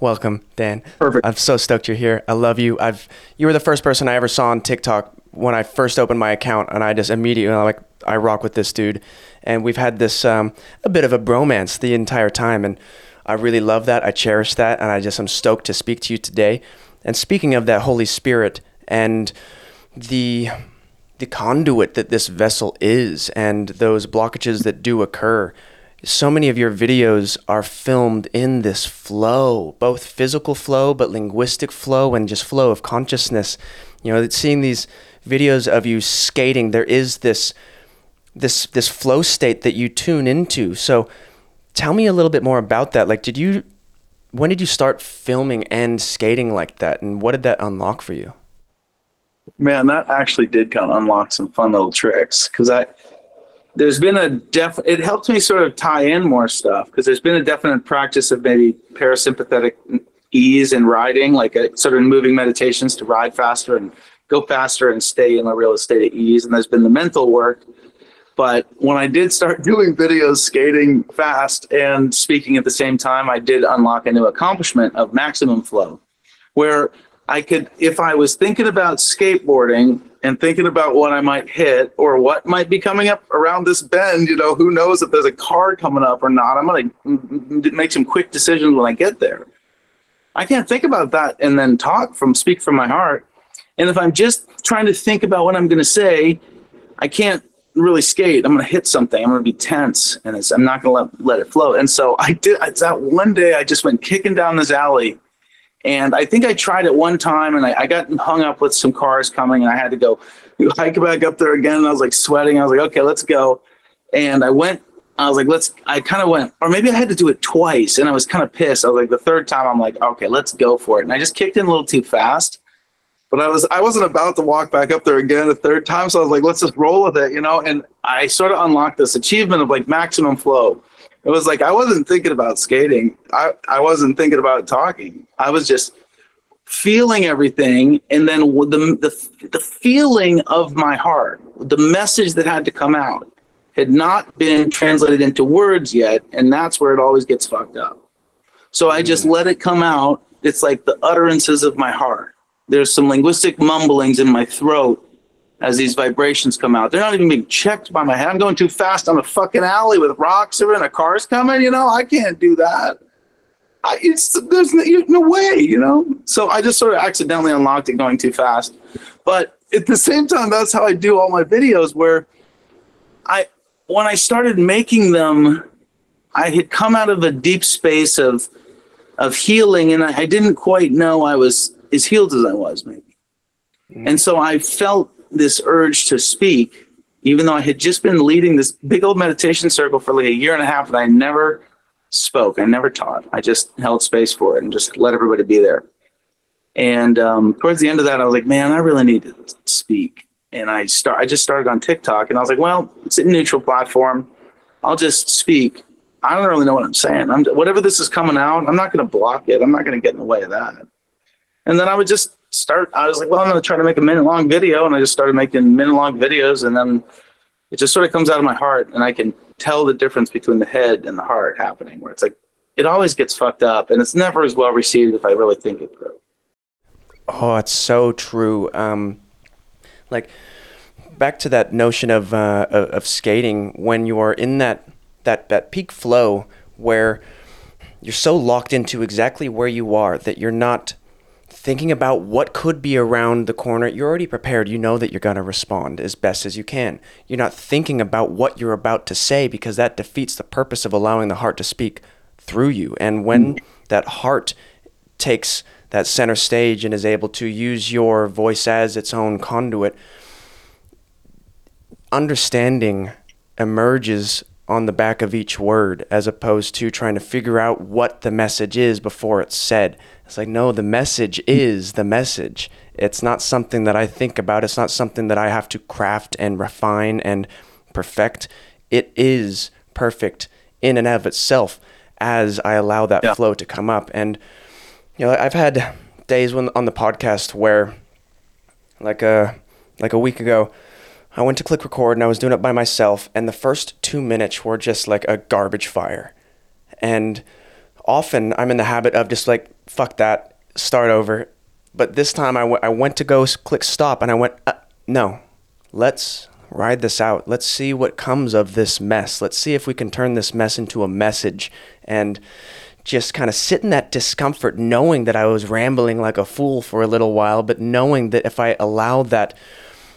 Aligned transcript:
welcome, 0.00 0.42
Dan. 0.56 0.82
Perfect. 0.98 1.26
I'm 1.26 1.36
so 1.36 1.56
stoked 1.56 1.88
you're 1.88 1.96
here. 1.96 2.22
I 2.26 2.32
love 2.32 2.58
you. 2.58 2.78
I've 2.80 3.08
you 3.36 3.46
were 3.46 3.52
the 3.52 3.60
first 3.60 3.82
person 3.82 4.08
I 4.08 4.14
ever 4.14 4.28
saw 4.28 4.50
on 4.50 4.60
TikTok 4.60 5.14
when 5.30 5.54
I 5.54 5.62
first 5.62 5.98
opened 5.98 6.18
my 6.18 6.30
account, 6.30 6.68
and 6.72 6.82
I 6.82 6.92
just 6.92 7.10
immediately 7.10 7.54
I'm 7.54 7.64
like 7.64 7.80
I 8.06 8.16
rock 8.16 8.42
with 8.42 8.54
this 8.54 8.72
dude, 8.72 9.00
and 9.42 9.62
we've 9.62 9.76
had 9.76 9.98
this 9.98 10.24
um, 10.24 10.52
a 10.84 10.88
bit 10.88 11.04
of 11.04 11.12
a 11.12 11.18
bromance 11.18 11.78
the 11.78 11.94
entire 11.94 12.30
time, 12.30 12.64
and 12.64 12.78
I 13.26 13.34
really 13.34 13.60
love 13.60 13.86
that. 13.86 14.04
I 14.04 14.10
cherish 14.10 14.54
that, 14.54 14.80
and 14.80 14.90
I 14.90 15.00
just 15.00 15.20
am 15.20 15.28
stoked 15.28 15.66
to 15.66 15.74
speak 15.74 16.00
to 16.00 16.14
you 16.14 16.18
today. 16.18 16.62
And 17.04 17.16
speaking 17.16 17.54
of 17.54 17.66
that 17.66 17.82
Holy 17.82 18.04
Spirit 18.04 18.60
and 18.88 19.32
the 19.96 20.48
the 21.18 21.26
conduit 21.26 21.94
that 21.94 22.08
this 22.08 22.28
vessel 22.28 22.74
is 22.80 23.28
and 23.30 23.68
those 23.68 24.06
blockages 24.06 24.64
that 24.64 24.82
do 24.82 25.02
occur. 25.02 25.52
So 26.02 26.30
many 26.30 26.48
of 26.48 26.56
your 26.56 26.72
videos 26.72 27.36
are 27.46 27.62
filmed 27.62 28.28
in 28.32 28.62
this 28.62 28.86
flow, 28.86 29.76
both 29.78 30.06
physical 30.06 30.54
flow, 30.54 30.94
but 30.94 31.10
linguistic 31.10 31.70
flow 31.70 32.14
and 32.14 32.28
just 32.28 32.44
flow 32.44 32.70
of 32.70 32.82
consciousness. 32.82 33.58
You 34.02 34.14
know, 34.14 34.28
seeing 34.28 34.62
these 34.62 34.86
videos 35.28 35.68
of 35.68 35.84
you 35.84 36.00
skating, 36.00 36.70
there 36.70 36.84
is 36.84 37.18
this 37.18 37.52
this 38.34 38.66
this 38.66 38.88
flow 38.88 39.20
state 39.22 39.60
that 39.62 39.74
you 39.74 39.88
tune 39.88 40.26
into. 40.26 40.74
So 40.74 41.08
tell 41.74 41.92
me 41.92 42.06
a 42.06 42.12
little 42.12 42.30
bit 42.30 42.42
more 42.42 42.58
about 42.58 42.92
that. 42.92 43.06
Like 43.06 43.22
did 43.22 43.36
you 43.36 43.62
when 44.30 44.48
did 44.48 44.60
you 44.60 44.66
start 44.66 45.02
filming 45.02 45.64
and 45.64 46.00
skating 46.00 46.54
like 46.54 46.78
that 46.78 47.02
and 47.02 47.20
what 47.20 47.32
did 47.32 47.42
that 47.42 47.60
unlock 47.60 48.00
for 48.00 48.14
you? 48.14 48.32
Man, 49.58 49.86
that 49.88 50.08
actually 50.08 50.46
did 50.46 50.70
kind 50.70 50.90
of 50.90 50.96
unlock 50.96 51.32
some 51.32 51.50
fun 51.52 51.72
little 51.72 51.92
tricks 51.92 52.48
because 52.48 52.70
I 52.70 52.86
there's 53.76 54.00
been 54.00 54.16
a 54.16 54.28
def 54.28 54.78
it 54.84 55.00
helps 55.00 55.28
me 55.28 55.40
sort 55.40 55.62
of 55.62 55.76
tie 55.76 56.02
in 56.02 56.28
more 56.28 56.48
stuff 56.48 56.86
because 56.86 57.06
there's 57.06 57.20
been 57.20 57.36
a 57.36 57.44
definite 57.44 57.84
practice 57.84 58.30
of 58.30 58.42
maybe 58.42 58.74
parasympathetic 58.94 59.74
ease 60.32 60.72
in 60.72 60.86
riding, 60.86 61.32
like 61.32 61.56
a 61.56 61.76
sort 61.76 61.94
of 61.94 62.02
moving 62.02 62.34
meditations 62.34 62.94
to 62.96 63.04
ride 63.04 63.34
faster 63.34 63.76
and 63.76 63.92
go 64.28 64.42
faster 64.42 64.90
and 64.90 65.02
stay 65.02 65.38
in 65.38 65.46
a 65.46 65.54
real 65.54 65.76
state 65.76 66.12
of 66.12 66.18
ease. 66.18 66.44
And 66.44 66.54
there's 66.54 66.66
been 66.66 66.82
the 66.82 66.90
mental 66.90 67.30
work. 67.30 67.64
But 68.36 68.66
when 68.76 68.96
I 68.96 69.06
did 69.06 69.32
start 69.32 69.62
doing 69.64 69.94
videos 69.94 70.38
skating 70.38 71.02
fast 71.04 71.70
and 71.72 72.14
speaking 72.14 72.56
at 72.56 72.64
the 72.64 72.70
same 72.70 72.96
time, 72.96 73.28
I 73.28 73.38
did 73.38 73.64
unlock 73.64 74.06
a 74.06 74.12
new 74.12 74.26
accomplishment 74.26 74.94
of 74.94 75.12
maximum 75.12 75.62
flow, 75.62 76.00
where 76.54 76.90
I 77.28 77.42
could, 77.42 77.70
if 77.78 78.00
I 78.00 78.14
was 78.14 78.36
thinking 78.36 78.66
about 78.66 78.98
skateboarding 78.98 80.00
and 80.22 80.38
thinking 80.38 80.66
about 80.66 80.94
what 80.94 81.12
I 81.12 81.20
might 81.20 81.48
hit 81.48 81.94
or 81.96 82.18
what 82.18 82.44
might 82.44 82.68
be 82.68 82.78
coming 82.78 83.08
up 83.08 83.28
around 83.30 83.64
this 83.64 83.80
bend, 83.80 84.28
you 84.28 84.36
know, 84.36 84.54
who 84.54 84.70
knows 84.70 85.02
if 85.02 85.10
there's 85.10 85.24
a 85.24 85.32
car 85.32 85.76
coming 85.76 86.04
up 86.04 86.22
or 86.22 86.28
not. 86.28 86.58
I'm 86.58 86.66
going 86.66 87.62
to 87.62 87.70
make 87.70 87.90
some 87.90 88.04
quick 88.04 88.30
decisions 88.30 88.74
when 88.74 88.86
I 88.86 88.92
get 88.92 89.18
there. 89.18 89.46
I 90.34 90.44
can't 90.44 90.68
think 90.68 90.84
about 90.84 91.10
that 91.12 91.36
and 91.40 91.58
then 91.58 91.78
talk 91.78 92.14
from 92.14 92.34
speak 92.34 92.60
from 92.60 92.76
my 92.76 92.86
heart. 92.86 93.26
And 93.78 93.88
if 93.88 93.96
I'm 93.96 94.12
just 94.12 94.46
trying 94.62 94.86
to 94.86 94.92
think 94.92 95.22
about 95.22 95.44
what 95.44 95.56
I'm 95.56 95.68
going 95.68 95.78
to 95.78 95.84
say, 95.84 96.38
I 96.98 97.08
can't 97.08 97.42
really 97.74 98.02
skate. 98.02 98.44
I'm 98.44 98.52
going 98.52 98.64
to 98.64 98.70
hit 98.70 98.86
something. 98.86 99.22
I'm 99.22 99.30
going 99.30 99.40
to 99.40 99.44
be 99.44 99.56
tense 99.56 100.18
and 100.24 100.36
I'm 100.36 100.64
not 100.64 100.82
going 100.82 101.08
to 101.08 101.16
let, 101.16 101.24
let 101.24 101.40
it 101.40 101.50
flow. 101.50 101.74
And 101.74 101.88
so 101.88 102.16
I 102.18 102.34
did 102.34 102.60
that 102.60 103.00
one 103.00 103.32
day 103.32 103.54
I 103.54 103.64
just 103.64 103.84
went 103.84 104.02
kicking 104.02 104.34
down 104.34 104.56
this 104.56 104.70
alley 104.70 105.18
and 105.84 106.14
I 106.14 106.26
think 106.26 106.44
I 106.44 106.52
tried 106.52 106.84
it 106.84 106.94
one 106.94 107.16
time 107.16 107.56
and 107.56 107.64
I, 107.64 107.74
I, 107.78 107.86
got 107.86 108.12
hung 108.18 108.42
up 108.42 108.60
with 108.60 108.74
some 108.74 108.92
cars 108.92 109.30
coming 109.30 109.62
and 109.62 109.72
I 109.72 109.76
had 109.76 109.90
to 109.92 109.96
go 109.96 110.20
hike 110.76 111.00
back 111.00 111.24
up 111.24 111.38
there 111.38 111.54
again. 111.54 111.78
And 111.78 111.86
I 111.86 111.90
was 111.90 112.00
like 112.00 112.12
sweating. 112.12 112.58
I 112.58 112.64
was 112.64 112.70
like, 112.70 112.80
okay, 112.88 113.00
let's 113.00 113.22
go. 113.22 113.62
And 114.12 114.44
I 114.44 114.50
went, 114.50 114.82
I 115.16 115.28
was 115.28 115.38
like, 115.38 115.48
let's, 115.48 115.72
I 115.86 116.00
kind 116.00 116.22
of 116.22 116.28
went, 116.28 116.52
or 116.60 116.68
maybe 116.68 116.90
I 116.90 116.94
had 116.94 117.08
to 117.08 117.14
do 117.14 117.28
it 117.28 117.40
twice. 117.40 117.98
And 117.98 118.08
I 118.08 118.12
was 118.12 118.26
kind 118.26 118.44
of 118.44 118.52
pissed. 118.52 118.84
I 118.84 118.88
was 118.88 119.02
like, 119.02 119.10
the 119.10 119.18
third 119.18 119.48
time, 119.48 119.66
I'm 119.66 119.78
like, 119.78 120.00
okay, 120.02 120.28
let's 120.28 120.52
go 120.52 120.76
for 120.76 121.00
it. 121.00 121.04
And 121.04 121.12
I 121.12 121.18
just 121.18 121.34
kicked 121.34 121.56
in 121.56 121.64
a 121.64 121.68
little 121.68 121.84
too 121.84 122.02
fast. 122.02 122.58
But 123.30 123.40
I 123.40 123.48
was, 123.48 123.66
I 123.70 123.80
wasn't 123.80 124.06
about 124.06 124.36
to 124.36 124.42
walk 124.42 124.72
back 124.72 124.90
up 124.90 125.04
there 125.04 125.18
again 125.18 125.48
a 125.48 125.54
third 125.54 125.86
time. 125.86 126.10
So 126.10 126.18
I 126.18 126.22
was 126.22 126.30
like, 126.30 126.42
let's 126.42 126.60
just 126.60 126.76
roll 126.76 127.04
with 127.04 127.16
it, 127.16 127.32
you 127.32 127.40
know? 127.40 127.60
And 127.60 127.84
I 128.02 128.26
sort 128.26 128.52
of 128.52 128.64
unlocked 128.64 128.98
this 128.98 129.14
achievement 129.14 129.62
of 129.62 129.70
like 129.70 129.86
maximum 129.86 130.36
flow 130.36 130.82
it 131.24 131.30
was 131.30 131.46
like 131.46 131.62
I 131.62 131.72
wasn't 131.72 132.08
thinking 132.08 132.32
about 132.32 132.58
skating. 132.58 133.16
I, 133.32 133.52
I 133.68 133.80
wasn't 133.80 134.16
thinking 134.16 134.38
about 134.38 134.66
talking. 134.66 135.26
I 135.38 135.50
was 135.50 135.68
just 135.68 135.92
feeling 136.64 137.24
everything 137.24 138.00
and 138.10 138.28
then 138.28 138.40
the, 138.40 138.96
the 139.00 139.48
the 139.48 139.60
feeling 139.60 140.40
of 140.42 140.74
my 140.74 140.96
heart, 140.96 141.42
the 141.56 141.76
message 141.76 142.34
that 142.34 142.46
had 142.46 142.64
to 142.64 142.70
come 142.70 142.94
out 142.94 143.30
had 143.72 143.90
not 143.90 144.36
been 144.38 144.70
translated 144.70 145.20
into 145.20 145.44
words 145.44 145.94
yet, 145.94 146.22
and 146.32 146.52
that's 146.52 146.80
where 146.80 146.92
it 146.92 147.00
always 147.00 147.24
gets 147.24 147.46
fucked 147.46 147.76
up. 147.76 147.98
So 148.70 148.90
I 148.90 149.02
just 149.02 149.26
mm. 149.26 149.30
let 149.30 149.46
it 149.46 149.60
come 149.60 149.82
out. 149.82 150.22
It's 150.42 150.62
like 150.62 150.84
the 150.84 150.98
utterances 151.02 151.62
of 151.62 151.76
my 151.76 151.90
heart. 151.90 152.34
There's 152.68 152.92
some 152.92 153.08
linguistic 153.08 153.58
mumblings 153.58 154.20
in 154.20 154.30
my 154.30 154.44
throat 154.44 155.04
as 155.60 155.76
these 155.76 155.94
vibrations 155.94 156.56
come 156.56 156.74
out. 156.74 156.90
They're 156.90 157.00
not 157.00 157.14
even 157.14 157.28
being 157.28 157.46
checked 157.46 157.92
by 157.92 158.02
my 158.02 158.16
head. 158.16 158.28
I'm 158.28 158.38
going 158.38 158.56
too 158.56 158.68
fast 158.68 159.08
on 159.08 159.18
a 159.18 159.22
fucking 159.22 159.62
alley 159.62 159.98
with 159.98 160.18
rocks 160.18 160.60
and 160.60 160.70
a 160.82 160.88
car's 160.88 161.26
coming. 161.26 161.60
You 161.60 161.70
know, 161.70 161.88
I 161.88 162.04
can't 162.04 162.38
do 162.38 162.56
that. 162.56 162.98
I, 163.84 163.98
it's 164.02 164.38
there's 164.48 164.74
no, 164.74 164.84
no 165.08 165.20
way, 165.20 165.56
you 165.58 165.78
know. 165.78 166.06
So 166.24 166.48
I 166.48 166.60
just 166.62 166.78
sort 166.78 166.94
of 166.94 167.00
accidentally 167.00 167.52
unlocked 167.52 167.88
it 167.88 167.94
going 167.94 168.18
too 168.18 168.32
fast. 168.32 168.74
But 169.24 169.58
at 169.72 169.86
the 169.86 169.96
same 169.96 170.26
time, 170.26 170.50
that's 170.50 170.72
how 170.72 170.84
I 170.84 170.92
do 170.92 171.18
all 171.18 171.30
my 171.30 171.44
videos. 171.44 171.94
Where 171.94 172.26
I 173.26 173.48
when 173.86 174.06
I 174.06 174.14
started 174.14 174.58
making 174.58 175.12
them, 175.12 175.64
I 176.34 176.50
had 176.50 176.70
come 176.70 176.94
out 176.94 177.08
of 177.08 177.22
a 177.22 177.32
deep 177.32 177.64
space 177.64 178.18
of 178.18 178.48
of 179.18 179.34
healing, 179.34 179.92
and 179.92 180.04
I, 180.04 180.20
I 180.20 180.26
didn't 180.26 180.56
quite 180.56 180.92
know 180.92 181.22
I 181.22 181.36
was 181.36 181.74
as 181.92 182.04
healed 182.04 182.34
as 182.34 182.44
I 182.44 182.52
was, 182.52 182.84
maybe. 182.84 183.16
Mm. 183.90 184.08
And 184.10 184.20
so 184.20 184.38
I 184.38 184.58
felt 184.58 185.10
this 185.30 185.60
urge 185.64 186.06
to 186.06 186.18
speak, 186.18 186.86
even 187.22 187.46
though 187.46 187.54
I 187.54 187.60
had 187.60 187.78
just 187.78 188.02
been 188.02 188.24
leading 188.24 188.56
this 188.56 188.72
big 188.72 189.04
old 189.04 189.18
meditation 189.18 189.70
circle 189.70 190.00
for 190.00 190.14
like 190.14 190.26
a 190.26 190.32
year 190.32 190.54
and 190.54 190.62
a 190.62 190.66
half, 190.66 190.88
and 190.88 190.96
I 190.96 191.06
never 191.06 191.62
spoke. 192.10 192.58
I 192.58 192.64
never 192.64 192.90
taught. 192.90 193.24
I 193.32 193.40
just 193.40 193.70
held 193.78 194.02
space 194.02 194.32
for 194.32 194.56
it 194.56 194.64
and 194.64 194.72
just 194.72 194.96
let 194.96 195.14
everybody 195.14 195.42
be 195.42 195.58
there. 195.58 195.84
And 196.76 197.18
um, 197.18 197.54
towards 197.54 197.80
the 197.80 197.88
end 197.88 197.98
of 197.98 198.06
that, 198.06 198.20
I 198.20 198.24
was 198.24 198.34
like, 198.34 198.46
man, 198.46 198.72
I 198.72 198.78
really 198.78 199.04
need 199.04 199.22
to 199.22 199.34
speak. 199.64 200.26
And 200.52 200.70
I 200.70 200.86
start. 200.86 201.18
I 201.18 201.26
just 201.26 201.42
started 201.42 201.70
on 201.70 201.78
TikTok, 201.78 202.30
and 202.30 202.38
I 202.38 202.40
was 202.40 202.48
like, 202.48 202.58
well, 202.58 202.92
it's 203.04 203.18
a 203.18 203.24
neutral 203.24 203.60
platform. 203.60 204.28
I'll 204.82 204.96
just 204.96 205.28
speak. 205.28 205.84
I 206.22 206.34
don't 206.34 206.48
really 206.48 206.66
know 206.66 206.74
what 206.74 206.84
I'm 206.84 206.94
saying. 206.94 207.30
I'm 207.30 207.44
whatever 207.44 207.80
this 207.80 208.00
is 208.00 208.08
coming 208.08 208.36
out. 208.36 208.68
I'm 208.68 208.76
not 208.76 208.92
going 208.92 209.06
to 209.06 209.10
block 209.10 209.48
it. 209.48 209.62
I'm 209.62 209.70
not 209.70 209.84
going 209.84 210.00
to 210.00 210.04
get 210.04 210.12
in 210.12 210.18
the 210.18 210.24
way 210.24 210.42
of 210.42 210.50
that. 210.50 210.74
And 211.66 211.78
then 211.78 211.88
I 211.88 211.94
would 211.94 212.08
just 212.08 212.36
start. 212.50 212.90
I 212.94 213.08
was 213.08 213.18
like, 213.18 213.30
well, 213.30 213.40
I'm 213.40 213.48
going 213.48 213.60
to 213.60 213.66
try 213.66 213.76
to 213.76 213.84
make 213.84 213.98
a 213.98 214.02
minute 214.02 214.24
long 214.24 214.48
video, 214.48 214.86
and 214.86 214.94
I 214.94 215.00
just 215.00 215.12
started 215.12 215.34
making 215.34 215.74
minute 215.74 215.94
long 215.94 216.18
videos, 216.18 216.64
and 216.64 216.76
then 216.76 217.02
it 217.70 217.78
just 217.78 217.92
sort 217.92 218.06
of 218.06 218.12
comes 218.12 218.28
out 218.28 218.38
of 218.38 218.44
my 218.44 218.54
heart, 218.54 218.92
and 218.92 219.02
I 219.02 219.12
can 219.12 219.32
tell 219.58 219.84
the 219.84 219.94
difference 219.94 220.30
between 220.30 220.58
the 220.58 220.66
head 220.66 221.06
and 221.06 221.16
the 221.16 221.22
heart 221.22 221.58
happening. 221.58 222.00
Where 222.00 222.12
it's 222.12 222.22
like 222.22 222.36
it 222.76 222.86
always 222.86 223.14
gets 223.14 223.36
fucked 223.36 223.62
up, 223.62 223.90
and 223.90 224.00
it's 224.00 224.14
never 224.14 224.42
as 224.42 224.54
well 224.54 224.72
received 224.72 225.14
if 225.14 225.24
I 225.24 225.32
really 225.32 225.56
think 225.56 225.80
it 225.80 225.96
through. 225.96 226.18
Oh, 227.28 227.56
it's 227.56 227.72
so 227.72 228.12
true. 228.12 228.70
Um, 228.74 229.20
like 230.10 230.28
back 231.16 231.38
to 231.38 231.48
that 231.50 231.72
notion 231.72 232.10
of 232.10 232.34
uh, 232.34 232.66
of 232.70 233.06
skating 233.06 233.72
when 233.76 234.06
you 234.06 234.18
are 234.18 234.32
in 234.32 234.58
that 234.58 234.88
that 235.24 235.48
that 235.48 235.70
peak 235.70 235.92
flow 235.92 236.46
where 236.76 237.20
you're 238.00 238.12
so 238.12 238.34
locked 238.34 238.72
into 238.72 239.02
exactly 239.02 239.48
where 239.48 239.68
you 239.68 239.94
are 239.94 240.16
that 240.18 240.38
you're 240.38 240.50
not 240.50 240.94
thinking 241.62 241.92
about 241.92 242.22
what 242.22 242.54
could 242.54 242.80
be 242.80 242.96
around 242.96 243.46
the 243.46 243.52
corner, 243.52 243.86
you're 243.86 244.08
already 244.08 244.26
prepared. 244.26 244.66
You 244.66 244.78
know 244.78 244.96
that 244.96 245.12
you're 245.12 245.20
going 245.20 245.36
to 245.36 245.42
respond 245.42 246.00
as 246.00 246.14
best 246.14 246.46
as 246.46 246.56
you 246.56 246.64
can. 246.64 246.98
You're 247.26 247.36
not 247.36 247.52
thinking 247.52 248.00
about 248.00 248.30
what 248.30 248.58
you're 248.58 248.72
about 248.72 249.04
to 249.08 249.14
say 249.14 249.46
because 249.46 249.76
that 249.76 249.94
defeats 249.94 250.34
the 250.34 250.42
purpose 250.42 250.86
of 250.86 250.94
allowing 250.94 251.28
the 251.28 251.34
heart 251.34 251.58
to 251.58 251.64
speak 251.64 252.00
through 252.38 252.70
you. 252.70 252.96
And 252.98 253.26
when 253.26 253.56
mm. 253.56 253.62
that 253.90 254.06
heart 254.06 254.54
takes 255.18 255.62
that 255.90 256.06
center 256.06 256.34
stage 256.34 256.82
and 256.82 256.94
is 256.94 257.04
able 257.04 257.28
to 257.28 257.44
use 257.44 257.92
your 257.92 258.26
voice 258.26 258.66
as 258.66 258.96
its 258.96 259.12
own 259.12 259.38
conduit, 259.38 259.94
understanding 262.10 263.10
emerges 263.58 264.42
on 264.70 264.86
the 264.86 264.92
back 264.92 265.20
of 265.20 265.34
each 265.34 265.58
word 265.58 266.06
as 266.12 266.28
opposed 266.28 266.76
to 266.76 266.90
trying 266.90 267.14
to 267.14 267.20
figure 267.20 267.58
out 267.58 267.80
what 267.80 268.20
the 268.20 268.30
message 268.30 268.76
is 268.76 269.00
before 269.00 269.40
it's 269.40 269.56
said. 269.56 269.98
It's 270.24 270.38
like, 270.38 270.46
no, 270.46 270.70
the 270.70 270.82
message 270.82 271.42
is 271.46 271.94
the 271.94 272.04
message. 272.04 272.70
It's 272.94 273.20
not 273.20 273.42
something 273.42 273.82
that 273.84 273.96
I 273.96 274.06
think 274.06 274.38
about. 274.38 274.62
It's 274.62 274.76
not 274.76 274.92
something 274.92 275.26
that 275.26 275.36
I 275.36 275.48
have 275.48 275.68
to 275.70 275.80
craft 275.80 276.36
and 276.38 276.56
refine 276.56 277.18
and 277.20 277.48
perfect. 277.92 278.46
It 278.92 279.12
is 279.16 279.72
perfect 279.92 280.46
in 280.80 280.96
and 280.96 281.08
of 281.08 281.26
itself 281.26 281.80
as 282.18 282.60
I 282.60 282.74
allow 282.74 283.06
that 283.06 283.24
yeah. 283.24 283.34
flow 283.34 283.54
to 283.54 283.64
come 283.66 283.90
up. 283.90 284.08
And, 284.14 284.38
you 285.16 285.26
know, 285.26 285.34
I've 285.34 285.52
had 285.52 285.94
days 286.28 286.54
when 286.54 286.68
on 286.76 286.84
the 286.84 286.92
podcast 286.92 287.54
where, 287.54 287.96
like 289.00 289.22
a, 289.22 289.56
like 289.98 290.12
a 290.12 290.18
week 290.18 290.38
ago, 290.38 290.70
I 291.36 291.42
went 291.42 291.58
to 291.58 291.64
click 291.64 291.84
record 291.84 292.16
and 292.16 292.24
I 292.24 292.26
was 292.26 292.38
doing 292.38 292.52
it 292.52 292.62
by 292.62 292.72
myself, 292.72 293.30
and 293.34 293.46
the 293.46 293.52
first 293.52 294.00
two 294.02 294.20
minutes 294.20 294.64
were 294.64 294.78
just 294.78 295.06
like 295.06 295.24
a 295.28 295.36
garbage 295.38 295.86
fire. 295.86 296.34
And 296.98 297.42
often 298.04 298.54
I'm 298.58 298.70
in 298.70 298.76
the 298.76 298.84
habit 298.84 299.14
of 299.14 299.28
just 299.28 299.46
like 299.46 299.70
fuck 299.88 300.16
that, 300.16 300.58
start 300.74 301.10
over. 301.10 301.48
But 301.94 302.14
this 302.14 302.32
time 302.32 302.56
I, 302.56 302.60
w- 302.60 302.78
I 302.82 302.88
went 302.88 303.16
to 303.16 303.24
go 303.24 303.44
click 303.46 303.82
stop 303.82 304.22
and 304.22 304.30
I 304.30 304.34
went, 304.34 304.54
uh, 304.66 304.74
no, 305.06 305.40
let's 305.92 306.48
ride 306.70 307.00
this 307.00 307.20
out. 307.20 307.48
Let's 307.48 307.66
see 307.66 307.92
what 307.92 308.16
comes 308.16 308.54
of 308.54 308.74
this 308.74 309.00
mess. 309.00 309.42
Let's 309.42 309.58
see 309.58 309.74
if 309.74 309.86
we 309.86 309.94
can 309.94 310.10
turn 310.10 310.34
this 310.34 310.54
mess 310.54 310.78
into 310.78 311.02
a 311.02 311.08
message 311.08 311.72
and 312.04 312.38
just 313.02 313.34
kind 313.34 313.48
of 313.48 313.56
sit 313.56 313.82
in 313.82 313.90
that 313.90 314.12
discomfort, 314.12 314.78
knowing 314.78 315.24
that 315.24 315.34
I 315.34 315.46
was 315.46 315.68
rambling 315.68 316.20
like 316.20 316.38
a 316.38 316.44
fool 316.44 316.82
for 316.82 317.02
a 317.02 317.06
little 317.08 317.32
while, 317.32 317.62
but 317.62 317.80
knowing 317.80 318.30
that 318.30 318.46
if 318.46 318.60
I 318.60 318.76
allowed 318.78 319.30
that 319.30 319.54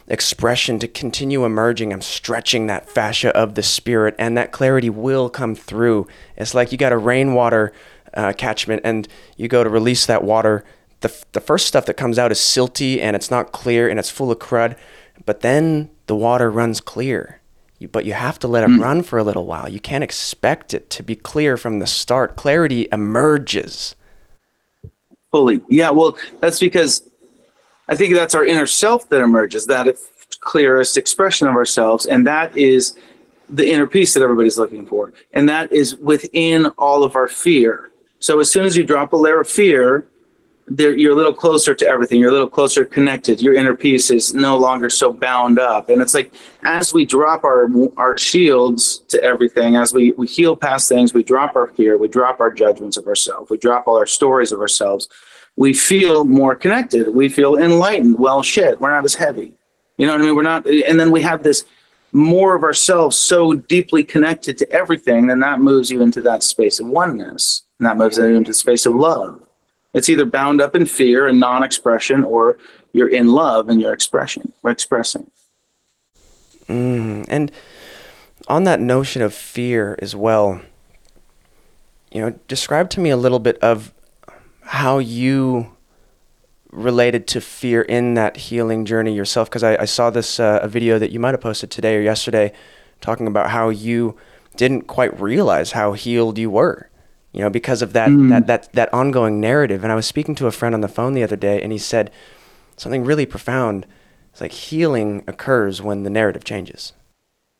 expression 0.07 0.79
to 0.79 0.87
continue 0.87 1.45
emerging, 1.45 1.93
I'm 1.93 2.01
stretching 2.01 2.67
that 2.67 2.89
fascia 2.89 3.35
of 3.35 3.55
the 3.55 3.63
spirit, 3.63 4.15
and 4.17 4.37
that 4.37 4.51
clarity 4.51 4.89
will 4.89 5.29
come 5.29 5.55
through. 5.55 6.07
It's 6.35 6.53
like 6.53 6.71
you 6.71 6.77
got 6.77 6.91
a 6.91 6.97
rainwater 6.97 7.73
uh, 8.13 8.33
catchment, 8.33 8.81
and 8.83 9.07
you 9.37 9.47
go 9.47 9.63
to 9.63 9.69
release 9.69 10.05
that 10.05 10.23
water. 10.23 10.63
The, 11.01 11.13
the 11.33 11.41
first 11.41 11.67
stuff 11.67 11.85
that 11.85 11.95
comes 11.95 12.17
out 12.17 12.31
is 12.31 12.39
silty 12.39 13.01
and 13.01 13.15
it's 13.15 13.29
not 13.29 13.51
clear 13.51 13.89
and 13.89 13.99
it's 13.99 14.09
full 14.09 14.31
of 14.31 14.39
crud, 14.39 14.77
but 15.25 15.41
then 15.41 15.89
the 16.07 16.15
water 16.15 16.49
runs 16.49 16.79
clear 16.79 17.41
but 17.87 18.05
you 18.05 18.13
have 18.13 18.39
to 18.39 18.47
let 18.47 18.63
it 18.63 18.69
mm. 18.69 18.79
run 18.79 19.03
for 19.03 19.19
a 19.19 19.23
little 19.23 19.45
while. 19.45 19.69
You 19.69 19.79
can't 19.79 20.03
expect 20.03 20.73
it 20.73 20.89
to 20.91 21.03
be 21.03 21.15
clear 21.15 21.57
from 21.57 21.79
the 21.79 21.87
start. 21.87 22.35
Clarity 22.35 22.87
emerges. 22.91 23.95
Fully. 25.31 25.61
Yeah, 25.69 25.89
well, 25.89 26.17
that's 26.39 26.59
because 26.59 27.09
I 27.87 27.95
think 27.95 28.13
that's 28.13 28.35
our 28.35 28.45
inner 28.45 28.67
self 28.67 29.09
that 29.09 29.21
emerges, 29.21 29.65
that 29.67 29.97
clearest 30.39 30.97
expression 30.97 31.47
of 31.47 31.55
ourselves. 31.55 32.05
And 32.05 32.25
that 32.27 32.55
is 32.57 32.97
the 33.49 33.69
inner 33.69 33.87
peace 33.87 34.13
that 34.13 34.23
everybody's 34.23 34.57
looking 34.57 34.85
for. 34.85 35.13
And 35.33 35.47
that 35.49 35.71
is 35.71 35.95
within 35.97 36.67
all 36.77 37.03
of 37.03 37.15
our 37.15 37.27
fear. 37.27 37.91
So 38.19 38.39
as 38.39 38.51
soon 38.51 38.65
as 38.65 38.77
you 38.77 38.83
drop 38.83 39.13
a 39.13 39.17
layer 39.17 39.41
of 39.41 39.49
fear, 39.49 40.07
you're 40.77 41.11
a 41.11 41.15
little 41.15 41.33
closer 41.33 41.75
to 41.75 41.85
everything. 41.85 42.21
You're 42.21 42.29
a 42.29 42.33
little 42.33 42.49
closer 42.49 42.85
connected. 42.85 43.41
Your 43.41 43.53
inner 43.53 43.75
peace 43.75 44.09
is 44.09 44.33
no 44.33 44.57
longer 44.57 44.89
so 44.89 45.11
bound 45.11 45.59
up. 45.59 45.89
And 45.89 46.01
it's 46.01 46.13
like 46.13 46.33
as 46.63 46.93
we 46.93 47.05
drop 47.05 47.43
our 47.43 47.69
our 47.97 48.17
shields 48.17 48.99
to 49.09 49.21
everything, 49.21 49.75
as 49.75 49.93
we 49.93 50.13
we 50.13 50.25
heal 50.25 50.55
past 50.55 50.87
things, 50.87 51.13
we 51.13 51.21
drop 51.21 51.57
our 51.57 51.67
fear, 51.67 51.97
we 51.97 52.07
drop 52.07 52.39
our 52.39 52.51
judgments 52.51 52.95
of 52.95 53.07
ourselves, 53.07 53.49
we 53.49 53.57
drop 53.57 53.87
all 53.87 53.97
our 53.97 54.05
stories 54.05 54.53
of 54.53 54.61
ourselves. 54.61 55.09
We 55.55 55.73
feel 55.73 56.25
more 56.25 56.55
connected. 56.55 57.13
We 57.13 57.29
feel 57.29 57.57
enlightened. 57.57 58.17
Well, 58.17 58.41
shit, 58.41 58.79
we're 58.81 58.91
not 58.91 59.05
as 59.05 59.15
heavy. 59.15 59.53
You 59.97 60.07
know 60.07 60.13
what 60.13 60.21
I 60.21 60.25
mean? 60.25 60.35
We're 60.35 60.41
not. 60.43 60.65
And 60.65 60.99
then 60.99 61.11
we 61.11 61.21
have 61.21 61.43
this 61.43 61.65
more 62.11 62.55
of 62.55 62.63
ourselves 62.63 63.17
so 63.17 63.53
deeply 63.53 64.03
connected 64.03 64.57
to 64.59 64.71
everything, 64.71 65.27
then 65.27 65.39
that 65.39 65.59
moves 65.59 65.89
you 65.89 66.01
into 66.01 66.21
that 66.21 66.43
space 66.43 66.79
of 66.79 66.87
oneness, 66.87 67.63
and 67.79 67.87
that 67.87 67.97
moves 67.97 68.17
you 68.17 68.25
into 68.25 68.51
the 68.51 68.55
space 68.55 68.85
of 68.85 68.93
love 68.93 69.43
it's 69.93 70.09
either 70.09 70.25
bound 70.25 70.59
up 70.59 70.75
in 70.75 70.85
fear 70.85 71.27
and 71.27 71.39
non-expression, 71.39 72.23
or 72.23 72.57
you're 72.93 73.09
in 73.09 73.27
love 73.27 73.69
and 73.69 73.79
you're 73.79 73.93
expression, 73.93 74.51
or 74.63 74.71
expressing. 74.71 75.29
Mm, 76.67 77.25
and 77.27 77.51
on 78.47 78.63
that 78.63 78.79
notion 78.79 79.21
of 79.21 79.33
fear 79.33 79.97
as 80.01 80.15
well, 80.15 80.61
you 82.11 82.21
know, 82.21 82.31
describe 82.47 82.89
to 82.91 82.99
me 82.99 83.09
a 83.09 83.17
little 83.17 83.39
bit 83.39 83.57
of 83.59 83.93
how 84.73 84.97
you 84.97 85.71
related 86.71 87.27
to 87.27 87.39
fear 87.39 87.83
in 87.83 88.15
that 88.15 88.35
healing 88.37 88.85
journey 88.85 89.15
yourself. 89.15 89.49
Because 89.49 89.63
I, 89.63 89.77
I, 89.77 89.85
saw 89.85 90.09
this 90.09 90.39
uh, 90.39 90.59
a 90.63 90.67
video 90.67 90.97
that 90.97 91.11
you 91.11 91.19
might 91.19 91.31
have 91.31 91.41
posted 91.41 91.69
today 91.69 91.95
or 91.95 92.01
yesterday, 92.01 92.51
talking 92.99 93.27
about 93.27 93.51
how 93.51 93.69
you 93.69 94.17
didn't 94.57 94.87
quite 94.87 95.19
realize 95.19 95.73
how 95.73 95.93
healed 95.93 96.37
you 96.37 96.49
were 96.49 96.89
you 97.33 97.41
know, 97.41 97.49
because 97.49 97.81
of 97.81 97.93
that, 97.93 98.09
mm. 98.09 98.29
that, 98.29 98.47
that, 98.47 98.73
that 98.73 98.93
ongoing 98.93 99.41
narrative. 99.41 99.83
And 99.83 99.91
I 99.91 99.95
was 99.95 100.05
speaking 100.05 100.35
to 100.35 100.47
a 100.47 100.51
friend 100.51 100.73
on 100.75 100.81
the 100.81 100.87
phone 100.87 101.13
the 101.13 101.23
other 101.23 101.35
day 101.35 101.61
and 101.61 101.71
he 101.71 101.79
said 101.79 102.11
something 102.77 103.03
really 103.03 103.25
profound. 103.25 103.87
It's 104.31 104.39
like 104.39 104.51
healing 104.51 105.23
occurs 105.27 105.81
when 105.81 106.03
the 106.03 106.11
narrative 106.11 106.43
changes. 106.43 106.93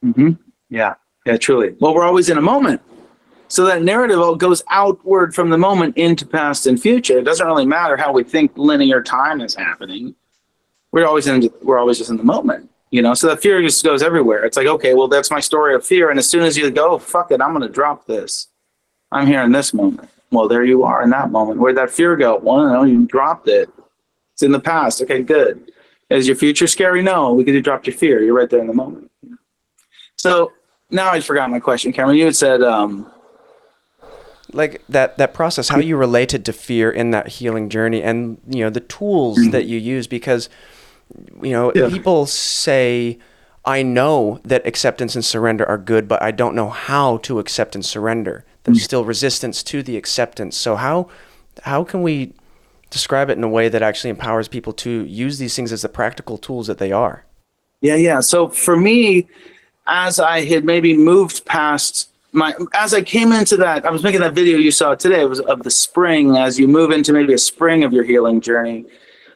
Mm-hmm. 0.05 0.33
Yeah. 0.69 0.93
Yeah, 1.25 1.37
truly. 1.37 1.75
Well, 1.79 1.95
we're 1.95 2.03
always 2.05 2.29
in 2.29 2.37
a 2.37 2.41
moment. 2.41 2.81
So 3.53 3.65
that 3.65 3.83
narrative 3.83 4.19
all 4.19 4.35
goes 4.35 4.63
outward 4.71 5.35
from 5.35 5.51
the 5.51 5.59
moment 5.59 5.95
into 5.95 6.25
past 6.25 6.65
and 6.65 6.81
future. 6.81 7.19
It 7.19 7.23
doesn't 7.23 7.45
really 7.45 7.67
matter 7.67 7.95
how 7.95 8.11
we 8.11 8.23
think 8.23 8.51
linear 8.55 9.03
time 9.03 9.41
is 9.41 9.53
happening. 9.53 10.15
We're 10.91 11.05
always 11.05 11.27
in 11.27 11.47
we're 11.61 11.77
always 11.77 11.99
just 11.99 12.09
in 12.09 12.17
the 12.17 12.23
moment. 12.23 12.71
You 12.89 13.03
know, 13.03 13.13
so 13.13 13.27
that 13.27 13.43
fear 13.43 13.61
just 13.61 13.83
goes 13.83 14.01
everywhere. 14.01 14.43
It's 14.43 14.57
like, 14.57 14.65
okay, 14.65 14.95
well, 14.95 15.07
that's 15.07 15.29
my 15.29 15.39
story 15.39 15.75
of 15.75 15.85
fear. 15.85 16.09
And 16.09 16.17
as 16.17 16.27
soon 16.27 16.41
as 16.41 16.57
you 16.57 16.71
go, 16.71 16.97
fuck 16.97 17.29
it, 17.29 17.41
I'm 17.41 17.53
gonna 17.53 17.69
drop 17.69 18.07
this 18.07 18.47
I'm 19.11 19.27
here 19.27 19.43
in 19.43 19.51
this 19.51 19.71
moment. 19.71 20.09
Well, 20.31 20.47
there 20.47 20.63
you 20.63 20.83
are 20.83 21.03
in 21.03 21.11
that 21.11 21.29
moment. 21.29 21.59
Where'd 21.59 21.77
that 21.77 21.91
fear 21.91 22.15
go? 22.15 22.39
Well, 22.39 22.67
no, 22.67 22.85
you 22.85 23.05
dropped 23.05 23.47
it. 23.47 23.69
It's 24.33 24.41
in 24.41 24.51
the 24.51 24.59
past. 24.59 24.99
Okay, 25.03 25.21
good. 25.21 25.71
Is 26.09 26.25
your 26.25 26.37
future 26.37 26.65
scary? 26.65 27.03
No, 27.03 27.35
because 27.35 27.53
you 27.53 27.61
dropped 27.61 27.85
your 27.85 27.95
fear. 27.95 28.23
You're 28.23 28.33
right 28.33 28.49
there 28.49 28.61
in 28.61 28.67
the 28.67 28.73
moment. 28.73 29.11
So 30.17 30.53
now 30.89 31.11
I 31.11 31.19
forgot 31.19 31.51
my 31.51 31.59
question, 31.59 31.93
Cameron. 31.93 32.17
You 32.17 32.25
had 32.25 32.35
said, 32.35 32.63
um, 32.63 33.11
like 34.53 34.81
that 34.89 35.17
that 35.17 35.33
process, 35.33 35.69
how 35.69 35.79
you 35.79 35.97
related 35.97 36.45
to 36.45 36.53
fear 36.53 36.91
in 36.91 37.11
that 37.11 37.27
healing 37.27 37.69
journey, 37.69 38.01
and 38.01 38.37
you 38.47 38.63
know 38.63 38.69
the 38.69 38.79
tools 38.79 39.39
mm-hmm. 39.39 39.51
that 39.51 39.65
you 39.65 39.77
use, 39.77 40.07
because 40.07 40.49
you 41.41 41.51
know 41.51 41.71
yeah. 41.75 41.89
people 41.89 42.25
say. 42.25 43.19
I 43.65 43.81
know 43.81 44.41
that 44.43 44.67
acceptance 44.67 45.15
and 45.15 45.23
surrender 45.23 45.65
are 45.65 45.77
good, 45.77 46.05
but 46.05 46.21
I 46.21 46.31
don't 46.31 46.53
know 46.53 46.67
how 46.67 47.15
to 47.19 47.39
accept 47.39 47.75
and 47.75 47.85
surrender 47.85 48.43
there's 48.63 48.79
mm. 48.79 48.83
still 48.83 49.05
resistance 49.05 49.61
to 49.63 49.83
the 49.83 49.97
acceptance. 49.97 50.57
So 50.57 50.75
how 50.75 51.09
how 51.63 51.83
can 51.83 52.01
we 52.01 52.33
describe 52.89 53.29
it 53.29 53.37
in 53.37 53.43
a 53.43 53.49
way 53.49 53.69
that 53.69 53.81
actually 53.81 54.09
empowers 54.09 54.47
people 54.47 54.73
to 54.73 55.05
use 55.05 55.37
these 55.37 55.55
things 55.55 55.71
as 55.71 55.81
the 55.81 55.89
practical 55.89 56.37
tools 56.37 56.67
that 56.67 56.77
they 56.77 56.91
are? 56.91 57.25
Yeah, 57.81 57.95
yeah. 57.95 58.21
So 58.21 58.49
for 58.49 58.77
me, 58.77 59.27
as 59.85 60.19
I 60.19 60.45
had 60.45 60.63
maybe 60.63 60.95
moved 60.95 61.45
past 61.45 62.09
my 62.33 62.53
as 62.73 62.93
I 62.93 63.01
came 63.01 63.31
into 63.31 63.55
that, 63.57 63.85
I 63.85 63.91
was 63.91 64.03
making 64.03 64.21
that 64.21 64.33
video 64.33 64.57
you 64.57 64.71
saw 64.71 64.95
today. 64.95 65.21
It 65.21 65.29
was 65.29 65.39
of 65.41 65.63
the 65.63 65.71
spring 65.71 66.37
as 66.37 66.59
you 66.59 66.67
move 66.67 66.91
into 66.91 67.13
maybe 67.13 67.33
a 67.33 67.37
spring 67.37 67.83
of 67.83 67.93
your 67.93 68.03
healing 68.03 68.41
journey, 68.41 68.85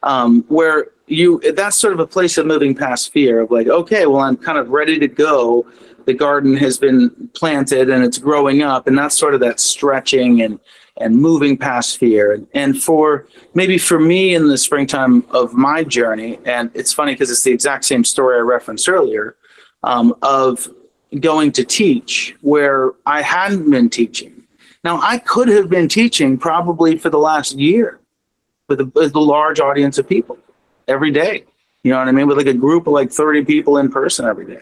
um, 0.03 0.44
where 0.47 0.88
you 1.07 1.39
that's 1.53 1.77
sort 1.77 1.94
of 1.94 1.99
a 1.99 2.07
place 2.07 2.38
of 2.38 2.45
moving 2.45 2.75
past 2.75 3.13
fear 3.13 3.41
of 3.41 3.51
like, 3.51 3.67
okay, 3.67 4.05
well, 4.07 4.21
I'm 4.21 4.35
kind 4.35 4.57
of 4.57 4.69
ready 4.69 4.99
to 4.99 5.07
go 5.07 5.65
the 6.07 6.13
garden 6.13 6.55
has 6.55 6.77
been 6.77 7.29
planted 7.33 7.89
and 7.89 8.03
it's 8.03 8.17
growing 8.17 8.63
up 8.63 8.88
and 8.88 8.97
that's 8.97 9.15
sort 9.15 9.33
of 9.33 9.41
that 9.41 9.59
stretching 9.59 10.41
and 10.41 10.59
and 11.00 11.15
moving 11.15 11.57
past 11.57 11.97
fear 11.97 12.33
and 12.33 12.47
and 12.53 12.81
for 12.81 13.27
maybe 13.53 13.77
for 13.77 14.00
me 14.00 14.33
in 14.33 14.47
the 14.47 14.57
springtime 14.57 15.24
of 15.31 15.53
my 15.53 15.83
journey 15.83 16.39
and 16.45 16.72
it's 16.74 16.93
funny 16.93 17.12
because 17.12 17.29
it's 17.29 17.43
the 17.43 17.51
exact 17.51 17.83
same 17.83 18.05
story 18.05 18.38
i 18.38 18.39
referenced 18.39 18.88
earlier 18.88 19.36
um, 19.83 20.15
of 20.22 20.69
going 21.19 21.51
to 21.51 21.63
teach 21.63 22.35
where 22.41 22.91
i 23.05 23.21
hadn't 23.21 23.69
been 23.69 23.89
teaching 23.89 24.43
now 24.83 24.99
i 25.01 25.17
could 25.17 25.47
have 25.47 25.69
been 25.69 25.87
teaching 25.87 26.37
probably 26.37 26.97
for 26.97 27.09
the 27.09 27.17
last 27.17 27.53
year 27.53 27.99
with 28.67 28.81
a, 28.81 28.85
with 28.93 29.15
a 29.15 29.19
large 29.19 29.59
audience 29.59 29.97
of 29.97 30.07
people 30.07 30.37
every 30.87 31.11
day 31.11 31.43
you 31.83 31.91
know 31.91 31.99
what 31.99 32.07
i 32.07 32.11
mean 32.11 32.27
with 32.27 32.37
like 32.37 32.47
a 32.47 32.53
group 32.53 32.87
of 32.87 32.93
like 32.93 33.11
30 33.11 33.45
people 33.45 33.77
in 33.77 33.89
person 33.89 34.25
every 34.25 34.45
day 34.45 34.61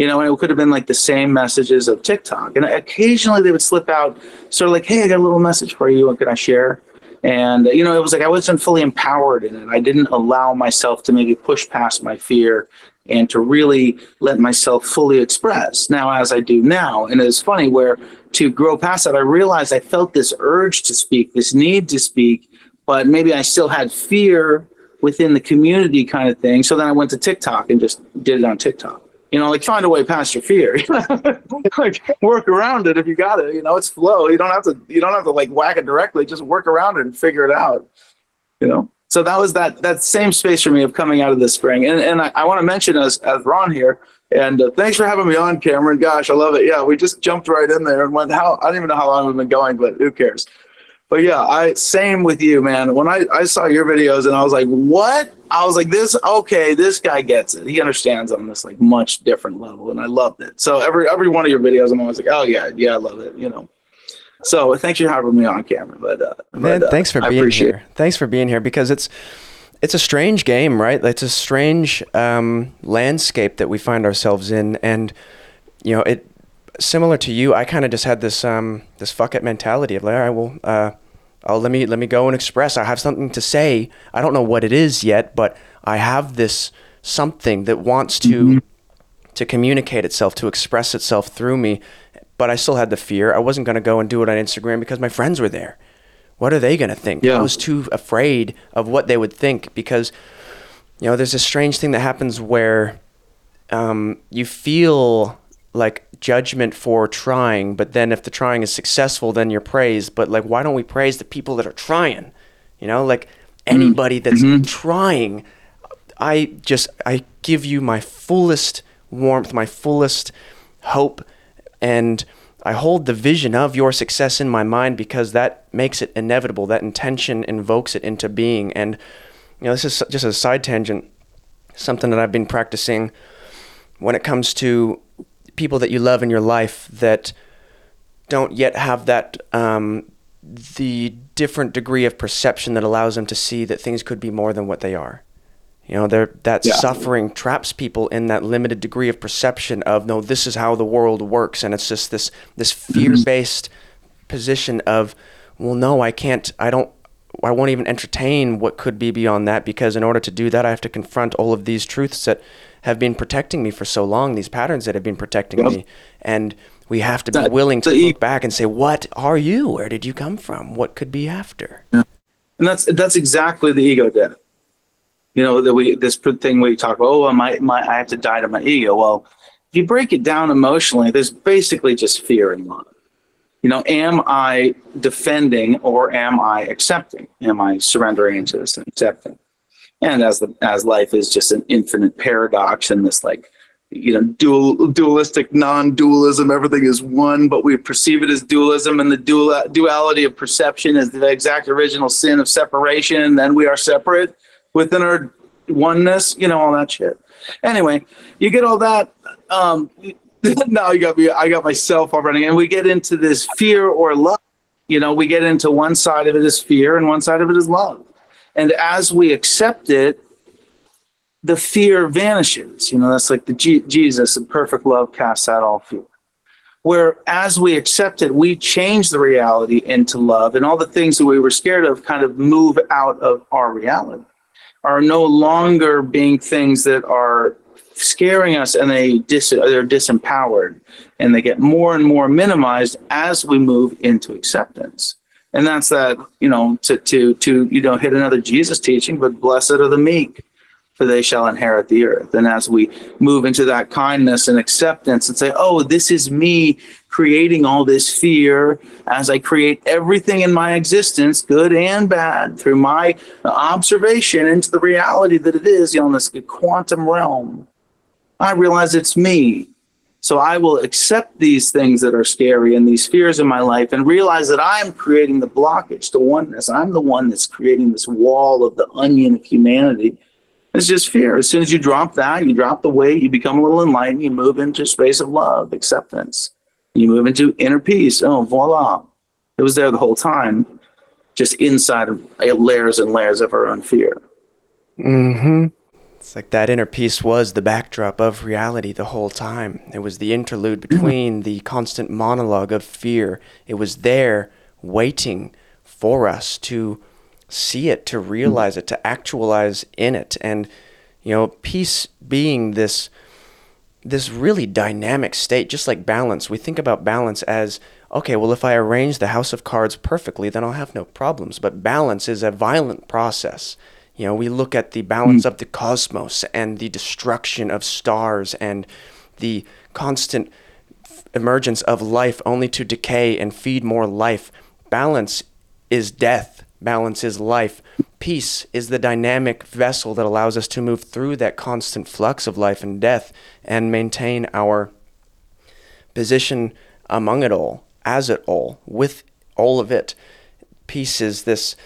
you 0.00 0.06
know, 0.06 0.18
and 0.18 0.32
it 0.32 0.38
could 0.38 0.48
have 0.48 0.56
been 0.56 0.70
like 0.70 0.86
the 0.86 0.94
same 0.94 1.30
messages 1.30 1.86
of 1.86 2.02
TikTok. 2.02 2.56
And 2.56 2.64
occasionally 2.64 3.42
they 3.42 3.52
would 3.52 3.60
slip 3.60 3.90
out 3.90 4.18
sort 4.48 4.68
of 4.68 4.72
like, 4.72 4.86
hey, 4.86 5.02
I 5.02 5.08
got 5.08 5.18
a 5.18 5.22
little 5.22 5.38
message 5.38 5.74
for 5.74 5.90
you. 5.90 6.06
What 6.06 6.16
can 6.16 6.26
I 6.26 6.32
share? 6.32 6.80
And, 7.22 7.66
you 7.66 7.84
know, 7.84 7.94
it 7.94 8.00
was 8.00 8.14
like 8.14 8.22
I 8.22 8.28
wasn't 8.28 8.62
fully 8.62 8.80
empowered 8.80 9.44
in 9.44 9.54
it. 9.54 9.68
I 9.68 9.78
didn't 9.78 10.06
allow 10.06 10.54
myself 10.54 11.02
to 11.02 11.12
maybe 11.12 11.34
push 11.34 11.68
past 11.68 12.02
my 12.02 12.16
fear 12.16 12.68
and 13.08 13.28
to 13.30 13.40
really 13.40 13.98
let 14.20 14.38
myself 14.38 14.84
fully 14.84 15.18
express 15.18 15.90
now 15.90 16.10
as 16.12 16.32
I 16.32 16.40
do 16.40 16.62
now. 16.62 17.06
And 17.06 17.20
it's 17.20 17.42
funny 17.42 17.68
where 17.68 17.98
to 18.32 18.50
grow 18.50 18.76
past 18.76 19.04
that, 19.04 19.16
I 19.16 19.20
realized 19.20 19.72
I 19.72 19.80
felt 19.80 20.14
this 20.14 20.32
urge 20.38 20.82
to 20.84 20.94
speak, 20.94 21.32
this 21.32 21.54
need 21.54 21.88
to 21.88 21.98
speak, 21.98 22.48
but 22.86 23.06
maybe 23.06 23.34
I 23.34 23.42
still 23.42 23.68
had 23.68 23.90
fear 23.90 24.66
within 25.02 25.34
the 25.34 25.40
community 25.40 26.04
kind 26.04 26.28
of 26.28 26.38
thing. 26.38 26.62
So 26.62 26.76
then 26.76 26.86
I 26.86 26.92
went 26.92 27.10
to 27.10 27.18
TikTok 27.18 27.70
and 27.70 27.80
just 27.80 28.00
did 28.22 28.38
it 28.40 28.44
on 28.44 28.58
TikTok 28.58 29.02
you 29.30 29.38
know, 29.38 29.50
like 29.50 29.62
find 29.62 29.84
a 29.84 29.88
way 29.88 30.02
past 30.02 30.34
your 30.34 30.42
fear. 30.42 30.78
like 31.78 32.02
work 32.20 32.48
around 32.48 32.86
it 32.86 32.98
if 32.98 33.06
you 33.06 33.14
got 33.14 33.38
it. 33.38 33.54
You 33.54 33.62
know, 33.62 33.76
it's 33.76 33.88
flow. 33.88 34.28
You 34.28 34.36
don't 34.36 34.50
have 34.50 34.64
to. 34.64 34.80
You 34.88 35.00
don't 35.00 35.12
have 35.12 35.24
to 35.24 35.30
like 35.30 35.50
whack 35.50 35.76
it 35.76 35.86
directly. 35.86 36.26
Just 36.26 36.42
work 36.42 36.66
around 36.66 36.98
it 36.98 37.02
and 37.02 37.16
figure 37.16 37.44
it 37.44 37.54
out. 37.54 37.88
You 38.60 38.68
know. 38.68 38.90
So 39.10 39.24
that 39.24 39.38
was 39.38 39.52
that 39.54 39.82
that 39.82 40.02
same 40.02 40.32
space 40.32 40.62
for 40.62 40.70
me 40.70 40.82
of 40.82 40.92
coming 40.92 41.20
out 41.20 41.32
of 41.32 41.40
the 41.40 41.48
spring. 41.48 41.86
And 41.86 42.00
and 42.00 42.22
I, 42.22 42.32
I 42.34 42.44
want 42.44 42.60
to 42.60 42.66
mention 42.66 42.96
as 42.96 43.18
as 43.18 43.44
Ron 43.44 43.72
here. 43.72 44.00
And 44.32 44.62
uh, 44.62 44.70
thanks 44.76 44.96
for 44.96 45.06
having 45.06 45.26
me 45.26 45.34
on, 45.34 45.58
Cameron. 45.58 45.98
Gosh, 45.98 46.30
I 46.30 46.34
love 46.34 46.54
it. 46.54 46.64
Yeah, 46.64 46.84
we 46.84 46.96
just 46.96 47.20
jumped 47.20 47.48
right 47.48 47.68
in 47.68 47.82
there 47.82 48.04
and 48.04 48.12
went. 48.12 48.30
How 48.30 48.58
I 48.62 48.66
don't 48.66 48.76
even 48.76 48.88
know 48.88 48.96
how 48.96 49.08
long 49.08 49.26
we've 49.26 49.36
been 49.36 49.48
going, 49.48 49.76
but 49.76 49.94
who 49.94 50.12
cares? 50.12 50.46
But 51.08 51.24
yeah, 51.24 51.40
I 51.40 51.74
same 51.74 52.22
with 52.22 52.40
you, 52.40 52.62
man. 52.62 52.94
When 52.94 53.08
I, 53.08 53.26
I 53.32 53.42
saw 53.42 53.66
your 53.66 53.84
videos 53.84 54.26
and 54.26 54.36
I 54.36 54.44
was 54.44 54.52
like, 54.52 54.68
what? 54.68 55.34
I 55.50 55.66
was 55.66 55.74
like, 55.74 55.90
this 55.90 56.16
okay, 56.24 56.74
this 56.74 57.00
guy 57.00 57.20
gets 57.20 57.54
it. 57.54 57.66
He 57.66 57.80
understands 57.80 58.30
on 58.30 58.46
this 58.46 58.64
like 58.64 58.80
much 58.80 59.18
different 59.18 59.60
level. 59.60 59.90
And 59.90 60.00
I 60.00 60.06
loved 60.06 60.40
it. 60.40 60.60
So 60.60 60.78
every 60.78 61.08
every 61.10 61.26
one 61.26 61.44
of 61.44 61.50
your 61.50 61.58
videos, 61.58 61.90
I'm 61.90 62.00
always 62.00 62.18
like, 62.18 62.28
oh 62.30 62.44
yeah, 62.44 62.70
yeah, 62.76 62.92
I 62.92 62.96
love 62.98 63.18
it, 63.18 63.34
you 63.36 63.48
know. 63.48 63.68
So 64.42 64.74
thanks 64.76 65.00
for 65.00 65.08
having 65.08 65.36
me 65.36 65.44
on 65.44 65.64
Cameron. 65.64 65.98
But, 66.00 66.22
uh, 66.22 66.34
man, 66.52 66.80
but, 66.80 66.82
uh, 66.84 66.90
thanks 66.90 67.10
for 67.12 67.22
I 67.22 67.28
being 67.28 67.40
appreciate 67.40 67.66
here. 67.66 67.82
Thanks 67.94 68.16
for 68.16 68.26
being 68.26 68.48
here 68.48 68.60
because 68.60 68.90
it's 68.90 69.08
it's 69.82 69.94
a 69.94 69.98
strange 69.98 70.44
game, 70.44 70.80
right? 70.80 71.02
It's 71.04 71.22
a 71.22 71.28
strange 71.28 72.02
um, 72.12 72.74
landscape 72.82 73.56
that 73.56 73.68
we 73.68 73.78
find 73.78 74.04
ourselves 74.04 74.50
in, 74.50 74.76
and 74.76 75.12
you 75.82 75.96
know, 75.96 76.02
it 76.02 76.26
similar 76.78 77.16
to 77.18 77.32
you. 77.32 77.54
I 77.54 77.64
kind 77.64 77.84
of 77.84 77.90
just 77.90 78.04
had 78.04 78.20
this 78.20 78.44
um, 78.44 78.82
this 78.98 79.12
fuck 79.12 79.34
it 79.34 79.42
mentality 79.42 79.96
of 79.96 80.02
like, 80.02 80.14
all 80.14 80.20
right, 80.20 80.30
well, 80.30 80.58
uh, 80.64 80.90
I'll 81.44 81.60
let 81.60 81.70
me 81.70 81.86
let 81.86 81.98
me 81.98 82.06
go 82.06 82.28
and 82.28 82.34
express. 82.34 82.76
I 82.76 82.84
have 82.84 83.00
something 83.00 83.30
to 83.30 83.40
say. 83.40 83.90
I 84.12 84.20
don't 84.20 84.34
know 84.34 84.42
what 84.42 84.64
it 84.64 84.72
is 84.72 85.02
yet, 85.02 85.34
but 85.34 85.56
I 85.84 85.96
have 85.96 86.36
this 86.36 86.72
something 87.02 87.64
that 87.64 87.78
wants 87.78 88.18
to 88.20 88.60
to 89.34 89.46
communicate 89.46 90.04
itself, 90.04 90.34
to 90.36 90.48
express 90.48 90.94
itself 90.94 91.28
through 91.28 91.56
me. 91.56 91.80
But 92.40 92.48
I 92.48 92.56
still 92.56 92.76
had 92.76 92.88
the 92.88 92.96
fear. 92.96 93.34
I 93.34 93.38
wasn't 93.38 93.66
going 93.66 93.74
to 93.74 93.82
go 93.82 94.00
and 94.00 94.08
do 94.08 94.22
it 94.22 94.30
on 94.30 94.36
Instagram 94.38 94.80
because 94.80 94.98
my 94.98 95.10
friends 95.10 95.42
were 95.42 95.50
there. 95.50 95.76
What 96.38 96.54
are 96.54 96.58
they 96.58 96.78
going 96.78 96.88
to 96.88 96.94
think? 96.96 97.22
Yeah. 97.22 97.36
I 97.36 97.42
was 97.42 97.54
too 97.54 97.86
afraid 97.92 98.54
of 98.72 98.88
what 98.88 99.08
they 99.08 99.18
would 99.18 99.30
think 99.30 99.74
because, 99.74 100.10
you 101.00 101.10
know, 101.10 101.16
there's 101.16 101.32
this 101.32 101.44
strange 101.44 101.76
thing 101.76 101.90
that 101.90 102.00
happens 102.00 102.40
where 102.40 102.98
um, 103.68 104.20
you 104.30 104.46
feel 104.46 105.38
like 105.74 106.06
judgment 106.20 106.74
for 106.74 107.06
trying, 107.06 107.76
but 107.76 107.92
then 107.92 108.10
if 108.10 108.22
the 108.22 108.30
trying 108.30 108.62
is 108.62 108.72
successful, 108.72 109.32
then 109.32 109.50
you're 109.50 109.60
praised. 109.60 110.14
But 110.14 110.30
like, 110.30 110.44
why 110.44 110.62
don't 110.62 110.74
we 110.74 110.82
praise 110.82 111.18
the 111.18 111.26
people 111.26 111.56
that 111.56 111.66
are 111.66 111.72
trying? 111.72 112.32
You 112.78 112.86
know, 112.86 113.04
like 113.04 113.28
anybody 113.66 114.18
that's 114.18 114.42
trying, 114.66 115.44
I 116.16 116.52
just 116.62 116.88
I 117.04 117.24
give 117.42 117.66
you 117.66 117.82
my 117.82 118.00
fullest 118.00 118.82
warmth, 119.10 119.52
my 119.52 119.66
fullest 119.66 120.32
hope, 120.80 121.22
and 121.80 122.24
I 122.62 122.72
hold 122.72 123.06
the 123.06 123.14
vision 123.14 123.54
of 123.54 123.74
your 123.74 123.92
success 123.92 124.40
in 124.40 124.48
my 124.48 124.62
mind 124.62 124.96
because 124.96 125.32
that 125.32 125.66
makes 125.72 126.02
it 126.02 126.12
inevitable. 126.14 126.66
That 126.66 126.82
intention 126.82 127.44
invokes 127.44 127.94
it 127.94 128.02
into 128.02 128.28
being. 128.28 128.72
And 128.74 128.98
you 129.60 129.66
know, 129.66 129.72
this 129.72 129.84
is 129.84 130.02
just 130.10 130.24
a 130.24 130.32
side 130.32 130.62
tangent, 130.62 131.10
something 131.74 132.10
that 132.10 132.18
I've 132.18 132.32
been 132.32 132.46
practicing 132.46 133.12
when 133.98 134.14
it 134.14 134.24
comes 134.24 134.52
to 134.54 135.00
people 135.56 135.78
that 135.78 135.90
you 135.90 135.98
love 135.98 136.22
in 136.22 136.30
your 136.30 136.40
life 136.40 136.88
that 136.88 137.32
don't 138.28 138.52
yet 138.52 138.76
have 138.76 139.06
that 139.06 139.36
um, 139.52 140.10
the 140.42 141.14
different 141.34 141.72
degree 141.72 142.04
of 142.04 142.16
perception 142.16 142.74
that 142.74 142.84
allows 142.84 143.14
them 143.14 143.26
to 143.26 143.34
see 143.34 143.64
that 143.64 143.80
things 143.80 144.02
could 144.02 144.20
be 144.20 144.30
more 144.30 144.52
than 144.52 144.66
what 144.66 144.80
they 144.80 144.94
are. 144.94 145.22
You 145.90 145.96
know, 145.96 146.06
that 146.06 146.64
Yeah. 146.64 146.74
suffering 146.74 147.30
traps 147.32 147.72
people 147.72 148.06
in 148.08 148.28
that 148.28 148.44
limited 148.44 148.78
degree 148.78 149.08
of 149.08 149.18
perception 149.18 149.82
of 149.82 150.06
no, 150.06 150.20
this 150.20 150.46
is 150.46 150.54
how 150.54 150.76
the 150.76 150.84
world 150.84 151.20
works, 151.20 151.64
and 151.64 151.74
it's 151.74 151.88
just 151.88 152.12
this 152.12 152.30
this 152.56 152.72
mm-hmm. 152.72 152.92
fear 152.92 153.16
based 153.24 153.68
position 154.28 154.80
of, 154.86 155.16
well, 155.58 155.74
no, 155.74 156.00
I 156.00 156.12
can't, 156.12 156.52
I 156.60 156.70
don't, 156.70 156.88
I 157.42 157.50
won't 157.50 157.70
even 157.70 157.88
entertain 157.88 158.60
what 158.60 158.78
could 158.78 159.00
be 159.00 159.10
beyond 159.10 159.48
that 159.48 159.64
because 159.64 159.96
in 159.96 160.04
order 160.04 160.20
to 160.20 160.30
do 160.30 160.48
that, 160.50 160.64
I 160.64 160.70
have 160.70 160.80
to 160.82 160.88
confront 160.88 161.34
all 161.34 161.52
of 161.52 161.64
these 161.64 161.84
truths 161.84 162.24
that 162.24 162.40
have 162.82 163.00
been 163.00 163.16
protecting 163.16 163.60
me 163.64 163.72
for 163.72 163.84
so 163.84 164.04
long, 164.04 164.36
these 164.36 164.48
patterns 164.48 164.84
that 164.84 164.94
have 164.94 165.02
been 165.02 165.16
protecting 165.16 165.58
Yep. 165.58 165.72
me, 165.72 165.86
and 166.22 166.54
we 166.88 167.00
have 167.00 167.24
to 167.24 167.32
be 167.32 167.48
willing 167.48 167.80
to 167.80 167.90
look 167.90 168.20
back 168.20 168.44
and 168.44 168.52
say, 168.52 168.64
what 168.64 169.06
are 169.14 169.36
you? 169.36 169.68
Where 169.68 169.88
did 169.88 170.04
you 170.04 170.14
come 170.14 170.36
from? 170.36 170.76
What 170.76 170.94
could 170.94 171.10
be 171.10 171.28
after? 171.28 171.84
And 171.92 172.04
that's 172.68 172.84
that's 172.84 173.16
exactly 173.16 173.72
the 173.72 173.82
ego 173.82 174.08
death. 174.10 174.36
You 175.34 175.44
know 175.44 175.60
that 175.60 175.74
we 175.74 175.94
this 175.94 176.16
thing 176.16 176.60
we 176.60 176.76
talk 176.76 176.96
about 176.96 177.08
oh 177.08 177.32
my 177.32 177.58
my 177.60 177.86
I 177.86 177.98
have 177.98 178.08
to 178.08 178.16
die 178.16 178.40
to 178.40 178.48
my 178.48 178.62
ego. 178.62 178.96
Well, 178.96 179.26
if 179.70 179.76
you 179.76 179.86
break 179.86 180.12
it 180.12 180.22
down 180.22 180.50
emotionally, 180.50 181.10
there's 181.10 181.30
basically 181.30 181.94
just 181.94 182.22
fear 182.22 182.52
and 182.52 182.66
love. 182.66 182.86
You 183.62 183.70
know, 183.70 183.84
am 183.86 184.22
I 184.26 184.74
defending 184.98 185.78
or 185.80 186.12
am 186.12 186.40
I 186.40 186.62
accepting? 186.62 187.28
Am 187.42 187.60
I 187.60 187.78
surrendering 187.78 188.38
into 188.38 188.58
this 188.58 188.76
and 188.76 188.88
accepting? 188.88 189.38
And 190.00 190.22
as 190.22 190.40
the 190.40 190.54
as 190.62 190.84
life 190.84 191.14
is 191.14 191.28
just 191.28 191.52
an 191.52 191.64
infinite 191.68 192.16
paradox 192.16 192.90
and 192.90 193.06
this 193.06 193.22
like 193.22 193.50
you 193.90 194.12
know 194.12 194.22
dual 194.22 194.86
dualistic 194.86 195.52
non-dualism 195.52 196.48
everything 196.50 196.84
is 196.84 197.02
one 197.02 197.48
but 197.48 197.64
we 197.64 197.76
perceive 197.76 198.22
it 198.22 198.30
as 198.30 198.40
dualism 198.40 199.00
and 199.00 199.10
the 199.10 199.16
dual 199.16 199.62
duality 199.72 200.22
of 200.22 200.36
perception 200.36 200.96
is 200.96 201.10
the 201.10 201.26
exact 201.26 201.68
original 201.68 202.08
sin 202.08 202.38
of 202.38 202.48
separation 202.48 203.22
and 203.22 203.36
then 203.36 203.52
we 203.52 203.66
are 203.66 203.76
separate 203.76 204.36
within 204.72 205.02
our 205.02 205.32
oneness 205.68 206.36
you 206.38 206.48
know 206.48 206.60
all 206.60 206.72
that 206.72 206.90
shit 206.90 207.18
anyway 207.62 208.04
you 208.38 208.50
get 208.50 208.64
all 208.64 208.78
that 208.78 209.12
um 209.50 209.90
now 210.66 210.90
you 210.90 211.00
got 211.00 211.16
me 211.16 211.30
i 211.30 211.48
got 211.48 211.62
myself 211.62 212.12
already 212.12 212.44
and 212.44 212.56
we 212.56 212.66
get 212.66 212.86
into 212.86 213.16
this 213.16 213.46
fear 213.56 213.88
or 213.88 214.14
love 214.14 214.40
you 214.88 214.98
know 214.98 215.12
we 215.12 215.26
get 215.26 215.44
into 215.44 215.70
one 215.70 215.94
side 215.94 216.26
of 216.26 216.34
it 216.34 216.44
is 216.44 216.60
fear 216.60 216.96
and 216.96 217.06
one 217.06 217.20
side 217.20 217.40
of 217.40 217.50
it 217.50 217.56
is 217.56 217.68
love 217.68 218.04
and 218.56 218.72
as 218.72 219.12
we 219.12 219.32
accept 219.32 219.90
it 219.90 220.20
the 221.42 221.56
fear 221.56 222.08
vanishes. 222.08 222.92
You 222.92 222.98
know, 222.98 223.10
that's 223.10 223.30
like 223.30 223.46
the 223.46 223.52
G- 223.52 223.84
Jesus, 223.86 224.34
the 224.34 224.42
perfect 224.42 224.86
love 224.86 225.12
casts 225.12 225.48
out 225.48 225.62
all 225.62 225.80
fear. 225.80 226.02
Where 226.82 227.18
as 227.26 227.60
we 227.60 227.76
accept 227.76 228.22
it, 228.22 228.34
we 228.34 228.56
change 228.56 229.10
the 229.10 229.18
reality 229.18 229.82
into 229.84 230.18
love, 230.18 230.54
and 230.54 230.64
all 230.64 230.78
the 230.78 230.86
things 230.86 231.18
that 231.18 231.26
we 231.26 231.38
were 231.38 231.50
scared 231.50 231.84
of 231.84 232.04
kind 232.04 232.22
of 232.22 232.38
move 232.38 232.78
out 232.90 233.20
of 233.20 233.44
our 233.52 233.72
reality, 233.72 234.24
are 234.84 235.00
no 235.00 235.24
longer 235.24 236.02
being 236.02 236.38
things 236.38 236.84
that 236.84 237.04
are 237.04 237.56
scaring 237.94 238.56
us 238.56 238.74
and 238.74 238.90
they 238.90 239.18
dis- 239.18 239.50
they're 239.50 239.86
disempowered 239.86 240.80
and 241.18 241.34
they 241.34 241.42
get 241.42 241.58
more 241.58 241.94
and 241.94 242.04
more 242.04 242.28
minimized 242.28 242.96
as 243.10 243.44
we 243.44 243.58
move 243.58 243.96
into 244.00 244.32
acceptance. 244.32 245.16
And 245.52 245.66
that's 245.66 245.88
that 245.90 246.16
you 246.40 246.48
know 246.48 246.78
to 246.82 246.96
to 246.96 247.34
to 247.34 247.68
you 247.70 247.80
know 247.80 247.96
hit 247.96 248.12
another 248.12 248.40
jesus 248.40 248.78
teaching 248.78 249.18
but 249.18 249.40
blessed 249.40 249.72
are 249.72 249.88
the 249.88 249.98
meek 249.98 250.44
for 251.00 251.06
they 251.06 251.22
shall 251.22 251.46
inherit 251.46 251.88
the 251.88 252.04
earth. 252.04 252.34
And 252.34 252.46
as 252.46 252.68
we 252.68 252.90
move 253.20 253.46
into 253.46 253.64
that 253.64 253.88
kindness 253.88 254.48
and 254.48 254.58
acceptance 254.58 255.30
and 255.30 255.38
say, 255.38 255.50
oh, 255.56 255.82
this 255.82 256.10
is 256.10 256.30
me 256.30 256.76
creating 257.08 257.64
all 257.64 257.86
this 257.86 258.14
fear 258.14 258.78
as 259.06 259.30
I 259.30 259.38
create 259.38 259.82
everything 259.86 260.42
in 260.42 260.52
my 260.52 260.74
existence, 260.74 261.40
good 261.40 261.72
and 261.72 262.06
bad, 262.06 262.60
through 262.60 262.76
my 262.76 263.14
observation 263.46 264.46
into 264.46 264.70
the 264.70 264.78
reality 264.78 265.38
that 265.38 265.54
it 265.54 265.66
is, 265.66 265.94
you 265.94 266.02
know, 266.02 266.08
in 266.08 266.12
this 266.12 266.30
quantum 266.46 267.08
realm, 267.08 267.66
I 268.38 268.52
realize 268.52 268.94
it's 268.94 269.16
me. 269.16 269.70
So 270.20 270.36
I 270.36 270.58
will 270.58 270.80
accept 270.80 271.38
these 271.38 271.70
things 271.70 272.02
that 272.02 272.14
are 272.14 272.24
scary 272.24 272.74
and 272.76 272.86
these 272.86 273.06
fears 273.06 273.40
in 273.40 273.46
my 273.46 273.60
life 273.60 273.94
and 273.94 274.06
realize 274.06 274.48
that 274.48 274.60
I'm 274.62 274.92
creating 274.92 275.40
the 275.40 275.48
blockage 275.48 276.12
to 276.12 276.18
oneness. 276.18 276.68
I'm 276.68 276.92
the 276.92 277.00
one 277.00 277.30
that's 277.30 277.46
creating 277.46 277.90
this 277.90 278.06
wall 278.06 278.66
of 278.66 278.76
the 278.76 278.86
onion 278.90 279.36
of 279.36 279.44
humanity. 279.46 280.18
It's 280.72 280.86
just 280.86 281.08
fear. 281.08 281.36
As 281.36 281.48
soon 281.48 281.62
as 281.62 281.72
you 281.72 281.78
drop 281.78 282.14
that, 282.14 282.46
you 282.46 282.54
drop 282.54 282.82
the 282.82 282.88
weight, 282.88 283.22
you 283.22 283.28
become 283.28 283.58
a 283.58 283.62
little 283.62 283.82
enlightened, 283.82 284.22
you 284.22 284.30
move 284.30 284.58
into 284.58 284.82
a 284.82 284.86
space 284.86 285.20
of 285.20 285.28
love, 285.28 285.72
acceptance. 285.72 286.50
You 286.94 287.08
move 287.08 287.26
into 287.26 287.54
inner 287.58 287.80
peace. 287.80 288.22
Oh, 288.22 288.42
voila. 288.42 289.04
It 289.58 289.62
was 289.62 289.74
there 289.74 289.90
the 289.90 289.98
whole 289.98 290.16
time, 290.16 290.80
just 291.34 291.54
inside 291.54 292.08
of 292.08 292.22
layers 292.38 292.98
and 292.98 293.12
layers 293.12 293.40
of 293.40 293.52
our 293.52 293.66
own 293.66 293.82
fear. 293.82 294.20
Mm-hmm. 294.98 295.66
It's 296.16 296.36
like 296.36 296.50
that 296.50 296.68
inner 296.68 296.86
peace 296.86 297.22
was 297.22 297.54
the 297.54 297.62
backdrop 297.62 298.20
of 298.20 298.44
reality 298.44 298.92
the 298.92 299.06
whole 299.06 299.30
time. 299.30 299.80
It 299.92 300.00
was 300.00 300.18
the 300.18 300.34
interlude 300.34 300.80
between 300.80 301.42
the 301.42 301.60
constant 301.60 302.10
monologue 302.10 302.72
of 302.72 302.84
fear. 302.84 303.40
It 303.66 303.74
was 303.74 303.98
there 303.98 304.50
waiting 304.82 305.54
for 305.82 306.28
us 306.28 306.58
to 306.58 307.02
see 307.50 307.90
it, 307.90 308.06
to 308.06 308.18
mm-hmm. 308.18 308.30
realize 308.30 308.76
it, 308.76 308.86
to 308.88 309.06
actualize 309.06 309.84
in 309.96 310.14
it. 310.14 310.36
And, 310.40 310.68
you 311.22 311.34
know, 311.34 311.48
peace 311.48 312.06
being 312.26 312.72
this 312.72 313.10
this 314.02 314.30
really 314.30 314.66
dynamic 314.66 315.34
state, 315.34 315.68
just 315.68 315.86
like 315.86 316.06
balance. 316.06 316.48
We 316.48 316.56
think 316.56 316.78
about 316.78 317.04
balance 317.04 317.42
as 317.42 317.80
okay, 318.12 318.34
well, 318.34 318.52
if 318.52 318.64
I 318.64 318.74
arrange 318.74 319.18
the 319.18 319.28
house 319.28 319.52
of 319.52 319.62
cards 319.62 319.94
perfectly, 319.94 320.48
then 320.48 320.64
I'll 320.64 320.72
have 320.72 320.94
no 320.94 321.04
problems. 321.04 321.58
But 321.58 321.82
balance 321.82 322.28
is 322.28 322.42
a 322.42 322.50
violent 322.50 323.06
process. 323.08 323.76
You 324.16 324.26
know, 324.26 324.34
we 324.34 324.48
look 324.48 324.74
at 324.74 324.90
the 324.90 325.02
balance 325.02 325.44
mm. 325.44 325.46
of 325.46 325.58
the 325.58 325.64
cosmos 325.64 326.44
and 326.52 326.78
the 326.78 326.88
destruction 326.88 327.70
of 327.70 327.84
stars 327.84 328.54
and 328.54 328.86
the 329.36 329.64
constant 329.94 330.50
f- 331.04 331.24
emergence 331.34 331.82
of 331.82 332.02
life 332.02 332.42
only 332.44 332.68
to 332.68 332.84
decay 332.84 333.38
and 333.38 333.54
feed 333.54 333.84
more 333.84 334.06
life. 334.06 334.50
Balance 334.90 335.44
is 335.88 336.10
death. 336.10 336.59
Balance 336.82 337.24
is 337.24 337.40
life. 337.40 337.82
Peace 338.18 338.66
is 338.72 338.88
the 338.88 338.98
dynamic 338.98 339.64
vessel 339.64 340.14
that 340.14 340.26
allows 340.26 340.56
us 340.56 340.68
to 340.68 340.82
move 340.82 341.04
through 341.04 341.36
that 341.36 341.56
constant 341.56 342.08
flux 342.08 342.46
of 342.46 342.56
life 342.58 342.82
and 342.82 343.00
death 343.00 343.32
and 343.64 343.92
maintain 343.92 344.46
our 344.54 344.90
position 346.14 346.72
among 347.08 347.42
it 347.42 347.52
all, 347.52 347.84
as 348.04 348.30
it 348.30 348.42
all, 348.46 348.80
with 348.86 349.22
all 349.56 349.80
of 349.80 349.90
it. 349.90 350.14
Peace 350.86 351.20
is 351.20 351.42
this 351.44 351.76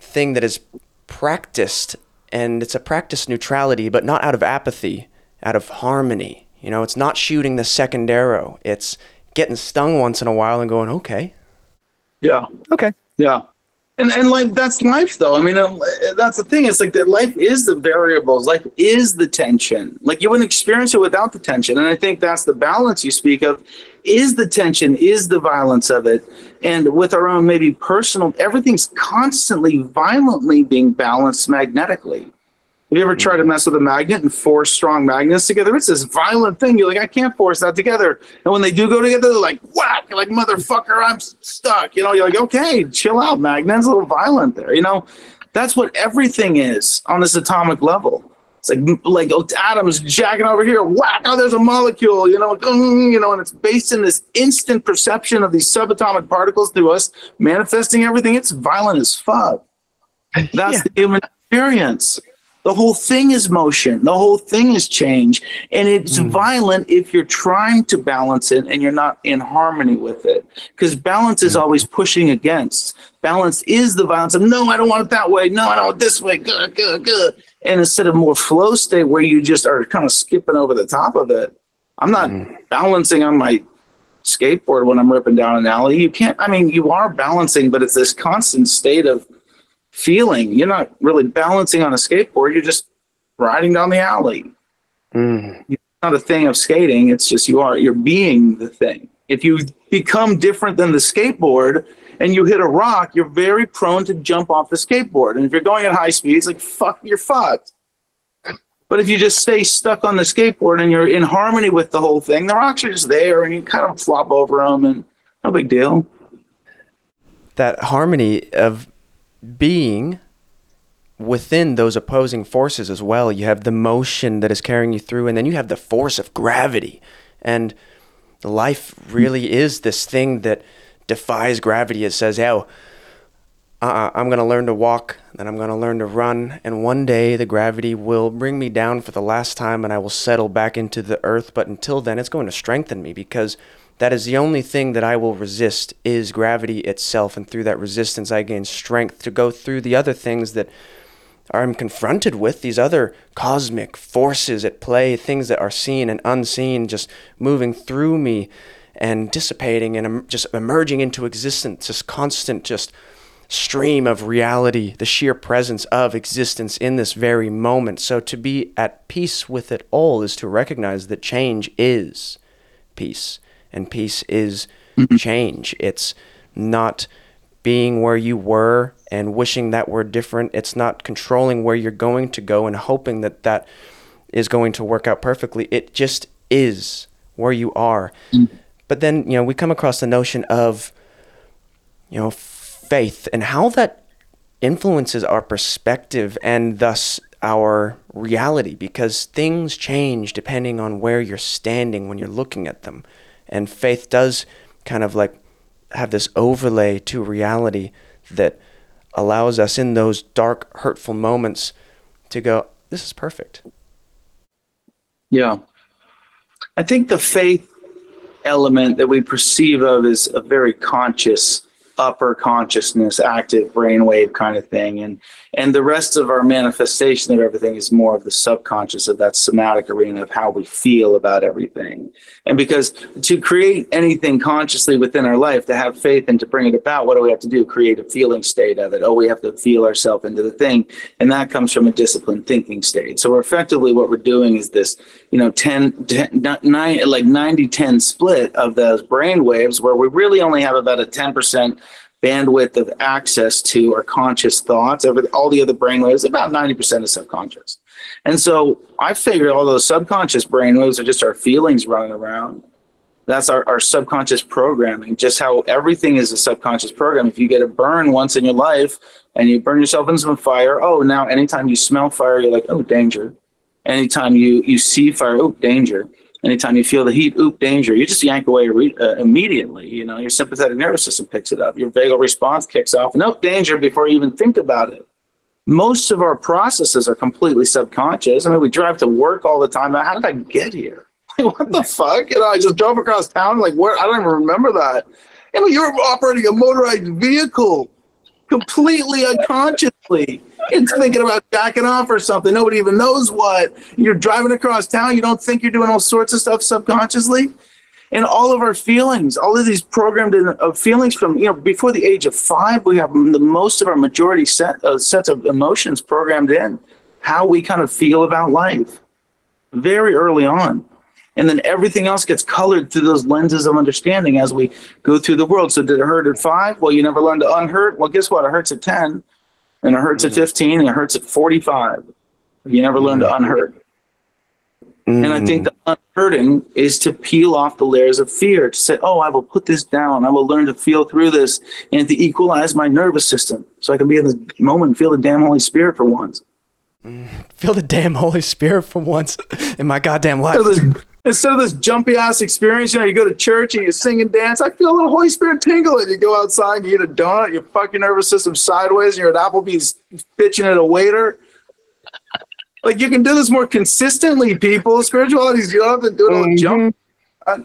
thing 0.00 0.32
that 0.34 0.44
is 0.44 0.60
practiced, 1.06 1.96
and 2.32 2.62
it's 2.62 2.74
a 2.74 2.80
practice 2.80 3.28
neutrality, 3.28 3.88
but 3.88 4.04
not 4.04 4.22
out 4.24 4.34
of 4.34 4.42
apathy, 4.42 5.08
out 5.42 5.56
of 5.56 5.68
harmony. 5.68 6.46
You 6.60 6.70
know, 6.70 6.82
it's 6.82 6.96
not 6.96 7.16
shooting 7.16 7.56
the 7.56 7.64
second 7.64 8.10
arrow. 8.10 8.58
It's 8.64 8.96
getting 9.34 9.56
stung 9.56 10.00
once 10.00 10.22
in 10.22 10.28
a 10.28 10.32
while 10.32 10.60
and 10.60 10.68
going, 10.68 10.88
okay, 10.88 11.34
Yeah. 12.20 12.46
Okay. 12.72 12.92
Yeah. 13.18 13.42
And 13.96 14.10
and 14.10 14.28
like 14.28 14.54
that's 14.54 14.82
life 14.82 15.18
though. 15.18 15.36
I 15.36 15.40
mean, 15.40 15.56
uh, 15.56 15.78
that's 16.16 16.36
the 16.36 16.44
thing. 16.44 16.64
It's 16.64 16.80
like 16.80 16.92
that 16.94 17.08
life 17.08 17.36
is 17.36 17.64
the 17.64 17.76
variables. 17.76 18.44
Life 18.44 18.66
is 18.76 19.14
the 19.14 19.28
tension. 19.28 19.96
Like 20.02 20.20
you 20.20 20.30
wouldn't 20.30 20.44
experience 20.44 20.94
it 20.94 21.00
without 21.00 21.32
the 21.32 21.38
tension. 21.38 21.78
And 21.78 21.86
I 21.86 21.94
think 21.94 22.18
that's 22.18 22.44
the 22.44 22.54
balance 22.54 23.04
you 23.04 23.12
speak 23.12 23.42
of. 23.42 23.62
Is 24.02 24.34
the 24.34 24.48
tension? 24.48 24.96
Is 24.96 25.28
the 25.28 25.38
violence 25.38 25.90
of 25.90 26.06
it? 26.06 26.24
And 26.64 26.92
with 26.92 27.14
our 27.14 27.28
own 27.28 27.46
maybe 27.46 27.72
personal, 27.72 28.34
everything's 28.40 28.90
constantly 28.96 29.78
violently 29.78 30.64
being 30.64 30.92
balanced 30.92 31.48
magnetically. 31.48 32.32
You 32.94 33.02
ever 33.02 33.16
try 33.16 33.36
to 33.36 33.44
mess 33.44 33.66
with 33.66 33.74
a 33.74 33.80
magnet 33.80 34.22
and 34.22 34.32
force 34.32 34.70
strong 34.70 35.04
magnets 35.04 35.48
together? 35.48 35.74
It's 35.74 35.88
this 35.88 36.04
violent 36.04 36.60
thing. 36.60 36.78
You're 36.78 36.86
like, 36.88 36.98
I 36.98 37.08
can't 37.08 37.36
force 37.36 37.58
that 37.60 37.74
together. 37.74 38.20
And 38.44 38.52
when 38.52 38.62
they 38.62 38.70
do 38.70 38.88
go 38.88 39.02
together, 39.02 39.30
they're 39.30 39.40
like, 39.40 39.58
whack, 39.74 40.04
you're 40.08 40.16
like, 40.16 40.28
motherfucker, 40.28 41.02
I'm 41.04 41.18
stuck. 41.18 41.96
You 41.96 42.04
know, 42.04 42.12
you're 42.12 42.28
like, 42.28 42.40
okay, 42.40 42.84
chill 42.84 43.20
out, 43.20 43.40
magnet's 43.40 43.86
a 43.86 43.88
little 43.88 44.06
violent 44.06 44.54
there. 44.54 44.72
You 44.72 44.82
know, 44.82 45.06
that's 45.52 45.76
what 45.76 45.94
everything 45.96 46.56
is 46.56 47.02
on 47.06 47.20
this 47.20 47.34
atomic 47.34 47.82
level. 47.82 48.30
It's 48.58 48.70
like 48.70 48.78
like 49.04 49.30
oh, 49.32 49.46
atoms 49.58 50.00
jacking 50.00 50.46
over 50.46 50.64
here. 50.64 50.82
Whack! 50.82 51.22
Oh, 51.26 51.36
there's 51.36 51.52
a 51.52 51.58
molecule. 51.58 52.26
You 52.28 52.38
know, 52.38 52.56
you 52.62 53.20
know, 53.20 53.32
and 53.32 53.40
it's 53.42 53.52
based 53.52 53.92
in 53.92 54.00
this 54.00 54.22
instant 54.32 54.86
perception 54.86 55.42
of 55.42 55.52
these 55.52 55.70
subatomic 55.70 56.30
particles 56.30 56.70
through 56.70 56.92
us 56.92 57.10
manifesting 57.38 58.04
everything. 58.04 58.36
It's 58.36 58.52
violent 58.52 59.00
as 59.00 59.14
fuck. 59.14 59.66
That's 60.34 60.54
yeah. 60.54 60.82
the 60.82 60.90
human 60.94 61.20
experience. 61.50 62.20
The 62.64 62.72
whole 62.72 62.94
thing 62.94 63.30
is 63.32 63.50
motion. 63.50 64.02
The 64.02 64.16
whole 64.16 64.38
thing 64.38 64.74
is 64.74 64.88
change. 64.88 65.42
And 65.70 65.86
it's 65.86 66.18
mm. 66.18 66.30
violent 66.30 66.88
if 66.88 67.12
you're 67.12 67.24
trying 67.24 67.84
to 67.84 67.98
balance 67.98 68.52
it 68.52 68.66
and 68.66 68.80
you're 68.80 68.90
not 68.90 69.18
in 69.22 69.38
harmony 69.38 69.96
with 69.96 70.24
it. 70.24 70.46
Because 70.68 70.96
balance 70.96 71.42
is 71.42 71.56
mm. 71.56 71.60
always 71.60 71.84
pushing 71.84 72.30
against. 72.30 72.96
Balance 73.20 73.62
is 73.64 73.94
the 73.94 74.06
violence 74.06 74.34
of, 74.34 74.40
no, 74.40 74.70
I 74.70 74.78
don't 74.78 74.88
want 74.88 75.02
it 75.02 75.10
that 75.10 75.30
way. 75.30 75.50
No, 75.50 75.68
I 75.68 75.76
don't 75.76 75.86
want 75.86 75.96
it 75.96 76.04
this 76.04 76.22
way. 76.22 76.38
Good, 76.38 76.74
good, 76.74 77.04
good. 77.04 77.42
And 77.62 77.80
instead 77.80 78.06
of 78.06 78.14
more 78.14 78.34
flow 78.34 78.74
state 78.76 79.04
where 79.04 79.22
you 79.22 79.42
just 79.42 79.66
are 79.66 79.84
kind 79.84 80.06
of 80.06 80.12
skipping 80.12 80.56
over 80.56 80.72
the 80.72 80.86
top 80.86 81.16
of 81.16 81.30
it, 81.30 81.54
I'm 81.98 82.10
not 82.10 82.30
mm. 82.30 82.56
balancing 82.70 83.22
on 83.22 83.36
my 83.36 83.62
skateboard 84.24 84.86
when 84.86 84.98
I'm 84.98 85.12
ripping 85.12 85.36
down 85.36 85.56
an 85.56 85.66
alley. 85.66 86.00
You 86.00 86.10
can't, 86.10 86.36
I 86.40 86.48
mean, 86.48 86.70
you 86.70 86.90
are 86.90 87.10
balancing, 87.12 87.70
but 87.70 87.82
it's 87.82 87.94
this 87.94 88.14
constant 88.14 88.68
state 88.68 89.04
of, 89.04 89.26
feeling. 89.94 90.52
You're 90.52 90.66
not 90.66 90.90
really 91.00 91.22
balancing 91.22 91.82
on 91.82 91.92
a 91.92 91.96
skateboard. 91.96 92.52
You're 92.52 92.62
just 92.62 92.88
riding 93.38 93.72
down 93.72 93.90
the 93.90 94.00
alley. 94.00 94.50
Mm. 95.14 95.64
It's 95.68 95.82
not 96.02 96.14
a 96.14 96.18
thing 96.18 96.48
of 96.48 96.56
skating. 96.56 97.10
It's 97.10 97.28
just 97.28 97.48
you 97.48 97.60
are 97.60 97.78
you're 97.78 97.94
being 97.94 98.58
the 98.58 98.68
thing. 98.68 99.08
If 99.28 99.44
you 99.44 99.60
become 99.90 100.38
different 100.38 100.76
than 100.76 100.90
the 100.90 100.98
skateboard 100.98 101.86
and 102.18 102.34
you 102.34 102.44
hit 102.44 102.60
a 102.60 102.66
rock, 102.66 103.14
you're 103.14 103.28
very 103.28 103.66
prone 103.66 104.04
to 104.06 104.14
jump 104.14 104.50
off 104.50 104.68
the 104.68 104.76
skateboard. 104.76 105.36
And 105.36 105.44
if 105.44 105.52
you're 105.52 105.60
going 105.60 105.86
at 105.86 105.94
high 105.94 106.10
speed, 106.10 106.36
it's 106.36 106.48
like 106.48 106.60
fuck, 106.60 106.98
you're 107.02 107.16
fucked. 107.16 107.72
But 108.88 108.98
if 109.00 109.08
you 109.08 109.16
just 109.16 109.38
stay 109.38 109.62
stuck 109.62 110.04
on 110.04 110.16
the 110.16 110.24
skateboard 110.24 110.82
and 110.82 110.90
you're 110.90 111.08
in 111.08 111.22
harmony 111.22 111.70
with 111.70 111.92
the 111.92 112.00
whole 112.00 112.20
thing, 112.20 112.48
the 112.48 112.54
rocks 112.54 112.82
are 112.82 112.90
just 112.90 113.08
there 113.08 113.44
and 113.44 113.54
you 113.54 113.62
kind 113.62 113.86
of 113.86 114.00
flop 114.00 114.30
over 114.32 114.58
them 114.58 114.84
and 114.84 115.04
no 115.44 115.52
big 115.52 115.68
deal. 115.68 116.04
That 117.54 117.82
harmony 117.84 118.52
of 118.52 118.88
being 119.58 120.18
within 121.18 121.76
those 121.76 121.96
opposing 121.96 122.44
forces 122.44 122.90
as 122.90 123.02
well. 123.02 123.30
You 123.30 123.44
have 123.44 123.64
the 123.64 123.70
motion 123.70 124.40
that 124.40 124.50
is 124.50 124.60
carrying 124.60 124.92
you 124.92 124.98
through, 124.98 125.28
and 125.28 125.36
then 125.36 125.46
you 125.46 125.52
have 125.52 125.68
the 125.68 125.76
force 125.76 126.18
of 126.18 126.34
gravity. 126.34 127.00
And 127.42 127.74
life 128.42 128.94
really 129.08 129.52
is 129.52 129.80
this 129.80 130.06
thing 130.06 130.40
that 130.40 130.62
defies 131.06 131.60
gravity. 131.60 132.04
It 132.04 132.12
says, 132.12 132.38
oh, 132.38 132.66
uh-uh, 133.82 134.10
I'm 134.14 134.28
going 134.28 134.38
to 134.38 134.44
learn 134.44 134.66
to 134.66 134.74
walk, 134.74 135.18
then 135.34 135.46
I'm 135.46 135.56
going 135.56 135.68
to 135.68 135.76
learn 135.76 135.98
to 135.98 136.06
run, 136.06 136.58
and 136.64 136.82
one 136.82 137.04
day 137.04 137.36
the 137.36 137.44
gravity 137.44 137.94
will 137.94 138.30
bring 138.30 138.58
me 138.58 138.70
down 138.70 139.02
for 139.02 139.10
the 139.10 139.20
last 139.20 139.58
time 139.58 139.84
and 139.84 139.92
I 139.92 139.98
will 139.98 140.08
settle 140.08 140.48
back 140.48 140.78
into 140.78 141.02
the 141.02 141.20
earth. 141.22 141.52
But 141.52 141.66
until 141.66 142.00
then, 142.00 142.18
it's 142.18 142.30
going 142.30 142.46
to 142.46 142.52
strengthen 142.52 143.02
me 143.02 143.12
because 143.12 143.58
that 143.98 144.12
is 144.12 144.24
the 144.24 144.36
only 144.36 144.62
thing 144.62 144.92
that 144.92 145.04
I 145.04 145.16
will 145.16 145.34
resist 145.34 145.94
is 146.04 146.32
gravity 146.32 146.80
itself. 146.80 147.36
And 147.36 147.48
through 147.48 147.64
that 147.64 147.78
resistance, 147.78 148.32
I 148.32 148.42
gain 148.42 148.64
strength 148.64 149.22
to 149.22 149.30
go 149.30 149.50
through 149.50 149.82
the 149.82 149.94
other 149.94 150.12
things 150.12 150.52
that 150.54 150.68
I'm 151.52 151.74
confronted 151.74 152.34
with, 152.34 152.62
these 152.62 152.78
other 152.78 153.14
cosmic 153.34 153.96
forces 153.96 154.64
at 154.64 154.80
play, 154.80 155.16
things 155.16 155.48
that 155.48 155.60
are 155.60 155.70
seen 155.70 156.08
and 156.10 156.20
unseen, 156.24 156.88
just 156.88 157.10
moving 157.38 157.72
through 157.72 158.18
me 158.18 158.48
and 158.96 159.30
dissipating 159.30 159.96
and 159.96 160.28
just 160.28 160.46
emerging 160.54 161.00
into 161.00 161.26
existence, 161.26 161.88
this 161.88 162.02
constant, 162.02 162.64
just 162.64 162.92
stream 163.46 164.06
of 164.06 164.26
reality, 164.26 164.94
the 164.98 165.04
sheer 165.04 165.34
presence 165.34 165.84
of 165.86 166.14
existence 166.14 166.78
in 166.78 166.96
this 166.96 167.12
very 167.12 167.50
moment. 167.50 168.00
So 168.00 168.18
to 168.20 168.36
be 168.36 168.72
at 168.76 169.06
peace 169.06 169.48
with 169.48 169.70
it 169.70 169.86
all 169.90 170.22
is 170.22 170.34
to 170.36 170.48
recognize 170.48 171.08
that 171.08 171.22
change 171.22 171.70
is 171.76 172.38
peace 172.96 173.38
and 173.74 173.90
peace 173.90 174.22
is 174.22 174.66
mm-hmm. 174.96 175.16
change. 175.16 175.76
It's 175.78 176.14
not 176.54 177.06
being 177.62 178.00
where 178.00 178.16
you 178.16 178.36
were 178.36 178.94
and 179.10 179.34
wishing 179.34 179.70
that 179.70 179.88
were 179.88 180.04
different. 180.04 180.52
It's 180.54 180.76
not 180.76 181.02
controlling 181.02 181.64
where 181.64 181.74
you're 181.74 181.90
going 181.90 182.30
to 182.30 182.40
go 182.40 182.66
and 182.66 182.76
hoping 182.76 183.20
that 183.22 183.42
that 183.42 183.66
is 184.32 184.48
going 184.48 184.72
to 184.72 184.84
work 184.84 185.06
out 185.06 185.20
perfectly. 185.20 185.68
It 185.70 185.92
just 185.92 186.28
is 186.50 187.08
where 187.36 187.52
you 187.52 187.72
are. 187.74 188.12
Mm-hmm. 188.32 188.56
But 188.86 189.00
then, 189.00 189.28
you 189.30 189.36
know, 189.36 189.44
we 189.44 189.54
come 189.54 189.70
across 189.70 190.00
the 190.00 190.06
notion 190.06 190.44
of, 190.44 190.92
you 192.10 192.20
know, 192.20 192.30
faith 192.30 193.28
and 193.32 193.42
how 193.42 193.70
that 193.70 194.04
influences 194.60 195.24
our 195.24 195.42
perspective 195.42 196.38
and 196.42 196.78
thus 196.78 197.18
our 197.42 197.96
reality 198.12 198.74
because 198.74 199.26
things 199.26 199.76
change 199.76 200.32
depending 200.32 200.80
on 200.80 201.00
where 201.00 201.20
you're 201.20 201.36
standing 201.38 202.08
when 202.08 202.18
you're 202.18 202.28
looking 202.28 202.66
at 202.66 202.82
them. 202.82 203.04
And 203.48 203.68
faith 203.68 204.08
does 204.08 204.46
kind 204.84 205.04
of 205.04 205.14
like 205.14 205.34
have 205.92 206.10
this 206.10 206.28
overlay 206.34 206.98
to 206.98 207.22
reality 207.22 207.92
that 208.30 208.58
allows 209.14 209.58
us 209.58 209.78
in 209.78 209.94
those 209.94 210.22
dark, 210.22 210.76
hurtful 210.78 211.14
moments 211.14 211.72
to 212.30 212.40
go, 212.40 212.66
this 212.90 213.04
is 213.04 213.12
perfect. 213.12 213.62
Yeah. 215.30 215.58
I 216.76 216.82
think 216.82 217.08
the 217.08 217.18
faith 217.18 217.68
element 218.44 218.98
that 218.98 219.08
we 219.08 219.20
perceive 219.20 219.82
of 219.82 220.04
is 220.04 220.28
a 220.34 220.40
very 220.40 220.72
conscious 220.72 221.62
upper 221.98 222.34
consciousness 222.34 223.20
active 223.20 223.72
brainwave 223.72 224.32
kind 224.32 224.56
of 224.56 224.66
thing. 224.68 225.00
And 225.00 225.20
and 225.56 225.74
the 225.74 225.82
rest 225.82 226.16
of 226.16 226.30
our 226.30 226.42
manifestation 226.42 227.32
of 227.32 227.40
everything 227.40 227.76
is 227.76 227.92
more 227.92 228.16
of 228.16 228.24
the 228.24 228.30
subconscious 228.30 229.06
of 229.06 229.18
that 229.18 229.36
somatic 229.36 229.88
arena 229.88 230.22
of 230.22 230.30
how 230.30 230.50
we 230.50 230.64
feel 230.64 231.14
about 231.14 231.44
everything. 231.44 232.10
And 232.44 232.58
because 232.58 232.92
to 233.22 233.40
create 233.40 233.86
anything 233.92 234.40
consciously 234.40 234.96
within 234.96 235.24
our 235.24 235.36
life 235.36 235.66
to 235.66 235.76
have 235.76 235.98
faith 235.98 236.24
and 236.28 236.40
to 236.40 236.46
bring 236.46 236.66
it 236.66 236.74
about 236.74 237.06
what 237.06 237.16
do 237.16 237.22
we 237.22 237.30
have 237.30 237.40
to 237.40 237.48
do? 237.48 237.64
Create 237.64 238.00
a 238.00 238.04
feeling 238.04 238.42
state 238.42 238.78
of 238.78 238.92
it. 238.92 239.02
Oh 239.02 239.12
we 239.12 239.28
have 239.28 239.40
to 239.42 239.52
feel 239.52 239.84
ourselves 239.84 240.24
into 240.24 240.42
the 240.42 240.50
thing. 240.50 240.86
And 241.20 241.30
that 241.30 241.50
comes 241.50 241.72
from 241.72 241.86
a 241.86 241.92
disciplined 241.92 242.46
thinking 242.46 242.82
state. 242.82 243.20
So 243.20 243.38
effectively 243.38 243.92
what 243.92 244.10
we're 244.10 244.16
doing 244.16 244.56
is 244.56 244.70
this 244.70 244.96
you 245.30 245.38
know 245.38 245.50
10, 245.50 246.06
10 246.06 246.60
9 246.62 247.08
like 247.08 247.24
90 247.24 247.68
10 247.68 248.00
split 248.00 248.54
of 248.56 248.74
those 248.74 249.02
brain 249.02 249.44
waves 249.44 249.80
where 249.80 249.94
we 249.94 250.08
really 250.08 250.40
only 250.40 250.62
have 250.62 250.74
about 250.74 251.00
a 251.00 251.04
10% 251.04 251.78
bandwidth 252.24 252.78
of 252.78 252.90
access 253.00 253.60
to 253.60 253.94
our 253.94 254.02
conscious 254.02 254.62
thoughts 254.62 255.04
over 255.04 255.22
all 255.34 255.50
the 255.50 255.60
other 255.60 255.74
brainwaves, 255.74 256.26
about 256.26 256.50
90% 256.50 257.02
is 257.02 257.12
subconscious. 257.12 257.78
And 258.24 258.40
so 258.40 258.80
I 258.98 259.12
figured 259.12 259.50
all 259.50 259.66
those 259.66 259.86
subconscious 259.86 260.46
brainwaves 260.46 260.98
are 260.98 261.04
just 261.04 261.22
our 261.22 261.34
feelings 261.34 261.86
running 261.86 262.12
around. 262.12 262.62
That's 263.26 263.48
our, 263.48 263.66
our 263.68 263.80
subconscious 263.80 264.42
programming, 264.42 265.16
just 265.16 265.38
how 265.38 265.60
everything 265.60 266.16
is 266.16 266.32
a 266.32 266.36
subconscious 266.36 266.92
program. 266.92 267.26
If 267.26 267.38
you 267.38 267.48
get 267.48 267.62
a 267.62 267.68
burn 267.68 268.12
once 268.12 268.36
in 268.36 268.44
your 268.44 268.54
life 268.54 268.98
and 269.34 269.48
you 269.48 269.60
burn 269.60 269.80
yourself 269.80 270.08
in 270.08 270.16
some 270.16 270.36
fire, 270.36 270.82
oh, 270.82 271.00
now 271.00 271.26
anytime 271.26 271.68
you 271.68 271.76
smell 271.76 272.10
fire, 272.10 272.40
you're 272.40 272.52
like, 272.52 272.66
oh, 272.68 272.82
danger. 272.82 273.34
Anytime 273.86 274.34
you, 274.34 274.62
you 274.62 274.78
see 274.78 275.10
fire, 275.10 275.36
oh, 275.36 275.52
danger. 275.52 276.08
Anytime 276.44 276.76
you 276.76 276.84
feel 276.84 277.04
the 277.04 277.12
heat, 277.12 277.36
oop, 277.38 277.58
danger, 277.58 277.94
you 277.94 278.06
just 278.06 278.22
yank 278.22 278.46
away 278.46 278.68
re- 278.68 278.94
uh, 279.00 279.14
immediately. 279.14 279.88
You 279.88 280.04
know, 280.04 280.18
your 280.18 280.30
sympathetic 280.30 280.76
nervous 280.76 281.02
system 281.02 281.26
picks 281.26 281.52
it 281.52 281.60
up. 281.60 281.78
Your 281.78 281.90
vagal 281.90 282.18
response 282.20 282.66
kicks 282.66 282.92
off. 282.92 283.14
Nope, 283.14 283.40
danger 283.40 283.78
before 283.78 284.08
you 284.08 284.16
even 284.16 284.30
think 284.30 284.58
about 284.58 284.92
it. 284.92 285.06
Most 285.66 286.10
of 286.10 286.20
our 286.20 286.36
processes 286.36 287.08
are 287.08 287.14
completely 287.14 287.64
subconscious. 287.64 288.44
I 288.44 288.50
mean, 288.50 288.60
we 288.60 288.68
drive 288.68 288.98
to 288.98 289.06
work 289.06 289.46
all 289.46 289.58
the 289.58 289.68
time. 289.68 289.94
How 289.94 290.14
did 290.14 290.26
I 290.26 290.32
get 290.32 290.74
here? 290.74 291.06
Like, 291.36 291.58
what 291.58 291.72
the 291.72 291.82
fuck? 291.82 292.30
You 292.30 292.38
know, 292.38 292.46
I 292.46 292.58
just 292.58 292.76
drove 292.76 292.96
across 292.96 293.26
town. 293.26 293.58
Like, 293.58 293.74
where? 293.74 293.98
I 293.98 294.02
don't 294.02 294.20
even 294.20 294.26
remember 294.26 294.72
that. 294.74 295.04
You 295.52 295.62
know, 295.62 295.66
you're 295.66 295.92
operating 296.02 296.46
a 296.46 296.52
motorized 296.52 297.08
vehicle 297.14 297.90
completely 298.48 299.24
unconsciously. 299.26 300.42
It's 300.70 300.92
thinking 300.96 301.22
about 301.22 301.44
jacking 301.52 301.84
off 301.84 302.08
or 302.10 302.18
something. 302.18 302.54
Nobody 302.54 302.78
even 302.78 302.96
knows 302.96 303.30
what. 303.30 303.76
You're 303.96 304.14
driving 304.14 304.52
across 304.52 304.86
town. 304.86 305.14
You 305.14 305.22
don't 305.22 305.42
think 305.42 305.62
you're 305.62 305.72
doing 305.72 305.90
all 305.90 306.00
sorts 306.00 306.32
of 306.32 306.40
stuff 306.40 306.62
subconsciously. 306.62 307.48
And 308.12 308.24
all 308.24 308.54
of 308.54 308.60
our 308.60 308.74
feelings, 308.74 309.36
all 309.36 309.58
of 309.58 309.66
these 309.66 309.82
programmed 309.82 310.34
in, 310.34 310.48
of 310.48 310.78
feelings 310.78 311.14
from 311.14 311.36
you 311.36 311.46
know 311.46 311.52
before 311.52 311.90
the 311.90 312.04
age 312.04 312.26
of 312.26 312.34
five, 312.34 312.84
we 312.84 312.96
have 312.98 313.12
the 313.12 313.40
most 313.40 313.82
of 313.82 313.88
our 313.88 313.96
majority 313.96 314.44
set 314.44 314.82
uh, 314.84 314.98
sets 314.98 315.28
of 315.28 315.46
emotions 315.46 316.00
programmed 316.00 316.52
in, 316.52 316.78
how 317.20 317.44
we 317.44 317.60
kind 317.60 317.80
of 317.80 317.90
feel 317.90 318.22
about 318.22 318.52
life, 318.52 319.00
very 319.72 320.14
early 320.14 320.46
on 320.46 320.84
and 321.36 321.48
then 321.48 321.60
everything 321.64 322.06
else 322.06 322.24
gets 322.24 322.42
colored 322.42 322.90
through 322.92 323.02
those 323.02 323.26
lenses 323.26 323.66
of 323.66 323.76
understanding 323.76 324.38
as 324.38 324.52
we 324.54 324.70
go 325.02 325.18
through 325.18 325.36
the 325.36 325.46
world. 325.46 325.72
So 325.72 325.82
did 325.82 325.98
it 325.98 326.04
hurt 326.04 326.26
at 326.26 326.38
five? 326.38 326.80
Well, 326.80 326.92
you 326.92 327.02
never 327.02 327.20
learned 327.20 327.40
to 327.42 327.52
unhurt. 327.56 327.98
Well, 327.98 328.08
guess 328.08 328.30
what? 328.30 328.44
It 328.44 328.50
hurts 328.50 328.70
at 328.72 328.82
10 328.82 329.22
and 329.82 329.94
it 329.96 329.98
hurts 329.98 330.24
Mm-hmm. 330.24 330.32
at 330.40 330.48
15 330.48 330.80
and 330.80 330.88
it 330.88 330.92
hurts 330.94 331.16
at 331.16 331.22
45. 331.22 332.04
You 332.66 332.82
never 332.82 333.00
learn 333.00 333.18
to 333.20 333.34
unhurt. 333.34 333.74
And 335.06 335.26
I 335.26 335.44
think 335.44 335.66
Mm. 335.66 335.70
the 335.84 335.98
unhurting 336.16 336.62
is 336.74 336.98
to 337.00 337.12
peel 337.12 337.54
off 337.54 337.76
the 337.76 337.84
layers 337.84 338.18
of 338.18 338.32
fear, 338.32 338.70
to 338.70 338.78
say, 338.78 338.96
oh, 339.02 339.18
I 339.18 339.28
will 339.28 339.42
put 339.42 339.66
this 339.66 339.84
down. 339.84 340.24
I 340.24 340.30
will 340.30 340.46
learn 340.46 340.64
to 340.64 340.72
feel 340.72 341.04
through 341.04 341.30
this 341.32 341.60
and 341.92 342.08
to 342.08 342.14
equalize 342.22 342.74
my 342.74 342.88
nervous 342.88 343.26
system 343.26 343.66
so 343.80 343.92
I 343.92 343.98
can 343.98 344.08
be 344.08 344.16
in 344.16 344.24
the 344.24 344.50
moment 344.58 344.88
and 344.90 344.96
feel 344.98 345.10
the 345.10 345.18
damn 345.18 345.42
Holy 345.42 345.58
Spirit 345.58 345.98
for 345.98 346.04
once. 346.06 346.42
feel 347.56 347.74
the 347.74 347.82
damn 347.82 348.14
Holy 348.14 348.40
Spirit 348.40 348.82
for 348.84 349.00
once 349.02 349.36
in 349.78 349.86
my 349.86 349.98
goddamn 349.98 350.40
life. 350.40 350.58
Instead 351.26 351.52
of 351.52 351.58
this, 351.58 351.72
instead 351.72 351.78
of 351.78 351.80
this 351.80 351.86
jumpy 351.86 352.16
ass 352.16 352.42
experience, 352.42 352.92
you 352.92 353.00
know, 353.00 353.06
you 353.06 353.14
go 353.14 353.26
to 353.26 353.34
church 353.34 353.74
and 353.74 353.84
you 353.84 353.92
sing 353.92 354.20
and 354.20 354.30
dance. 354.30 354.60
I 354.60 354.70
feel 354.70 354.90
a 354.90 354.94
little 354.94 355.10
Holy 355.10 355.30
Spirit 355.30 355.62
tingling. 355.62 356.08
You 356.08 356.18
go 356.18 356.40
outside, 356.40 356.78
and 356.78 356.86
you 356.86 356.94
eat 356.94 357.00
a 357.00 357.06
donut, 357.06 357.52
your 357.52 357.62
fucking 357.62 358.00
nervous 358.00 358.28
system 358.28 358.54
sideways, 358.54 359.14
and 359.14 359.22
you're 359.22 359.36
at 359.36 359.52
Applebee's 359.52 359.96
bitching 360.38 360.64
at 360.64 360.76
a 360.76 360.84
waiter. 360.84 361.38
Like 362.84 363.00
you 363.00 363.08
can 363.08 363.22
do 363.22 363.34
this 363.34 363.48
more 363.48 363.66
consistently, 363.66 364.58
people. 364.58 365.02
Spiritualities, 365.02 365.72
you 365.72 365.80
don't 365.80 366.02
have 366.02 366.10
to 366.10 366.16
do 366.16 366.30
it 366.30 366.34
all 366.34 366.56
jump 366.56 366.96
uh, 367.46 367.58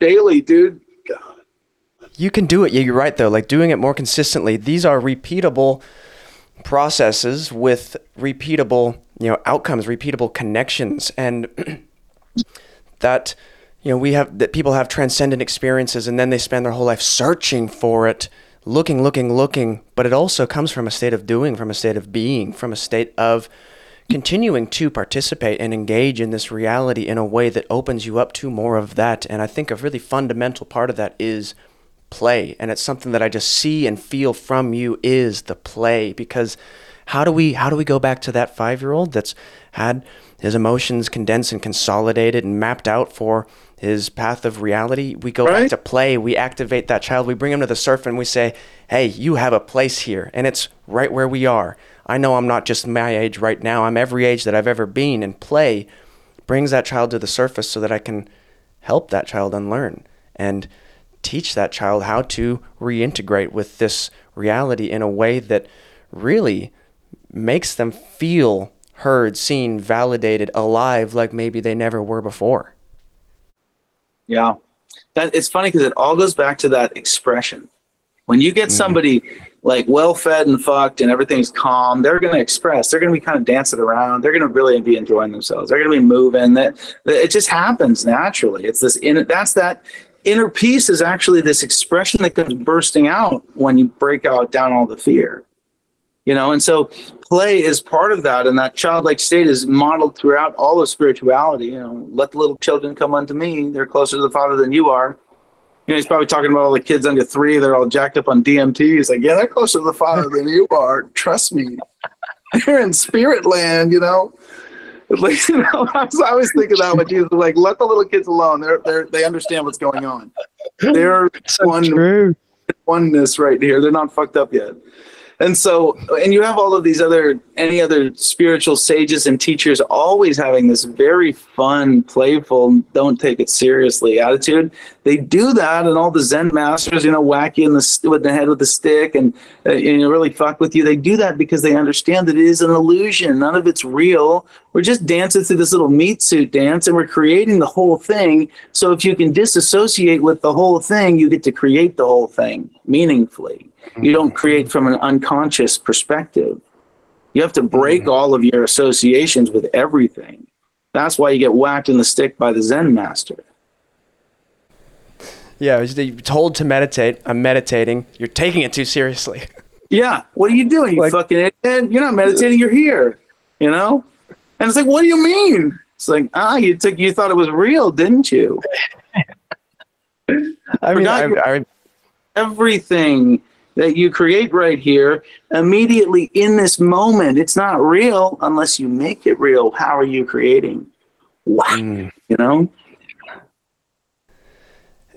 daily, 0.00 0.40
dude. 0.40 0.80
God. 1.08 1.36
You 2.16 2.30
can 2.30 2.46
do 2.46 2.64
it. 2.64 2.72
Yeah, 2.72 2.82
you're 2.82 2.94
right 2.94 3.16
though. 3.16 3.28
Like 3.28 3.46
doing 3.46 3.70
it 3.70 3.76
more 3.76 3.94
consistently. 3.94 4.56
These 4.56 4.84
are 4.84 5.00
repeatable 5.00 5.80
processes 6.64 7.52
with 7.52 7.96
repeatable, 8.18 8.98
you 9.18 9.28
know, 9.28 9.38
outcomes, 9.46 9.86
repeatable 9.86 10.32
connections, 10.34 11.12
and 11.16 11.46
that 13.00 13.34
you 13.82 13.90
know 13.90 13.98
we 13.98 14.12
have 14.12 14.38
that 14.38 14.52
people 14.52 14.72
have 14.72 14.88
transcendent 14.88 15.42
experiences, 15.42 16.08
and 16.08 16.18
then 16.18 16.30
they 16.30 16.38
spend 16.38 16.64
their 16.64 16.72
whole 16.72 16.86
life 16.86 17.02
searching 17.02 17.68
for 17.68 18.06
it, 18.06 18.28
looking, 18.64 19.02
looking, 19.02 19.34
looking. 19.34 19.82
But 19.94 20.06
it 20.06 20.12
also 20.12 20.46
comes 20.46 20.70
from 20.70 20.86
a 20.86 20.90
state 20.90 21.12
of 21.12 21.26
doing, 21.26 21.56
from 21.56 21.70
a 21.70 21.74
state 21.74 21.96
of 21.96 22.12
being, 22.12 22.52
from 22.52 22.72
a 22.72 22.76
state 22.76 23.12
of 23.18 23.48
continuing 24.10 24.66
to 24.66 24.90
participate 24.90 25.60
and 25.60 25.72
engage 25.72 26.20
in 26.20 26.30
this 26.30 26.50
reality 26.50 27.06
in 27.06 27.16
a 27.16 27.24
way 27.24 27.48
that 27.48 27.66
opens 27.70 28.06
you 28.06 28.18
up 28.18 28.32
to 28.32 28.50
more 28.50 28.76
of 28.76 28.96
that. 28.96 29.24
And 29.30 29.40
I 29.40 29.46
think 29.46 29.70
a 29.70 29.76
really 29.76 30.00
fundamental 30.00 30.66
part 30.66 30.90
of 30.90 30.96
that 30.96 31.14
is 31.18 31.54
play. 32.10 32.56
And 32.58 32.72
it's 32.72 32.82
something 32.82 33.12
that 33.12 33.22
I 33.22 33.28
just 33.28 33.48
see 33.48 33.86
and 33.86 34.00
feel 34.00 34.34
from 34.34 34.74
you 34.74 34.98
is 35.02 35.42
the 35.42 35.54
play 35.54 36.12
because 36.12 36.56
how 37.06 37.24
do 37.24 37.30
we 37.32 37.52
how 37.52 37.70
do 37.70 37.76
we 37.76 37.84
go 37.84 38.00
back 38.00 38.20
to 38.22 38.32
that 38.32 38.56
5-year-old 38.56 39.12
that's 39.12 39.34
had 39.72 40.04
his 40.40 40.54
emotions 40.54 41.08
condensed 41.08 41.52
and 41.52 41.62
consolidated 41.62 42.44
and 42.44 42.58
mapped 42.58 42.88
out 42.88 43.12
for 43.12 43.46
his 43.76 44.08
path 44.08 44.44
of 44.44 44.62
reality? 44.62 45.14
We 45.14 45.30
go 45.32 45.44
Right. 45.44 45.62
back 45.62 45.70
to 45.70 45.76
play, 45.76 46.18
we 46.18 46.36
activate 46.36 46.88
that 46.88 47.02
child, 47.02 47.26
we 47.26 47.34
bring 47.34 47.52
him 47.52 47.60
to 47.60 47.66
the 47.66 47.76
surf 47.76 48.06
and 48.06 48.18
we 48.18 48.24
say, 48.24 48.54
"Hey, 48.88 49.06
you 49.06 49.36
have 49.36 49.52
a 49.52 49.60
place 49.60 50.00
here." 50.00 50.30
And 50.34 50.46
it's 50.46 50.68
right 50.86 51.12
where 51.12 51.28
we 51.28 51.46
are. 51.46 51.76
I 52.06 52.18
know 52.18 52.34
I'm 52.36 52.46
not 52.48 52.64
just 52.66 52.86
my 52.86 53.16
age 53.16 53.38
right 53.38 53.62
now. 53.62 53.84
I'm 53.84 53.96
every 53.96 54.24
age 54.24 54.44
that 54.44 54.54
I've 54.54 54.66
ever 54.66 54.86
been 54.86 55.22
and 55.22 55.38
play 55.38 55.86
brings 56.46 56.72
that 56.72 56.84
child 56.84 57.10
to 57.12 57.18
the 57.18 57.26
surface 57.28 57.70
so 57.70 57.78
that 57.80 57.92
I 57.92 57.98
can 57.98 58.26
help 58.80 59.10
that 59.10 59.26
child 59.26 59.54
unlearn 59.54 60.04
and 60.34 60.66
teach 61.22 61.54
that 61.54 61.70
child 61.70 62.04
how 62.04 62.22
to 62.22 62.60
reintegrate 62.80 63.52
with 63.52 63.78
this 63.78 64.10
reality 64.34 64.86
in 64.90 65.02
a 65.02 65.08
way 65.08 65.38
that 65.38 65.66
really 66.10 66.72
makes 67.32 67.74
them 67.74 67.92
feel 67.92 68.72
heard, 69.00 69.36
seen, 69.36 69.78
validated, 69.78 70.50
alive 70.54 71.14
like 71.14 71.32
maybe 71.32 71.60
they 71.60 71.74
never 71.74 72.02
were 72.02 72.22
before. 72.22 72.74
Yeah. 74.26 74.54
That 75.14 75.34
it's 75.34 75.48
funny 75.48 75.68
because 75.68 75.86
it 75.86 75.92
all 75.96 76.16
goes 76.16 76.34
back 76.34 76.58
to 76.58 76.68
that 76.70 76.96
expression. 76.96 77.68
When 78.26 78.40
you 78.40 78.52
get 78.52 78.68
mm. 78.68 78.72
somebody 78.72 79.22
like 79.62 79.86
well 79.88 80.14
fed 80.14 80.46
and 80.46 80.62
fucked 80.62 81.00
and 81.00 81.10
everything's 81.10 81.50
calm, 81.50 82.02
they're 82.02 82.20
gonna 82.20 82.38
express. 82.38 82.90
They're 82.90 83.00
gonna 83.00 83.12
be 83.12 83.20
kind 83.20 83.36
of 83.36 83.44
dancing 83.44 83.80
around. 83.80 84.22
They're 84.22 84.32
gonna 84.32 84.46
really 84.46 84.80
be 84.80 84.96
enjoying 84.96 85.32
themselves. 85.32 85.70
They're 85.70 85.78
gonna 85.82 85.96
be 85.96 86.04
moving. 86.04 86.54
That, 86.54 86.76
that 87.04 87.24
it 87.24 87.30
just 87.30 87.48
happens 87.48 88.06
naturally. 88.06 88.64
It's 88.64 88.80
this 88.80 88.96
inner 88.98 89.24
that's 89.24 89.52
that 89.54 89.84
inner 90.24 90.48
peace 90.48 90.88
is 90.90 91.02
actually 91.02 91.40
this 91.40 91.62
expression 91.62 92.22
that 92.22 92.34
comes 92.34 92.54
bursting 92.54 93.08
out 93.08 93.42
when 93.54 93.78
you 93.78 93.86
break 93.86 94.26
out 94.26 94.52
down 94.52 94.72
all 94.72 94.86
the 94.86 94.96
fear. 94.96 95.44
You 96.30 96.36
know, 96.36 96.52
and 96.52 96.62
so 96.62 96.84
play 97.28 97.60
is 97.60 97.80
part 97.80 98.12
of 98.12 98.22
that, 98.22 98.46
and 98.46 98.56
that 98.56 98.76
childlike 98.76 99.18
state 99.18 99.48
is 99.48 99.66
modeled 99.66 100.16
throughout 100.16 100.54
all 100.54 100.80
of 100.80 100.88
spirituality. 100.88 101.64
You 101.64 101.80
know, 101.80 102.06
let 102.12 102.30
the 102.30 102.38
little 102.38 102.56
children 102.58 102.94
come 102.94 103.14
unto 103.14 103.34
me; 103.34 103.68
they're 103.70 103.84
closer 103.84 104.14
to 104.14 104.22
the 104.22 104.30
Father 104.30 104.54
than 104.54 104.70
you 104.70 104.90
are. 104.90 105.18
You 105.88 105.94
know, 105.94 105.96
he's 105.96 106.06
probably 106.06 106.28
talking 106.28 106.52
about 106.52 106.60
all 106.60 106.70
the 106.70 106.78
kids 106.78 107.04
under 107.04 107.24
three; 107.24 107.58
they're 107.58 107.74
all 107.74 107.88
jacked 107.88 108.16
up 108.16 108.28
on 108.28 108.44
DMT. 108.44 108.78
He's 108.78 109.10
like, 109.10 109.22
yeah, 109.22 109.34
they're 109.34 109.48
closer 109.48 109.80
to 109.80 109.84
the 109.84 109.92
Father 109.92 110.28
than 110.28 110.46
you 110.46 110.68
are. 110.70 111.02
Trust 111.14 111.52
me, 111.52 111.78
they're 112.64 112.80
in 112.80 112.92
spirit 112.92 113.44
land. 113.44 113.92
You 113.92 113.98
know, 113.98 114.32
like 115.08 115.48
you 115.48 115.56
know, 115.56 115.88
I 115.94 116.04
was 116.04 116.22
I 116.24 116.30
always 116.30 116.52
thinking 116.52 116.76
that 116.78 116.96
when 116.96 117.08
Jesus 117.08 117.28
was 117.28 117.40
like, 117.40 117.56
let 117.56 117.80
the 117.80 117.86
little 117.86 118.04
kids 118.04 118.28
alone. 118.28 118.60
They're 118.60 118.78
they 118.84 118.92
are 118.92 119.06
they 119.06 119.24
understand 119.24 119.64
what's 119.64 119.78
going 119.78 120.04
on. 120.04 120.30
They're 120.78 121.28
one 121.62 121.82
true. 121.82 122.36
oneness 122.86 123.40
right 123.40 123.60
here. 123.60 123.80
They're 123.80 123.90
not 123.90 124.14
fucked 124.14 124.36
up 124.36 124.54
yet. 124.54 124.76
And 125.40 125.56
so, 125.56 125.96
and 126.22 126.34
you 126.34 126.42
have 126.42 126.58
all 126.58 126.74
of 126.74 126.84
these 126.84 127.00
other, 127.00 127.40
any 127.56 127.80
other 127.80 128.14
spiritual 128.14 128.76
sages 128.76 129.26
and 129.26 129.40
teachers 129.40 129.80
always 129.80 130.36
having 130.36 130.68
this 130.68 130.84
very 130.84 131.32
fun, 131.32 132.02
playful, 132.02 132.80
don't 132.92 133.18
take 133.18 133.40
it 133.40 133.48
seriously 133.48 134.20
attitude. 134.20 134.70
They 135.02 135.16
do 135.16 135.54
that, 135.54 135.86
and 135.86 135.96
all 135.96 136.10
the 136.10 136.22
Zen 136.22 136.50
masters, 136.52 137.04
you 137.04 137.10
know, 137.10 137.22
whack 137.22 137.56
you 137.56 137.66
in 137.66 137.72
the 137.72 138.00
with 138.04 138.22
the 138.22 138.32
head 138.32 138.48
with 138.48 138.58
the 138.58 138.66
stick 138.66 139.14
and 139.14 139.32
uh, 139.64 139.72
you 139.72 139.96
know 139.96 140.10
really 140.10 140.30
fuck 140.30 140.60
with 140.60 140.74
you. 140.74 140.84
They 140.84 140.96
do 140.96 141.16
that 141.16 141.38
because 141.38 141.62
they 141.62 141.74
understand 141.74 142.28
that 142.28 142.36
it 142.36 142.44
is 142.44 142.60
an 142.60 142.70
illusion. 142.70 143.38
None 143.38 143.54
of 143.54 143.66
it's 143.66 143.84
real. 143.84 144.46
We're 144.74 144.82
just 144.82 145.06
dancing 145.06 145.42
through 145.42 145.56
this 145.56 145.72
little 145.72 145.88
meat 145.88 146.20
suit 146.20 146.52
dance, 146.52 146.86
and 146.86 146.94
we're 146.94 147.06
creating 147.06 147.60
the 147.60 147.66
whole 147.66 147.96
thing. 147.96 148.50
So 148.72 148.92
if 148.92 149.04
you 149.04 149.16
can 149.16 149.32
disassociate 149.32 150.22
with 150.22 150.42
the 150.42 150.52
whole 150.52 150.80
thing, 150.80 151.18
you 151.18 151.30
get 151.30 151.42
to 151.44 151.52
create 151.52 151.96
the 151.96 152.06
whole 152.06 152.26
thing 152.26 152.70
meaningfully. 152.86 153.70
You 154.00 154.12
don't 154.12 154.34
create 154.34 154.70
from 154.70 154.86
an 154.86 154.94
unconscious 154.96 155.78
perspective. 155.78 156.60
You 157.32 157.42
have 157.42 157.52
to 157.54 157.62
break 157.62 158.06
all 158.06 158.34
of 158.34 158.44
your 158.44 158.64
associations 158.64 159.50
with 159.50 159.68
everything. 159.72 160.46
That's 160.92 161.18
why 161.18 161.30
you 161.30 161.38
get 161.38 161.54
whacked 161.54 161.88
in 161.88 161.96
the 161.96 162.04
stick 162.04 162.36
by 162.36 162.52
the 162.52 162.62
Zen 162.62 162.92
master. 162.92 163.44
Yeah, 165.60 165.78
was- 165.78 165.96
you're 165.96 166.16
told 166.16 166.56
to 166.56 166.64
meditate. 166.64 167.20
I'm 167.26 167.40
meditating. 167.42 168.06
You're 168.18 168.26
taking 168.28 168.62
it 168.62 168.72
too 168.72 168.84
seriously. 168.84 169.42
Yeah, 169.92 170.22
what 170.34 170.52
are 170.52 170.54
you 170.54 170.68
doing? 170.68 170.94
You 170.94 171.00
Like- 171.00 171.10
fucking 171.10 171.36
idiot. 171.64 171.90
You're 171.90 172.00
not 172.02 172.14
meditating. 172.14 172.60
You're 172.60 172.70
here. 172.70 173.18
You 173.58 173.72
know. 173.72 174.04
And 174.60 174.68
it's 174.68 174.76
like, 174.76 174.86
what 174.86 175.00
do 175.02 175.08
you 175.08 175.20
mean? 175.20 175.76
It's 175.96 176.06
like, 176.06 176.30
ah, 176.32 176.54
you 176.58 176.76
took, 176.76 176.96
you 176.96 177.12
thought 177.12 177.32
it 177.32 177.36
was 177.36 177.50
real, 177.50 177.90
didn't 177.90 178.30
you? 178.30 178.60
I 180.82 180.94
mean, 180.94 181.08
I, 181.08 181.26
your- 181.26 181.44
I, 181.48 181.64
Everything 182.36 183.42
that 183.74 183.96
you 183.96 184.10
create 184.10 184.52
right 184.54 184.78
here, 184.78 185.24
immediately 185.50 186.30
in 186.34 186.56
this 186.56 186.78
moment, 186.78 187.36
it's 187.38 187.56
not 187.56 187.80
real 187.80 188.38
unless 188.42 188.78
you 188.78 188.88
make 188.88 189.26
it 189.26 189.40
real. 189.40 189.72
How 189.72 189.98
are 189.98 190.04
you 190.04 190.24
creating? 190.24 190.86
Wow. 191.46 191.64
Mm. 191.70 192.12
You 192.28 192.36
know. 192.38 192.70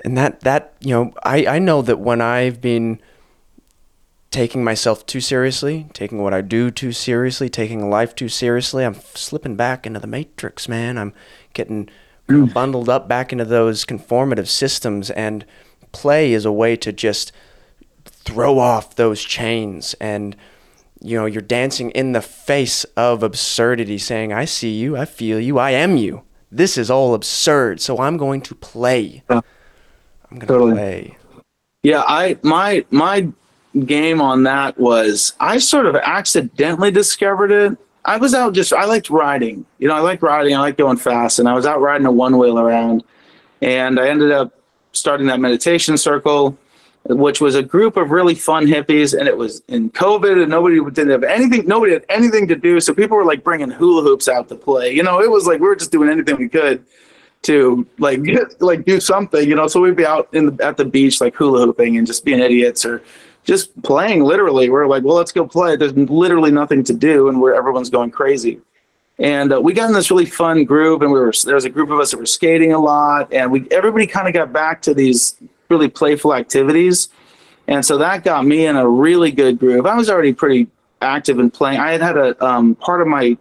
And 0.03 0.17
that 0.17 0.41
that 0.41 0.73
you 0.79 0.91
know 0.91 1.13
I, 1.23 1.45
I 1.45 1.59
know 1.59 1.81
that 1.81 1.99
when 1.99 2.21
i've 2.21 2.59
been 2.61 2.99
taking 4.31 4.63
myself 4.63 5.05
too 5.05 5.21
seriously 5.21 5.87
taking 5.93 6.21
what 6.21 6.33
i 6.33 6.41
do 6.41 6.71
too 6.71 6.91
seriously 6.91 7.49
taking 7.49 7.89
life 7.89 8.15
too 8.15 8.29
seriously 8.29 8.83
i'm 8.83 8.95
slipping 9.13 9.55
back 9.55 9.85
into 9.85 9.99
the 9.99 10.07
matrix 10.07 10.67
man. 10.67 10.97
I'm 10.97 11.13
getting 11.53 11.89
mm. 12.27 12.53
bundled 12.53 12.89
up 12.89 13.07
back 13.07 13.31
into 13.31 13.45
those 13.45 13.85
conformative 13.85 14.47
systems 14.47 15.09
and 15.11 15.45
play 15.91 16.33
is 16.33 16.45
a 16.45 16.51
way 16.51 16.75
to 16.77 16.91
just 16.91 17.31
throw 18.05 18.59
off 18.59 18.95
those 18.95 19.23
chains. 19.23 19.93
And 19.99 20.35
you 21.01 21.17
know 21.17 21.25
you're 21.25 21.41
dancing 21.41 21.91
in 21.91 22.13
the 22.13 22.21
face 22.21 22.85
of 22.95 23.23
absurdity 23.23 23.97
saying 23.97 24.31
i 24.31 24.45
see 24.45 24.71
you 24.71 24.95
i 24.95 25.03
feel 25.03 25.37
you 25.37 25.59
i 25.59 25.71
am 25.71 25.97
you. 25.97 26.23
This 26.49 26.77
is 26.77 26.89
all 26.89 27.13
absurd 27.13 27.81
so 27.81 27.99
i'm 27.99 28.17
going 28.17 28.41
to 28.41 28.55
play. 28.55 29.23
I'm 30.33 30.39
going 30.39 30.47
to 30.47 30.47
Totally. 30.47 30.73
play 30.73 31.17
Yeah, 31.83 32.03
I 32.07 32.37
my 32.43 32.85
my 32.91 33.27
game 33.85 34.21
on 34.21 34.43
that 34.43 34.79
was 34.79 35.33
I 35.39 35.57
sort 35.57 35.85
of 35.85 35.95
accidentally 35.95 36.91
discovered 36.91 37.51
it. 37.51 37.77
I 38.05 38.17
was 38.17 38.33
out 38.33 38.53
just 38.53 38.71
I 38.73 38.85
liked 38.85 39.09
riding. 39.09 39.65
You 39.79 39.89
know, 39.89 39.95
I 39.95 39.99
like 39.99 40.21
riding, 40.21 40.55
I 40.55 40.59
like 40.59 40.77
going 40.77 40.97
fast, 40.97 41.39
and 41.39 41.47
I 41.47 41.53
was 41.53 41.65
out 41.65 41.81
riding 41.81 42.07
a 42.07 42.11
one 42.11 42.37
wheel 42.37 42.57
around. 42.57 43.03
And 43.61 43.99
I 43.99 44.07
ended 44.09 44.31
up 44.31 44.53
starting 44.93 45.27
that 45.27 45.39
meditation 45.39 45.97
circle, 45.97 46.57
which 47.05 47.41
was 47.41 47.55
a 47.55 47.63
group 47.63 47.97
of 47.97 48.11
really 48.11 48.35
fun 48.35 48.65
hippies. 48.65 49.17
And 49.17 49.27
it 49.27 49.37
was 49.37 49.61
in 49.67 49.89
COVID 49.91 50.41
and 50.41 50.49
nobody 50.49 50.81
didn't 50.91 51.11
have 51.11 51.23
anything, 51.23 51.65
nobody 51.67 51.93
had 51.93 52.05
anything 52.09 52.47
to 52.47 52.55
do. 52.55 52.79
So 52.79 52.93
people 52.93 53.17
were 53.17 53.25
like 53.25 53.43
bringing 53.43 53.69
hula 53.69 54.03
hoops 54.03 54.27
out 54.27 54.49
to 54.49 54.55
play. 54.55 54.93
You 54.93 55.03
know, 55.03 55.21
it 55.21 55.31
was 55.31 55.47
like 55.47 55.59
we 55.59 55.67
were 55.67 55.75
just 55.75 55.91
doing 55.91 56.09
anything 56.09 56.37
we 56.37 56.49
could 56.49 56.85
to 57.43 57.87
like 57.99 58.21
like 58.59 58.85
do 58.85 58.99
something, 58.99 59.47
you 59.47 59.55
know. 59.55 59.67
So 59.67 59.81
we'd 59.81 59.95
be 59.95 60.05
out 60.05 60.27
in 60.33 60.55
the 60.55 60.65
at 60.65 60.77
the 60.77 60.85
beach 60.85 61.21
like 61.21 61.35
hula 61.35 61.65
hooping 61.65 61.97
and 61.97 62.07
just 62.07 62.25
being 62.25 62.39
idiots 62.39 62.85
or 62.85 63.01
just 63.43 63.79
playing 63.83 64.23
literally. 64.23 64.69
We're 64.69 64.87
like, 64.87 65.03
well, 65.03 65.15
let's 65.15 65.31
go 65.31 65.45
play. 65.45 65.75
There's 65.75 65.93
literally 65.93 66.51
nothing 66.51 66.83
to 66.85 66.93
do, 66.93 67.29
and 67.29 67.39
where 67.39 67.55
everyone's 67.55 67.89
going 67.89 68.11
crazy. 68.11 68.59
And 69.19 69.53
uh, 69.53 69.61
we 69.61 69.73
got 69.73 69.87
in 69.87 69.93
this 69.93 70.09
really 70.09 70.25
fun 70.25 70.65
group, 70.65 71.01
and 71.01 71.11
we 71.11 71.19
were 71.19 71.33
there 71.45 71.55
was 71.55 71.65
a 71.65 71.69
group 71.69 71.89
of 71.89 71.99
us 71.99 72.11
that 72.11 72.17
were 72.17 72.25
skating 72.25 72.73
a 72.73 72.79
lot, 72.79 73.31
and 73.31 73.51
we 73.51 73.67
everybody 73.71 74.07
kind 74.07 74.27
of 74.27 74.33
got 74.33 74.51
back 74.51 74.81
to 74.83 74.93
these 74.93 75.35
really 75.69 75.87
playful 75.87 76.33
activities, 76.33 77.09
and 77.67 77.85
so 77.85 77.97
that 77.97 78.23
got 78.23 78.45
me 78.45 78.65
in 78.65 78.75
a 78.75 78.87
really 78.87 79.31
good 79.31 79.59
groove. 79.59 79.85
I 79.85 79.95
was 79.95 80.09
already 80.09 80.33
pretty 80.33 80.67
active 81.01 81.37
in 81.37 81.51
playing. 81.51 81.79
I 81.79 81.91
had 81.91 82.01
had 82.01 82.17
a 82.17 82.43
um, 82.43 82.75
part 82.75 83.01
of 83.01 83.07
my 83.07 83.37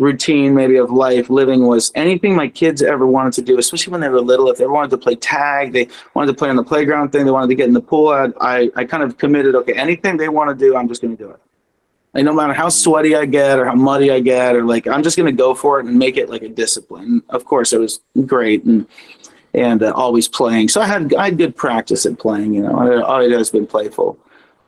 routine 0.00 0.54
maybe 0.54 0.76
of 0.76 0.90
life 0.90 1.28
living 1.28 1.66
was 1.66 1.92
anything 1.94 2.34
my 2.34 2.48
kids 2.48 2.80
ever 2.82 3.06
wanted 3.06 3.34
to 3.34 3.42
do 3.42 3.58
especially 3.58 3.90
when 3.90 4.00
they 4.00 4.08
were 4.08 4.20
little. 4.20 4.50
If 4.50 4.56
they 4.56 4.66
wanted 4.66 4.90
to 4.92 4.98
play 4.98 5.14
tag 5.14 5.72
they 5.72 5.88
wanted 6.14 6.32
to 6.32 6.38
play 6.38 6.48
on 6.48 6.56
the 6.56 6.64
playground 6.64 7.12
thing 7.12 7.26
they 7.26 7.30
wanted 7.30 7.48
to 7.48 7.54
get 7.54 7.68
in 7.68 7.74
the 7.74 7.82
pool 7.82 8.08
i 8.08 8.28
i, 8.40 8.70
I 8.74 8.84
kind 8.84 9.02
of 9.02 9.18
committed 9.18 9.54
okay 9.54 9.74
anything 9.74 10.16
they 10.16 10.30
want 10.30 10.48
to 10.50 10.56
do 10.56 10.74
i'm 10.74 10.88
just 10.88 11.02
going 11.02 11.16
to 11.16 11.22
do 11.22 11.30
it. 11.30 11.40
And 12.14 12.24
no 12.24 12.32
matter 12.32 12.54
how 12.54 12.70
sweaty 12.70 13.14
i 13.14 13.26
get 13.26 13.58
or 13.58 13.66
how 13.66 13.74
muddy 13.74 14.10
i 14.10 14.20
get 14.20 14.56
or 14.56 14.64
like 14.64 14.88
i'm 14.88 15.02
just 15.02 15.18
going 15.18 15.26
to 15.26 15.36
go 15.36 15.54
for 15.54 15.78
it 15.78 15.86
and 15.86 15.98
make 15.98 16.16
it 16.16 16.30
like 16.30 16.42
a 16.42 16.48
discipline. 16.48 17.22
Of 17.28 17.44
course 17.44 17.74
it 17.74 17.78
was 17.78 18.00
great 18.24 18.64
and 18.64 18.86
and 19.52 19.82
uh, 19.82 19.92
always 19.94 20.28
playing. 20.28 20.70
So 20.70 20.80
i 20.80 20.86
had 20.86 21.14
i 21.14 21.26
had 21.26 21.36
good 21.36 21.54
practice 21.54 22.06
at 22.06 22.18
playing 22.18 22.54
you 22.54 22.62
know 22.62 22.74
I, 22.78 22.86
I 22.86 23.30
always 23.30 23.50
been 23.50 23.66
playful 23.66 24.18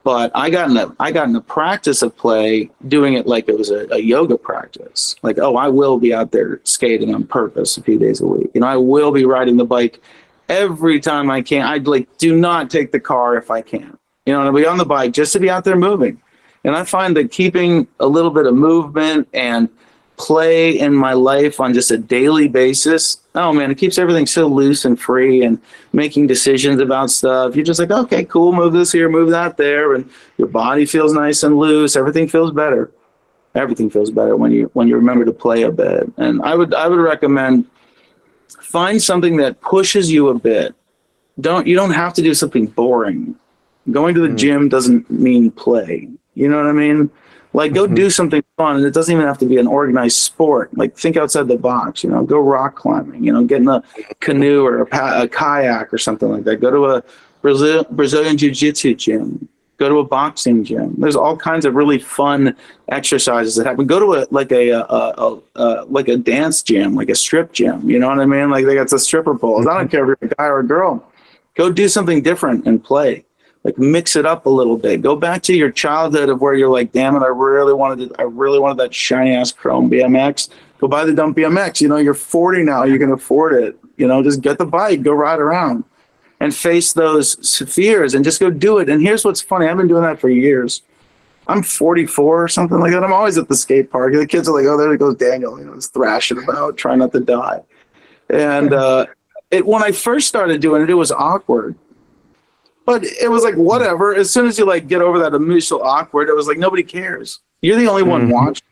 but 0.05 0.33
I 0.35 0.51
got 0.51 0.69
in 0.69 0.75
the 0.75 0.95
I 0.99 1.12
got 1.12 1.27
in 1.27 1.33
the 1.33 1.41
practice 1.41 2.03
of 2.03 2.17
play 2.17 2.71
doing 2.88 3.15
it 3.15 3.27
like 3.27 3.49
it 3.49 3.57
was 3.57 3.71
a, 3.71 3.87
a, 3.93 3.99
yoga 3.99 4.37
practice. 4.37 5.17
Like, 5.23 5.38
oh, 5.38 5.57
I 5.57 5.69
will 5.69 5.99
be 5.99 6.12
out 6.12 6.33
there 6.33 6.61
skating 6.65 7.15
on 7.15 7.25
purpose 7.25 7.77
a 7.77 7.83
few 7.83 7.99
days 7.99 8.21
a 8.21 8.27
week. 8.27 8.51
You 8.55 8.62
know, 8.62 8.67
I 8.67 8.77
will 8.77 9.12
be 9.12 9.25
riding 9.25 9.57
the 9.57 9.65
bike 9.65 10.01
every 10.49 11.01
time 11.01 11.31
I 11.31 11.43
can. 11.43 11.62
I'd 11.62 11.87
like 11.87 12.09
do 12.19 12.37
not 12.37 12.71
take 12.71 12.93
the 12.93 13.01
car 13.01 13.37
if 13.37 13.51
I 13.51 13.62
can. 13.62 13.97
You 14.27 14.33
know, 14.33 14.45
to 14.45 14.53
be 14.53 14.67
on 14.67 14.79
the 14.79 14.85
bike 14.85 15.12
just 15.12 15.33
to 15.35 15.41
be 15.41 15.51
out 15.51 15.65
there 15.65 15.77
moving. 15.77 16.21
And 16.65 16.77
I 16.77 16.85
find 16.85 17.17
that 17.17 17.33
keeping 17.33 17.88
a 17.99 18.07
little 18.07 18.31
bit 18.31 18.47
of 18.47 18.55
movement 18.55 19.29
and 19.33 19.69
play 20.23 20.79
in 20.79 20.95
my 20.95 21.15
life 21.15 21.59
on 21.59 21.75
just 21.75 21.91
a 21.91 21.99
daily 21.99 22.47
basis, 22.47 23.19
oh 23.35 23.53
man, 23.53 23.73
it 23.73 23.79
keeps 23.79 23.99
everything 23.99 24.25
so 24.25 24.47
loose 24.47 24.85
and 24.85 25.01
free 25.01 25.43
and 25.43 25.61
making 25.93 26.29
decisions 26.29 26.81
about 26.81 27.11
stuff. 27.11 27.57
You're 27.57 27.65
just 27.65 27.81
like, 27.81 27.91
okay, 27.91 28.25
cool, 28.25 28.53
move 28.53 28.73
this 28.73 28.93
here, 28.93 29.09
move 29.09 29.31
that 29.31 29.57
there, 29.57 29.95
and 29.95 30.09
your 30.39 30.47
body 30.47 30.87
feels 30.87 31.13
nice 31.13 31.43
and 31.43 31.59
loose. 31.59 31.97
Everything 31.97 32.29
feels 32.29 32.53
better. 32.53 32.93
Everything 33.57 33.91
feels 33.91 34.13
better 34.13 34.37
when 34.37 34.53
you 34.53 34.71
when 34.75 34.87
you 34.87 34.95
remember 34.95 35.25
to 35.25 35.33
play 35.33 35.63
a 35.63 35.73
bit. 35.73 36.11
And 36.17 36.41
I 36.43 36.55
would 36.55 36.73
I 36.73 36.87
would 36.87 37.01
recommend 37.01 37.67
find 38.61 39.03
something 39.03 39.37
that 39.39 39.61
pushes 39.61 40.11
you 40.11 40.29
a 40.29 40.39
bit. 40.39 40.75
Don't 41.41 41.67
you 41.67 41.75
don't 41.75 41.91
have 41.91 42.15
to 42.15 42.23
do 42.23 42.33
something 42.33 42.67
boring. 42.67 43.35
Going 43.91 44.15
to 44.15 44.21
the 44.21 44.29
mm. 44.29 44.39
gym 44.39 44.69
doesn't 44.69 45.11
mean 45.11 45.51
play. 45.51 46.09
You 46.35 46.49
know 46.49 46.59
what 46.59 46.67
I 46.67 46.73
mean? 46.73 47.11
Like, 47.55 47.75
go 47.75 47.85
mm-hmm. 47.85 47.95
do 47.95 48.11
something 48.11 48.43
fun, 48.57 48.77
and 48.77 48.85
it 48.85 48.95
doesn't 48.95 49.15
even 49.15 49.27
have 49.27 49.38
to 49.38 49.47
be 49.47 49.59
an 49.59 49.67
organized 49.67 50.17
sport. 50.17 50.77
Like, 50.77 50.97
think 50.97 51.17
outside 51.17 51.49
the 51.49 51.57
box. 51.57 52.03
You 52.03 52.11
know, 52.11 52.25
go 52.25 52.38
rock 52.38 52.77
climbing. 52.77 53.25
You 53.25 53.33
know, 53.33 53.45
get 53.45 53.61
in 53.61 53.69
a 53.69 53.83
canoe 54.21 54.65
or 54.65 54.83
a, 54.83 54.87
pa- 54.87 55.23
a 55.23 55.29
kayak 55.29 55.93
or 55.93 55.99
something 55.99 56.31
like 56.31 56.45
that. 56.45 56.57
Go 56.61 56.71
to 56.71 56.87
a 56.87 57.03
Brazil- 57.43 57.87
Brazilian 57.91 58.38
jiu-jitsu 58.38 58.95
gym. 58.95 59.49
Go 59.77 59.88
to 59.88 59.99
a 59.99 60.05
boxing 60.05 60.62
gym. 60.62 60.95
There's 60.97 61.17
all 61.17 61.37
kinds 61.37 61.65
of 61.65 61.75
really 61.75 61.99
fun 61.99 62.57
exercises 62.88 63.57
that 63.57 63.67
happen. 63.67 63.87
Go 63.87 63.99
to 63.99 64.23
a 64.23 64.27
like 64.31 64.53
a, 64.53 64.71
a, 64.71 64.85
a, 64.85 65.38
a 65.57 65.85
like 65.87 66.07
a 66.07 66.17
dance 66.17 66.62
gym, 66.62 66.95
like 66.95 67.09
a 67.09 67.17
strip 67.17 67.53
gym. 67.53 67.91
You 67.91 67.99
know 67.99 68.09
what 68.09 68.21
I 68.21 68.27
mean? 68.27 68.49
Like 68.49 68.65
they 68.65 68.77
got 68.77 68.91
the 68.91 68.99
stripper 68.99 69.37
poles. 69.37 69.67
I 69.67 69.77
don't 69.77 69.91
care 69.91 70.05
if 70.05 70.19
you're 70.21 70.31
a 70.31 70.35
guy 70.35 70.45
or 70.45 70.61
a 70.61 70.67
girl. 70.67 71.05
Go 71.55 71.73
do 71.73 71.88
something 71.88 72.23
different 72.23 72.65
and 72.67 72.83
play 72.83 73.25
like 73.64 73.79
mix 73.79 74.16
it 74.16 74.27
up 74.27 74.46
a 74.46 74.51
little 74.51 74.77
bit. 74.77 75.03
Go 75.03 75.16
back 75.16 75.42
to 75.42 75.55
your 75.55 75.70
childhood 75.70 76.29
of 76.29 76.40
where 76.40 76.55
you're 76.55 76.70
like, 76.70 76.92
damn 76.92 77.16
it, 77.16 77.22
I 77.22 77.29
really 77.29 77.75
wanted 77.75 78.12
I 78.18 78.22
really 78.22 78.59
wanted 78.59 78.79
that 78.79 78.94
shiny 78.94 79.35
ass 79.35 79.53
chrome 79.53 79.90
BMX. 79.90 80.48
Go 80.79 80.88
buy 80.88 81.05
the 81.05 81.14
dumb 81.14 81.35
BMX. 81.35 81.81
You 81.81 81.88
know, 81.88 81.96
you're 81.96 82.14
40 82.14 82.64
now, 82.64 82.85
you 82.85 82.98
can 82.98 83.12
afford 83.12 83.62
it. 83.62 83.79
You 83.96 84.09
know, 84.09 84.22
just 84.22 84.40
get 84.40 84.59
the 84.59 84.66
bike, 84.66 85.03
go 85.03 85.12
ride 85.12 85.38
around 85.38 85.85
and 86.40 86.53
face 86.53 86.92
those 86.92 87.37
fears 87.72 88.14
and 88.14 88.25
just 88.25 88.40
go 88.40 88.51
do 88.51 88.79
it. 88.79 88.88
And 88.88 89.01
here's 89.01 89.25
what's 89.25 89.40
funny. 89.40 89.66
I've 89.66 89.77
been 89.77 89.87
doing 89.87 90.03
that 90.03 90.20
for 90.20 90.29
years. 90.29 90.83
I'm 91.46 91.62
44 91.62 92.44
or 92.44 92.48
something 92.48 92.79
like 92.81 92.92
that. 92.92 93.05
I'm 93.05 93.12
always 93.12 93.38
at 93.38 93.48
the 93.48 93.55
skate 93.55 93.90
park. 93.90 94.12
The 94.12 94.27
kids 94.27 94.48
are 94.48 94.55
like, 94.55 94.66
oh, 94.66 94.77
there 94.77 94.96
goes 94.96 95.16
Daniel, 95.16 95.59
you 95.59 95.64
know, 95.64 95.75
he's 95.75 95.88
thrashing 95.88 96.42
about, 96.42 96.77
trying 96.77 96.98
not 96.98 97.12
to 97.12 97.20
die. 97.20 97.61
And 98.29 98.72
uh, 98.72 99.07
it, 99.51 99.66
when 99.66 99.83
I 99.83 99.92
first 99.92 100.27
started 100.27 100.61
doing 100.61 100.83
it, 100.83 100.90
it 100.90 100.94
was 100.94 101.12
awkward 101.12 101.77
but 102.85 103.05
it 103.05 103.31
was 103.31 103.45
like 103.45 103.55
whatever. 103.55 104.14
As 104.14 104.31
soon 104.31 104.47
as 104.47 104.59
you 104.59 104.64
like 104.64 104.88
get 104.88 105.03
over 105.03 105.18
that 105.18 105.35
initial 105.35 105.83
awkward, 105.83 106.29
it 106.29 106.35
was 106.35 106.47
like 106.47 106.59
nobody 106.59 106.83
cares. 106.83 107.40
You're 107.61 107.79
the 107.79 107.88
only 107.88 108.03
one 108.03 108.23
mm-hmm. 108.23 108.33
watching. 108.33 108.66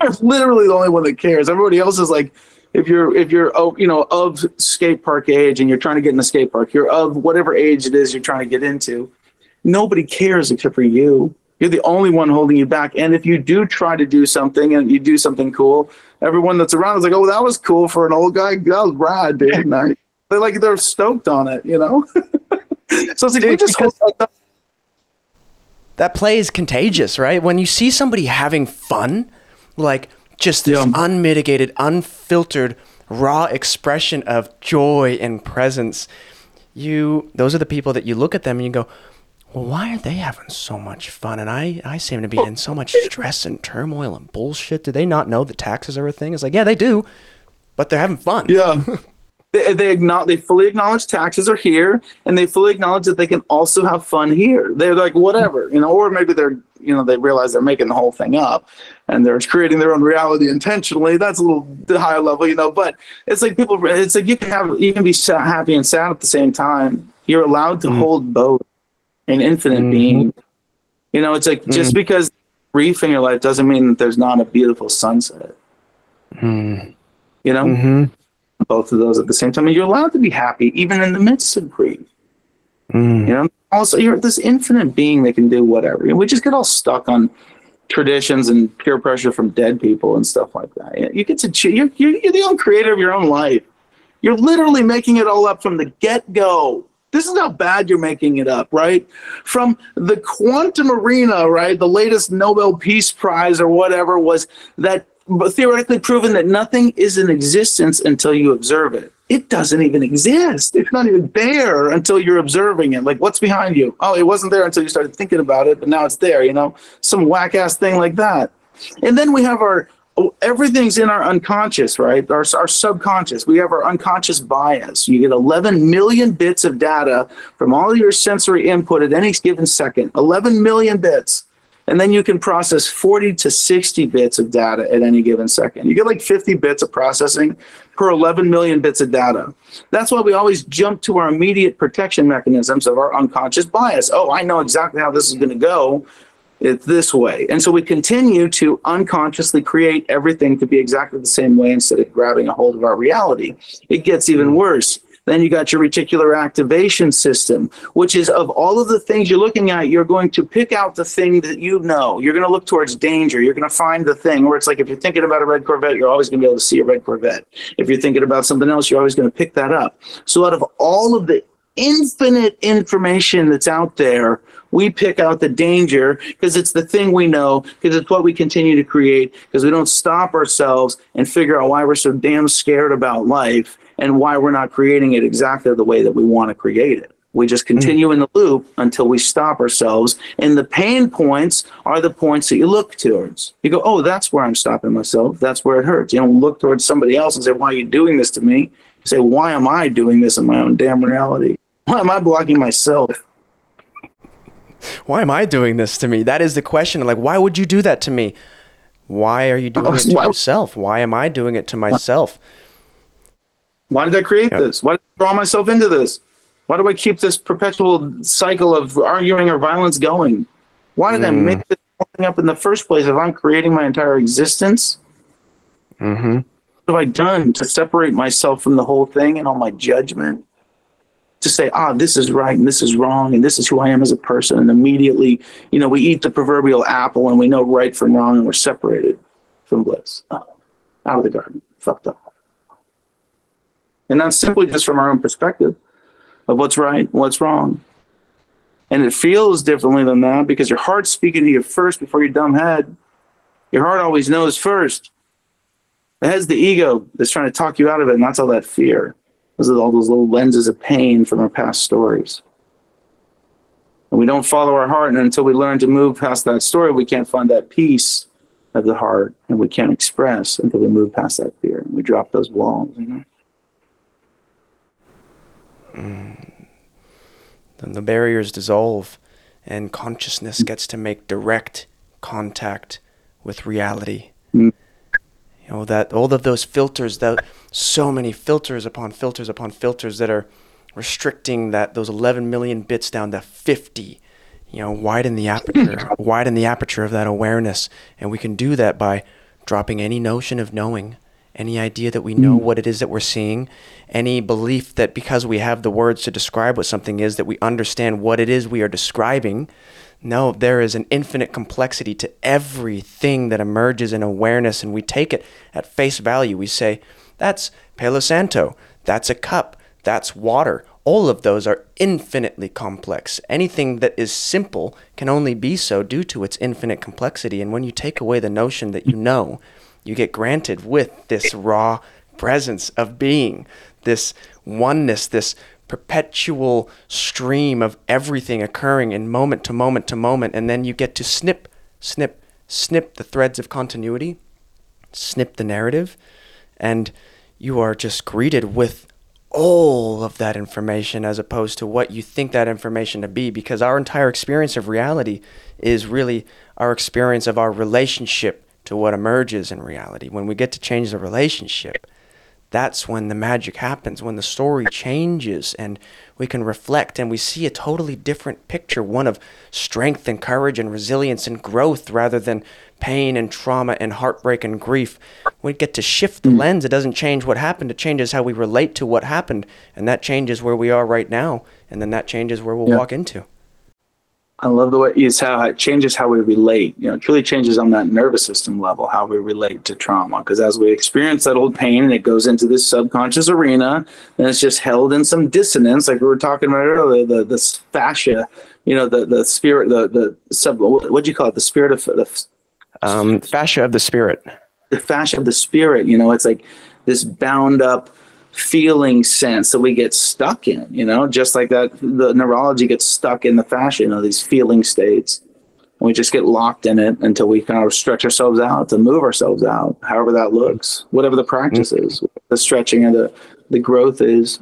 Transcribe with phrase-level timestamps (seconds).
[0.00, 1.48] You're literally the only one that cares.
[1.48, 2.32] Everybody else is like,
[2.74, 6.02] if you're if you're oh you know of skate park age and you're trying to
[6.02, 8.62] get in the skate park, you're of whatever age it is you're trying to get
[8.62, 9.12] into.
[9.64, 11.34] Nobody cares except for you.
[11.60, 12.96] You're the only one holding you back.
[12.96, 16.74] And if you do try to do something and you do something cool, everyone that's
[16.74, 18.56] around is like, "Oh, that was cool for an old guy.
[18.56, 19.96] That was rad, dude." they're
[20.40, 22.04] like they're stoked on it, you know.
[23.16, 23.78] so it's like, Dude, just
[25.96, 27.42] that play is contagious, right?
[27.42, 29.30] When you see somebody having fun,
[29.76, 30.92] like just this yeah.
[30.94, 32.76] unmitigated, unfiltered,
[33.08, 36.08] raw expression of joy and presence,
[36.74, 38.88] you those are the people that you look at them and you go,
[39.52, 41.38] well, why are they having so much fun?
[41.38, 44.84] And I, I seem to be in so much stress and turmoil and bullshit.
[44.84, 46.32] Do they not know that taxes are a thing?
[46.32, 47.04] It's like, yeah, they do,
[47.76, 48.46] but they're having fun.
[48.48, 48.82] Yeah.
[49.52, 53.26] they, they acknowledge they fully acknowledge taxes are here and they fully acknowledge that they
[53.26, 54.72] can also have fun here.
[54.74, 57.94] They're like whatever you know or maybe they're you know they realize they're making the
[57.94, 58.68] whole thing up
[59.08, 61.18] and they're creating their own reality intentionally.
[61.18, 64.48] That's a little higher level you know but it's like people it's like you can
[64.48, 67.12] have you can be happy and sad at the same time.
[67.26, 68.62] You're allowed to mm hold both
[69.28, 69.90] an infinite mm-hmm.
[69.90, 70.34] being.
[71.12, 72.32] You know it's like mm just because
[72.72, 75.54] grief in your life doesn't mean that there's not a beautiful sunset.
[76.36, 76.94] Mm.
[77.44, 77.66] you know?
[77.66, 78.04] Mm-hmm
[78.68, 79.66] both of those at the same time.
[79.66, 82.00] And you're allowed to be happy even in the midst of grief.
[82.92, 83.28] Mm.
[83.28, 86.06] You know, also you're this infinite being that can do whatever.
[86.06, 87.30] And we just get all stuck on
[87.88, 91.14] traditions and peer pressure from dead people and stuff like that.
[91.14, 93.62] You get to you're, you're, you're the own creator of your own life.
[94.20, 96.86] You're literally making it all up from the get go.
[97.10, 99.06] This is how bad you're making it up, right?
[99.44, 101.78] From the quantum arena, right?
[101.78, 104.46] The latest Nobel Peace Prize or whatever was
[104.78, 105.06] that
[105.38, 109.12] theoretically proven that nothing is in existence until you observe it.
[109.28, 110.76] It doesn't even exist.
[110.76, 113.04] It's not even there until you're observing it.
[113.04, 113.96] Like, what's behind you?
[114.00, 116.52] Oh, it wasn't there until you started thinking about it, but now it's there, you
[116.52, 118.50] know, some whack ass thing like that.
[119.02, 119.88] And then we have our
[120.42, 122.28] everything's in our unconscious, right?
[122.30, 123.46] Our, our subconscious.
[123.46, 125.08] We have our unconscious bias.
[125.08, 129.66] You get 11 million bits of data from all your sensory input at any given
[129.66, 130.10] second.
[130.14, 131.44] 11 million bits.
[131.88, 135.88] And then you can process 40 to 60 bits of data at any given second.
[135.88, 137.56] You get like 50 bits of processing
[137.96, 139.52] per 11 million bits of data.
[139.90, 144.10] That's why we always jump to our immediate protection mechanisms of our unconscious bias.
[144.12, 146.06] Oh, I know exactly how this is going to go
[146.62, 147.46] it's this way.
[147.50, 151.98] And so we continue to unconsciously create everything to be exactly the same way instead
[151.98, 153.56] of grabbing a hold of our reality.
[153.88, 155.00] It gets even worse.
[155.24, 159.38] Then you got your reticular activation system, which is of all of the things you're
[159.38, 162.18] looking at, you're going to pick out the thing that you know.
[162.18, 163.40] You're going to look towards danger.
[163.40, 165.64] You're going to find the thing where it's like if you're thinking about a red
[165.64, 167.46] Corvette, you're always going to be able to see a red Corvette.
[167.78, 170.00] If you're thinking about something else, you're always going to pick that up.
[170.24, 171.44] So out of all of the
[171.76, 174.40] infinite information that's out there,
[174.72, 178.32] we pick out the danger because it's the thing we know, because it's what we
[178.32, 182.48] continue to create, because we don't stop ourselves and figure out why we're so damn
[182.48, 186.50] scared about life and why we're not creating it exactly the way that we want
[186.50, 187.12] to create it.
[187.34, 188.14] We just continue mm.
[188.14, 190.18] in the loop until we stop ourselves.
[190.38, 193.54] And the pain points are the points that you look towards.
[193.62, 195.38] You go, oh, that's where I'm stopping myself.
[195.38, 196.12] That's where it hurts.
[196.12, 198.58] You don't look towards somebody else and say, why are you doing this to me?
[198.58, 201.56] You say, why am I doing this in my own damn reality?
[201.84, 203.24] Why am I blocking myself?
[205.06, 206.24] why am I doing this to me?
[206.24, 207.04] That is the question.
[207.06, 208.34] Like, why would you do that to me?
[209.06, 210.76] Why are you doing it to yourself?
[210.76, 212.40] Why am I doing it to myself?
[213.92, 214.60] Why did I create yeah.
[214.60, 214.82] this?
[214.82, 216.20] Why did I draw myself into this?
[216.66, 220.46] Why do I keep this perpetual cycle of arguing or violence going?
[220.94, 221.26] Why did mm.
[221.26, 221.78] I make this
[222.16, 224.98] thing up in the first place if I'm creating my entire existence?
[226.00, 226.36] Mm-hmm.
[226.36, 226.44] What
[226.88, 230.44] have I done to separate myself from the whole thing and all my judgment?
[231.42, 233.88] to say, ah, this is right and this is wrong and this is who I
[233.88, 234.58] am as a person.
[234.58, 235.40] And immediately,
[235.72, 238.52] you know, we eat the proverbial apple and we know right from wrong and we're
[238.52, 239.18] separated
[239.64, 240.22] from bliss.
[240.30, 240.46] Oh,
[241.04, 242.21] out of the garden, fucked up.
[244.12, 245.74] And that's simply just from our own perspective
[246.46, 247.80] of what's right, what's wrong.
[248.90, 252.30] And it feels differently than that because your heart's speaking to you first before your
[252.30, 252.94] dumb head.
[253.70, 255.10] Your heart always knows first.
[256.20, 258.48] The head's the ego that's trying to talk you out of it, and that's all
[258.48, 259.14] that fear.
[259.56, 262.42] Those are all those little lenses of pain from our past stories.
[264.10, 266.92] And we don't follow our heart, and until we learn to move past that story,
[266.92, 268.26] we can't find that peace
[268.74, 271.78] of the heart, and we can't express until we move past that fear.
[271.78, 272.90] And we drop those walls.
[272.98, 273.24] You know?
[275.94, 276.66] Mm.
[277.78, 279.18] Then the barriers dissolve,
[279.66, 281.86] and consciousness gets to make direct
[282.20, 283.00] contact
[283.44, 284.30] with reality.
[284.54, 284.72] Mm.
[285.64, 290.18] You know that all of those filters that so many filters upon filters upon filters
[290.18, 290.46] that are
[290.94, 294.20] restricting that those 11 million bits down to 50
[294.70, 298.76] you know widen the aperture widen the aperture of that awareness and we can do
[298.76, 299.22] that by
[299.64, 301.16] dropping any notion of knowing
[301.54, 302.62] any idea that we know mm.
[302.62, 303.68] what it is that we're seeing
[304.08, 307.58] any belief that because we have the words to describe what something is that we
[307.60, 309.68] understand what it is we are describing
[310.22, 315.32] no, there is an infinite complexity to everything that emerges in awareness, and we take
[315.32, 316.56] it at face value.
[316.56, 317.00] We say,
[317.38, 318.76] that's Palo Santo.
[319.04, 319.76] That's a cup.
[320.04, 320.84] That's water.
[321.04, 323.40] All of those are infinitely complex.
[323.48, 327.60] Anything that is simple can only be so due to its infinite complexity.
[327.60, 329.60] And when you take away the notion that you know,
[330.04, 332.00] you get granted with this raw
[332.36, 333.66] presence of being,
[334.02, 334.34] this
[334.64, 335.54] oneness, this
[335.88, 340.54] perpetual stream of everything occurring in moment to moment to moment.
[340.54, 341.68] And then you get to snip,
[342.00, 344.38] snip, snip the threads of continuity,
[345.12, 346.16] snip the narrative,
[346.78, 347.12] and
[347.58, 349.06] you are just greeted with
[349.50, 353.82] all of that information as opposed to what you think that information to be because
[353.82, 355.42] our entire experience of reality
[355.78, 356.46] is really
[356.78, 360.28] our experience of our relationship to what emerges in reality.
[360.28, 362.06] When we get to change the relationship,
[362.70, 365.98] that's when the magic happens, when the story changes and
[366.36, 369.38] we can reflect and we see a totally different picture one of
[369.70, 372.62] strength and courage and resilience and growth rather than
[373.00, 375.18] pain and trauma and heartbreak and grief.
[375.62, 376.58] We get to shift the mm.
[376.58, 376.84] lens.
[376.84, 379.64] It doesn't change what happened, it changes how we relate to what happened.
[379.96, 381.64] And that changes where we are right now.
[381.90, 382.98] And then that changes where we'll yeah.
[382.98, 383.46] walk into.
[384.62, 386.94] I love the way it's how it changes how we relate.
[386.96, 390.38] You know, it truly changes on that nervous system level how we relate to trauma.
[390.38, 394.06] Because as we experience that old pain and it goes into this subconscious arena,
[394.38, 397.58] and it's just held in some dissonance, like we were talking about earlier, the the
[397.92, 398.46] fascia,
[398.84, 400.78] you know, the the spirit, the the sub.
[400.78, 401.56] What do you call it?
[401.56, 402.46] The spirit of the
[403.02, 404.44] um, fascia of the spirit.
[404.90, 406.06] The fascia of the spirit.
[406.06, 406.64] You know, it's like
[407.04, 408.14] this bound up
[408.52, 413.04] feeling sense that we get stuck in, you know, just like that the neurology gets
[413.04, 415.40] stuck in the fascia, you know, these feeling states.
[415.98, 418.98] And we just get locked in it until we kind of stretch ourselves out to
[418.98, 422.06] move ourselves out, however that looks, whatever the practice mm-hmm.
[422.06, 423.32] is, the stretching and the,
[423.70, 424.58] the growth is.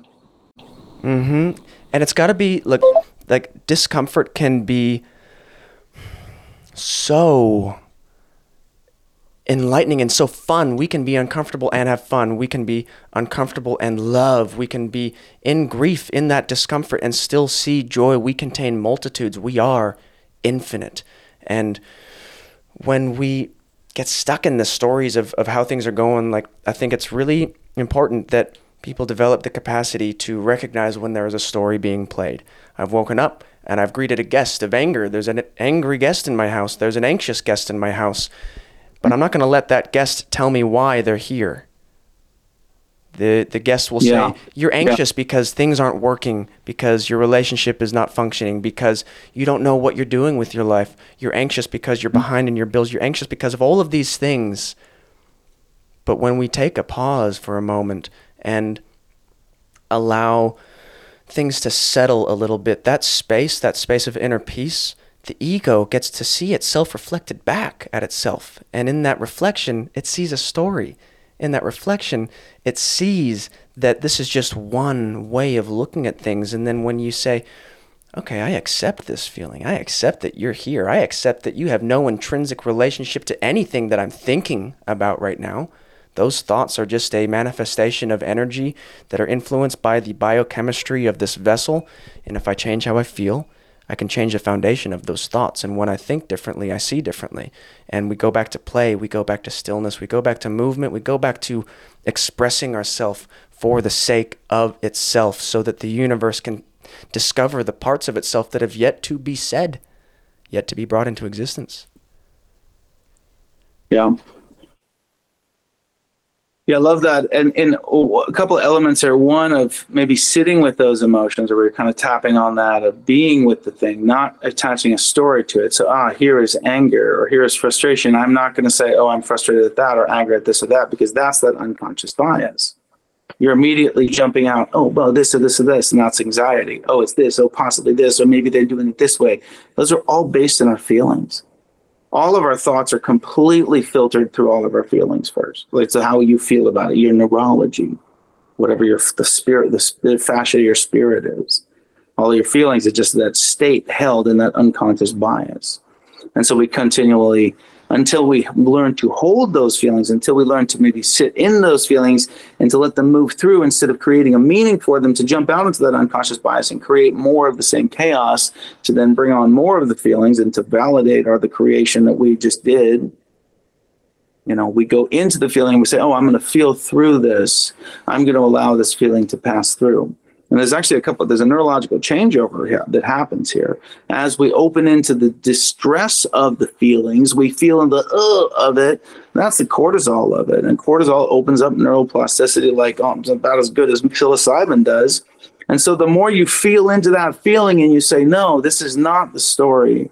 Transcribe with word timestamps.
Mm-hmm. 1.03 1.61
And 1.93 2.03
it's 2.03 2.13
got 2.13 2.29
to 2.29 2.35
be 2.35 2.63
like, 2.65 2.83
like 3.29 3.67
discomfort 3.67 4.35
can 4.35 4.65
be 4.65 5.03
so 6.75 7.79
enlightening 9.51 10.01
and 10.01 10.13
so 10.13 10.29
fun. 10.29 10.77
We 10.77 10.87
can 10.87 11.05
be 11.05 11.17
uncomfortable 11.17 11.71
and 11.73 11.89
have 11.89 12.07
fun. 12.07 12.37
We 12.37 12.47
can 12.47 12.65
be 12.65 12.87
uncomfortable 13.13 13.77
and 13.81 13.99
love. 13.99 14.57
We 14.57 14.69
can 14.69 14.89
be 14.89 15.13
in 15.43 15.67
grief, 15.67 16.09
in 16.11 16.29
that 16.29 16.47
discomfort, 16.47 17.01
and 17.03 17.13
still 17.13 17.49
see 17.49 17.83
joy. 17.83 18.17
We 18.17 18.33
contain 18.33 18.81
multitudes. 18.81 19.41
We 19.41 19.59
are 19.59 19.99
infinite. 20.45 21.03
And 21.43 21.81
when 22.75 23.17
we 23.17 23.51
get 23.95 24.07
stuck 24.07 24.47
in 24.47 24.59
the 24.59 24.65
stories 24.65 25.17
of, 25.17 25.35
of 25.35 25.49
how 25.49 25.65
things 25.65 25.85
are 25.85 25.93
going, 25.93 26.31
like 26.31 26.47
I 26.65 26.73
think 26.73 26.93
it's 26.93 27.11
really 27.11 27.53
important 27.75 28.29
that 28.29 28.57
people 28.83 29.05
develop 29.05 29.43
the 29.43 29.51
capacity 29.51 30.13
to 30.13 30.41
recognize 30.41 30.97
when 30.97 31.13
there 31.13 31.27
is 31.27 31.35
a 31.35 31.41
story 31.41 31.77
being 31.77 32.07
played. 32.07 32.45
I've 32.79 32.93
woken 32.93 33.19
up 33.19 33.43
and 33.65 33.81
I've 33.81 33.93
greeted 33.93 34.21
a 34.21 34.25
guest 34.25 34.63
of 34.63 34.73
anger. 34.73 35.09
There's 35.09 35.29
an 35.29 35.43
angry 35.59 35.99
guest 35.99 36.29
in 36.29 36.37
my 36.37 36.51
house. 36.51 36.77
There's 36.77 36.97
an 36.97 37.05
anxious 37.05 37.41
guest 37.41 37.69
in 37.69 37.81
my 37.81 37.91
house. 37.91 38.31
But 39.03 39.13
I'm 39.13 39.21
not 39.21 39.33
going 39.33 39.41
to 39.41 39.47
let 39.47 39.69
that 39.69 39.93
guest 39.93 40.31
tell 40.31 40.51
me 40.51 40.63
why 40.63 41.01
they're 41.01 41.17
here. 41.17 41.67
The, 43.15 43.45
the 43.45 43.59
guest 43.59 43.91
will 43.91 44.03
yeah. 44.03 44.33
say, 44.33 44.39
You're 44.55 44.75
anxious 44.75 45.11
yeah. 45.11 45.17
because 45.17 45.53
things 45.53 45.81
aren't 45.81 46.01
working, 46.01 46.49
because 46.65 47.09
your 47.09 47.19
relationship 47.19 47.83
is 47.83 47.93
not 47.93 48.15
functioning, 48.15 48.61
because 48.61 49.05
you 49.33 49.45
don't 49.45 49.63
know 49.63 49.75
what 49.75 49.97
you're 49.97 50.05
doing 50.05 50.37
with 50.37 50.55
your 50.55 50.65
life. 50.65 50.97
You're 51.19 51.35
anxious 51.35 51.67
because 51.67 52.03
you're 52.03 52.11
mm-hmm. 52.11 52.21
behind 52.21 52.49
in 52.49 52.57
your 52.57 52.67
bills. 52.67 52.93
You're 52.93 53.03
anxious 53.03 53.27
because 53.27 53.55
of 53.55 53.63
all 53.63 53.81
of 53.81 53.91
these 53.91 54.17
things. 54.17 54.77
But 56.05 56.17
when 56.17 56.39
we 56.39 56.49
take 56.49 56.79
a 56.79 56.85
pause 56.85 57.37
for 57.37 57.59
a 57.59 57.63
moment 57.63 58.11
and 58.41 58.81
allow 59.91 60.57
things 61.27 61.61
to 61.61 61.71
settle 61.71 62.31
a 62.31 62.35
little 62.35 62.59
bit, 62.59 62.85
that 62.85 63.05
space, 63.05 63.59
that 63.61 63.77
space 63.77 64.07
of 64.07 64.17
inner 64.17 64.39
peace, 64.39 64.95
the 65.25 65.37
ego 65.39 65.85
gets 65.85 66.11
to 66.11 66.25
see 66.25 66.55
itself 66.55 66.95
reflected 66.95 67.45
back 67.45 67.89
at 67.93 68.03
itself. 68.03 68.63
And 68.73 68.89
in 68.89 69.03
that 69.03 69.21
reflection, 69.21 69.91
it 69.95 70.07
sees 70.07 70.33
a 70.33 70.37
story. 70.37 70.97
In 71.39 71.53
that 71.53 71.63
reflection, 71.63 72.29
it 72.65 72.79
sees 72.79 73.51
that 73.77 74.01
this 74.01 74.21
is 74.21 74.29
just 74.29 74.57
one 74.57 75.31
way 75.31 75.57
of 75.57 75.71
looking 75.71 76.07
at 76.07 76.19
things. 76.19 76.53
And 76.53 76.67
then 76.67 76.83
when 76.83 76.99
you 76.99 77.13
say, 77.13 77.45
okay, 78.17 78.41
I 78.41 78.51
accept 78.51 79.07
this 79.07 79.27
feeling, 79.27 79.65
I 79.65 79.79
accept 79.79 80.21
that 80.21 80.37
you're 80.37 80.53
here, 80.53 80.89
I 80.89 80.97
accept 80.97 81.45
that 81.45 81.55
you 81.55 81.69
have 81.69 81.83
no 81.83 82.09
intrinsic 82.09 82.67
relationship 82.67 83.25
to 83.27 83.45
anything 83.45 83.89
that 83.89 83.99
I'm 83.99 84.11
thinking 84.11 84.75
about 84.87 85.21
right 85.21 85.39
now. 85.39 85.71
Those 86.17 86.43
thoughts 86.43 86.79
are 86.79 86.87
just 86.87 87.15
a 87.15 87.29
manifestation 87.29 88.11
of 88.11 88.23
energy 88.23 88.75
that 89.11 89.21
are 89.21 89.27
influenced 89.27 89.81
by 89.81 90.01
the 90.01 90.13
biochemistry 90.13 91.07
of 91.07 91.19
this 91.19 91.37
vessel. 91.37 91.87
And 92.27 92.37
if 92.37 92.49
I 92.49 92.55
change 92.55 92.85
how 92.85 92.99
I 92.99 93.05
feel, 93.05 93.49
I 93.91 93.97
can 93.97 94.07
change 94.07 94.35
the 94.35 94.39
foundation 94.39 94.93
of 94.93 95.07
those 95.07 95.27
thoughts. 95.27 95.65
And 95.65 95.77
when 95.77 95.89
I 95.89 95.97
think 95.97 96.29
differently, 96.29 96.71
I 96.71 96.79
see 96.79 97.01
differently. 97.01 97.51
And 97.89 98.09
we 98.09 98.15
go 98.15 98.31
back 98.31 98.49
to 98.51 98.59
play, 98.61 98.95
we 98.95 99.09
go 99.09 99.25
back 99.25 99.43
to 99.43 99.51
stillness, 99.51 99.99
we 99.99 100.07
go 100.07 100.23
back 100.23 100.39
to 100.41 100.49
movement, 100.49 100.93
we 100.93 101.01
go 101.01 101.19
back 101.19 101.41
to 101.43 101.67
expressing 102.05 102.77
ourselves 102.77 103.27
for 103.51 103.83
the 103.83 103.91
sake 103.91 104.39
of 104.49 104.77
itself 104.81 105.41
so 105.41 105.61
that 105.65 105.81
the 105.81 105.91
universe 105.91 106.39
can 106.39 106.63
discover 107.11 107.65
the 107.65 107.73
parts 107.73 108.07
of 108.07 108.17
itself 108.17 108.53
that 108.53 108.63
have 108.63 108.77
yet 108.77 109.03
to 109.03 109.19
be 109.19 109.35
said, 109.35 109.81
yet 110.51 110.69
to 110.69 110.77
be 110.77 110.85
brought 110.85 111.09
into 111.09 111.27
existence. 111.27 111.89
Yeah. 113.91 114.15
Yeah, 116.71 116.77
I 116.77 116.79
love 116.79 117.03
that. 117.03 117.27
And 117.33 117.53
in 117.57 117.75
a 117.75 118.33
couple 118.33 118.57
of 118.57 118.63
elements 118.63 119.03
are 119.03 119.17
one 119.17 119.51
of 119.51 119.85
maybe 119.89 120.15
sitting 120.15 120.61
with 120.61 120.77
those 120.77 121.03
emotions, 121.03 121.51
or 121.51 121.57
we're 121.57 121.73
kind 121.73 121.89
of 121.89 121.97
tapping 121.97 122.37
on 122.37 122.55
that 122.55 122.85
of 122.85 123.05
being 123.05 123.45
with 123.45 123.65
the 123.65 123.73
thing, 123.73 124.07
not 124.07 124.39
attaching 124.43 124.95
a 124.95 124.99
story 124.99 125.43
to 125.47 125.65
it. 125.65 125.75
So, 125.75 125.89
ah, 125.89 126.11
here 126.11 126.41
is 126.41 126.57
anger 126.65 127.21
or 127.21 127.27
here 127.27 127.43
is 127.43 127.57
frustration. 127.57 128.15
I'm 128.15 128.33
not 128.33 128.55
going 128.55 128.67
to 128.67 128.71
say, 128.71 128.95
oh, 128.95 129.09
I'm 129.09 129.21
frustrated 129.21 129.65
at 129.65 129.75
that 129.75 129.99
or 129.99 130.09
angry 130.09 130.37
at 130.37 130.45
this 130.45 130.63
or 130.63 130.67
that, 130.67 130.91
because 130.91 131.13
that's 131.13 131.41
that 131.41 131.57
unconscious 131.57 132.15
bias. 132.15 132.77
You're 133.41 133.53
immediately 133.53 134.07
jumping 134.07 134.47
out, 134.47 134.71
oh, 134.73 134.87
well, 134.87 135.13
this 135.13 135.35
or 135.35 135.41
this 135.41 135.59
or 135.59 135.65
this, 135.65 135.91
and 135.91 136.01
that's 136.01 136.21
anxiety. 136.21 136.83
Oh, 136.89 137.01
it's 137.01 137.15
this, 137.15 137.41
oh, 137.41 137.49
possibly 137.49 137.95
this, 137.95 138.21
or 138.21 138.27
maybe 138.27 138.49
they're 138.49 138.65
doing 138.65 138.91
it 138.91 138.99
this 138.99 139.19
way. 139.19 139.41
Those 139.75 139.91
are 139.91 140.03
all 140.03 140.29
based 140.29 140.61
in 140.61 140.69
our 140.69 140.79
feelings 140.79 141.43
all 142.13 142.37
of 142.37 142.43
our 142.43 142.57
thoughts 142.57 142.93
are 142.93 142.99
completely 142.99 143.83
filtered 143.83 144.33
through 144.33 144.51
all 144.51 144.65
of 144.65 144.75
our 144.75 144.85
feelings 144.85 145.31
first. 145.31 145.67
It's 145.73 145.95
how 145.95 146.21
you 146.21 146.39
feel 146.39 146.67
about 146.67 146.93
it, 146.93 146.99
your 146.99 147.13
neurology, 147.13 147.97
whatever 148.57 148.85
your 148.85 149.01
the 149.17 149.25
spirit, 149.25 149.71
the, 149.71 149.93
the 150.03 150.19
fascia 150.19 150.59
of 150.59 150.65
your 150.65 150.75
spirit 150.75 151.25
is. 151.25 151.65
All 152.19 152.35
your 152.35 152.45
feelings 152.45 152.87
are 152.87 152.91
just 152.91 153.15
that 153.15 153.37
state 153.37 153.89
held 153.91 154.29
in 154.29 154.39
that 154.39 154.55
unconscious 154.55 155.13
bias. 155.13 155.81
And 156.35 156.45
so 156.45 156.57
we 156.57 156.67
continually 156.67 157.55
until 157.91 158.27
we 158.27 158.49
learn 158.55 158.95
to 158.95 159.11
hold 159.11 159.53
those 159.53 159.79
feelings, 159.79 160.11
until 160.11 160.37
we 160.37 160.45
learn 160.45 160.67
to 160.69 160.81
maybe 160.81 161.03
sit 161.03 161.37
in 161.37 161.61
those 161.61 161.87
feelings 161.87 162.29
and 162.61 162.71
to 162.71 162.79
let 162.79 162.95
them 162.95 163.11
move 163.11 163.33
through 163.33 163.63
instead 163.63 163.91
of 163.91 163.99
creating 163.99 164.35
a 164.35 164.39
meaning 164.39 164.79
for 164.79 165.01
them 165.01 165.13
to 165.13 165.25
jump 165.25 165.51
out 165.51 165.67
into 165.67 165.83
that 165.83 165.95
unconscious 165.95 166.39
bias 166.39 166.71
and 166.71 166.81
create 166.81 167.15
more 167.15 167.49
of 167.49 167.57
the 167.57 167.63
same 167.63 167.89
chaos 167.89 168.53
to 168.85 168.93
then 168.93 169.13
bring 169.13 169.33
on 169.33 169.53
more 169.53 169.79
of 169.79 169.89
the 169.89 169.95
feelings 169.95 170.39
and 170.39 170.55
to 170.55 170.63
validate 170.63 171.27
our 171.27 171.39
the 171.39 171.49
creation 171.49 172.05
that 172.05 172.15
we 172.15 172.37
just 172.37 172.65
did. 172.65 173.11
You 174.47 174.55
know, 174.55 174.69
we 174.69 174.85
go 174.85 175.07
into 175.07 175.39
the 175.39 175.49
feeling 175.49 175.81
we 175.81 175.87
say, 175.87 175.99
Oh, 175.99 176.13
I'm 176.13 176.23
going 176.23 176.33
to 176.33 176.41
feel 176.41 176.75
through 176.75 177.19
this. 177.19 177.73
I'm 178.07 178.25
going 178.25 178.35
to 178.35 178.41
allow 178.41 178.77
this 178.77 178.95
feeling 178.95 179.27
to 179.29 179.37
pass 179.37 179.75
through. 179.75 180.15
And 180.51 180.59
there's 180.59 180.73
actually 180.73 180.99
a 180.99 181.01
couple, 181.01 181.25
there's 181.27 181.41
a 181.41 181.47
neurological 181.47 181.99
changeover 181.99 182.69
here 182.69 182.85
that 182.89 183.05
happens 183.05 183.51
here. 183.51 183.79
As 184.09 184.39
we 184.39 184.53
open 184.53 184.89
into 184.89 185.15
the 185.15 185.31
distress 185.31 186.25
of 186.27 186.59
the 186.59 186.67
feelings, 186.67 187.35
we 187.35 187.51
feel 187.51 187.81
in 187.83 187.91
the 187.91 188.05
uh 188.13 188.61
of 188.61 188.77
it. 188.77 189.05
That's 189.33 189.59
the 189.59 189.65
cortisol 189.65 190.37
of 190.37 190.51
it. 190.51 190.65
And 190.65 190.77
cortisol 190.77 191.29
opens 191.31 191.63
up 191.63 191.75
neuroplasticity 191.75 192.75
like 192.75 193.01
oh, 193.01 193.23
about 193.33 193.61
as 193.61 193.71
good 193.71 193.91
as 193.91 194.03
psilocybin 194.03 194.85
does. 194.85 195.25
And 195.69 195.81
so 195.81 195.95
the 195.95 196.09
more 196.09 196.33
you 196.33 196.47
feel 196.47 196.91
into 196.91 197.11
that 197.11 197.37
feeling 197.37 197.81
and 197.81 197.93
you 197.93 198.01
say, 198.01 198.25
no, 198.25 198.61
this 198.61 198.83
is 198.83 198.97
not 198.97 199.33
the 199.33 199.39
story 199.39 200.11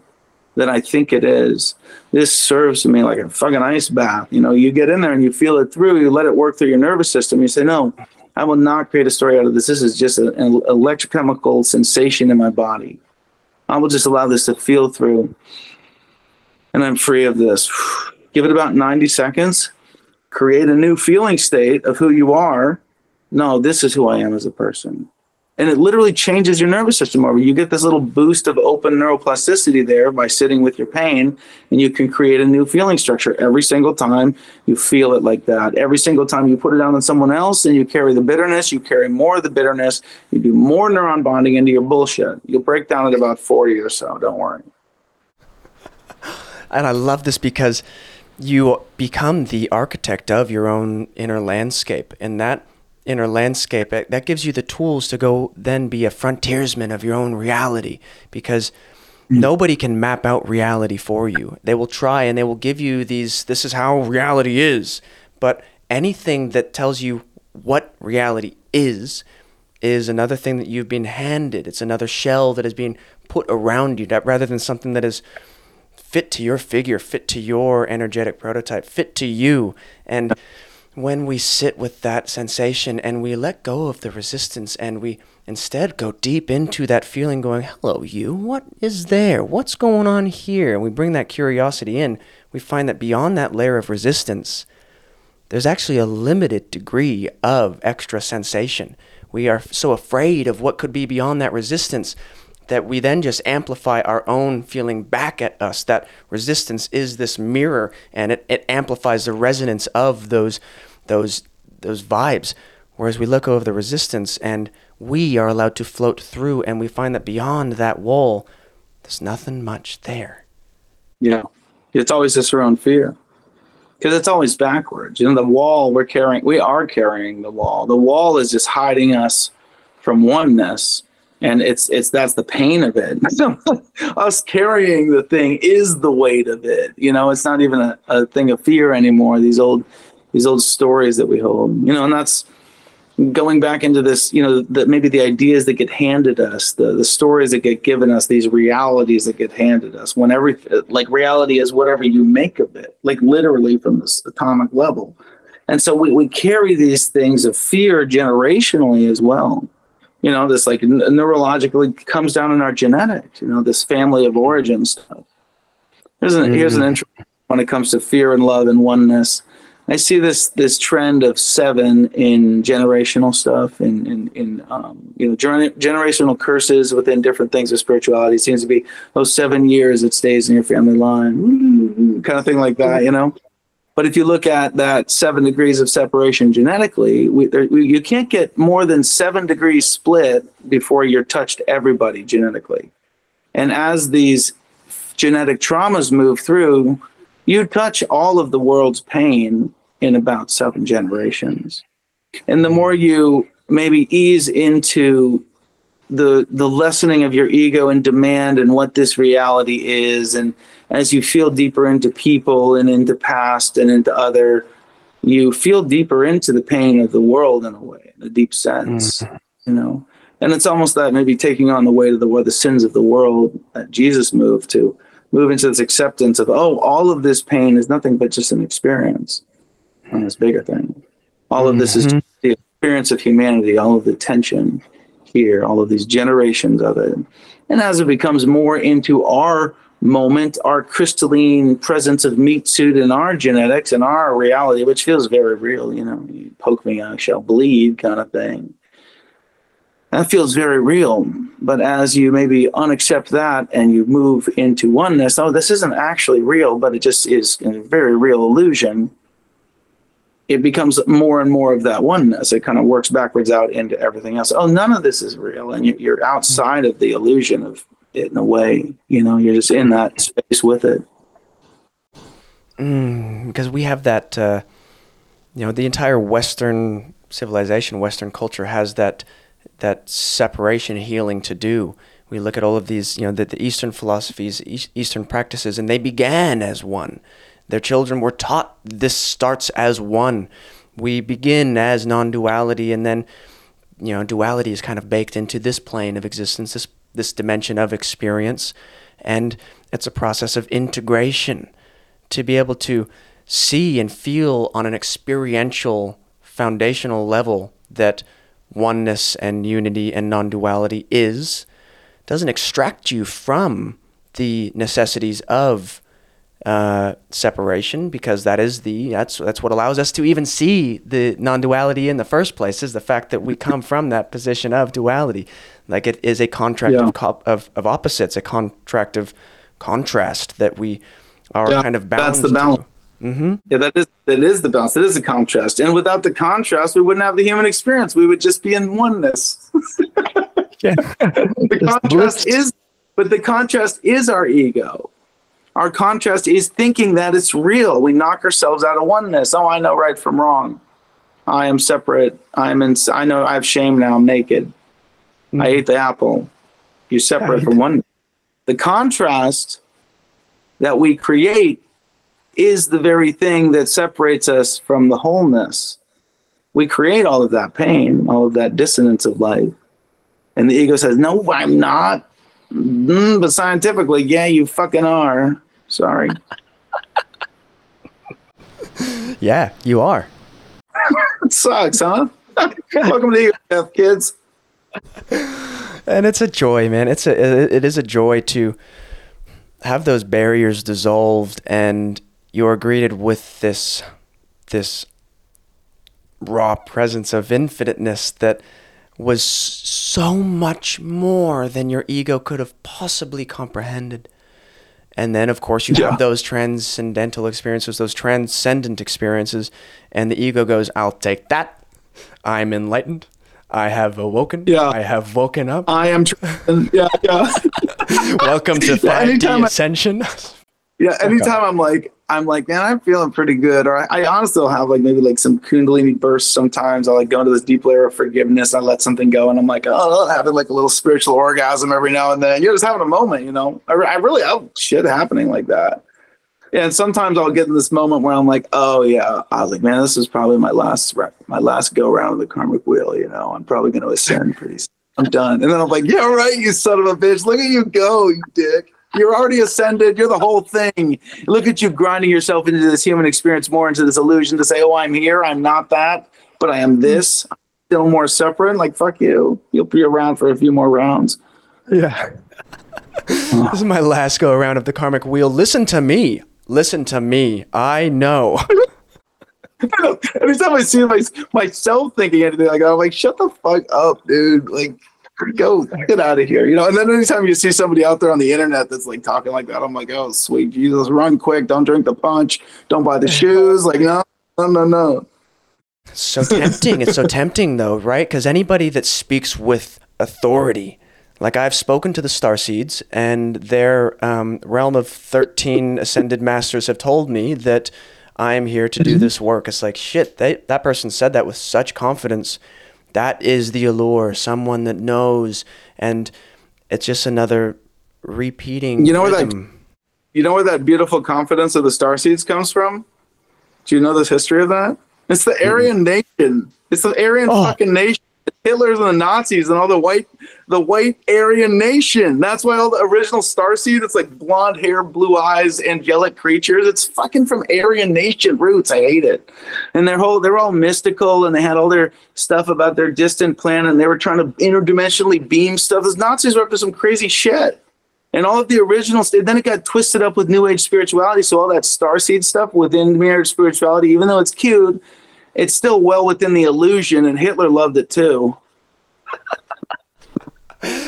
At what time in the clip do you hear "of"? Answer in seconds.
9.46-9.54, 17.24-17.36, 21.84-21.96, 28.46-28.56, 39.38-39.42, 50.30-50.50, 56.92-57.02, 83.88-84.00, 93.78-93.88, 97.42-97.80, 100.48-100.60, 109.88-110.28, 132.82-132.96, 136.48-136.64, 138.50-138.60, 152.58-152.74, 157.44-157.56, 164.26-164.36, 171.22-171.38, 177.72-177.78, 182.38-182.44, 185.80-185.90, 198.38-198.52, 207.22-207.34, 217.00-217.12, 222.14-222.20, 222.84-222.94, 226.38-226.48, 227.10-227.22, 231.68-231.78, 233.10-233.20, 233.96-234.04, 235.80-235.88, 236.82-236.98, 242.24-242.38, 248.20-248.30, 261.74-261.82, 262.78-262.86, 264.92-265.02, 266.86-266.98, 267.62-267.86, 282.76-282.86, 294.98-295.10, 296.16-296.24, 297.78-297.92, 300.56-300.66, 315.42-316.00, 324.72-324.90, 327.06-327.14, 327.46-327.70, 327.76-327.86, 329.16-329.32, 331.94-332.10, 348.96-349.06, 367.44-367.52, 368.46-368.54, 369.24-369.40, 397.32-397.52, 405.48-405.60, 428.06-428.14, 442.34-442.38, 447.00-447.06, 464.76-464.84, 476.38-476.48, 494.96-495.06, 511.74-511.84, 514.62-514.68, 538.60-538.68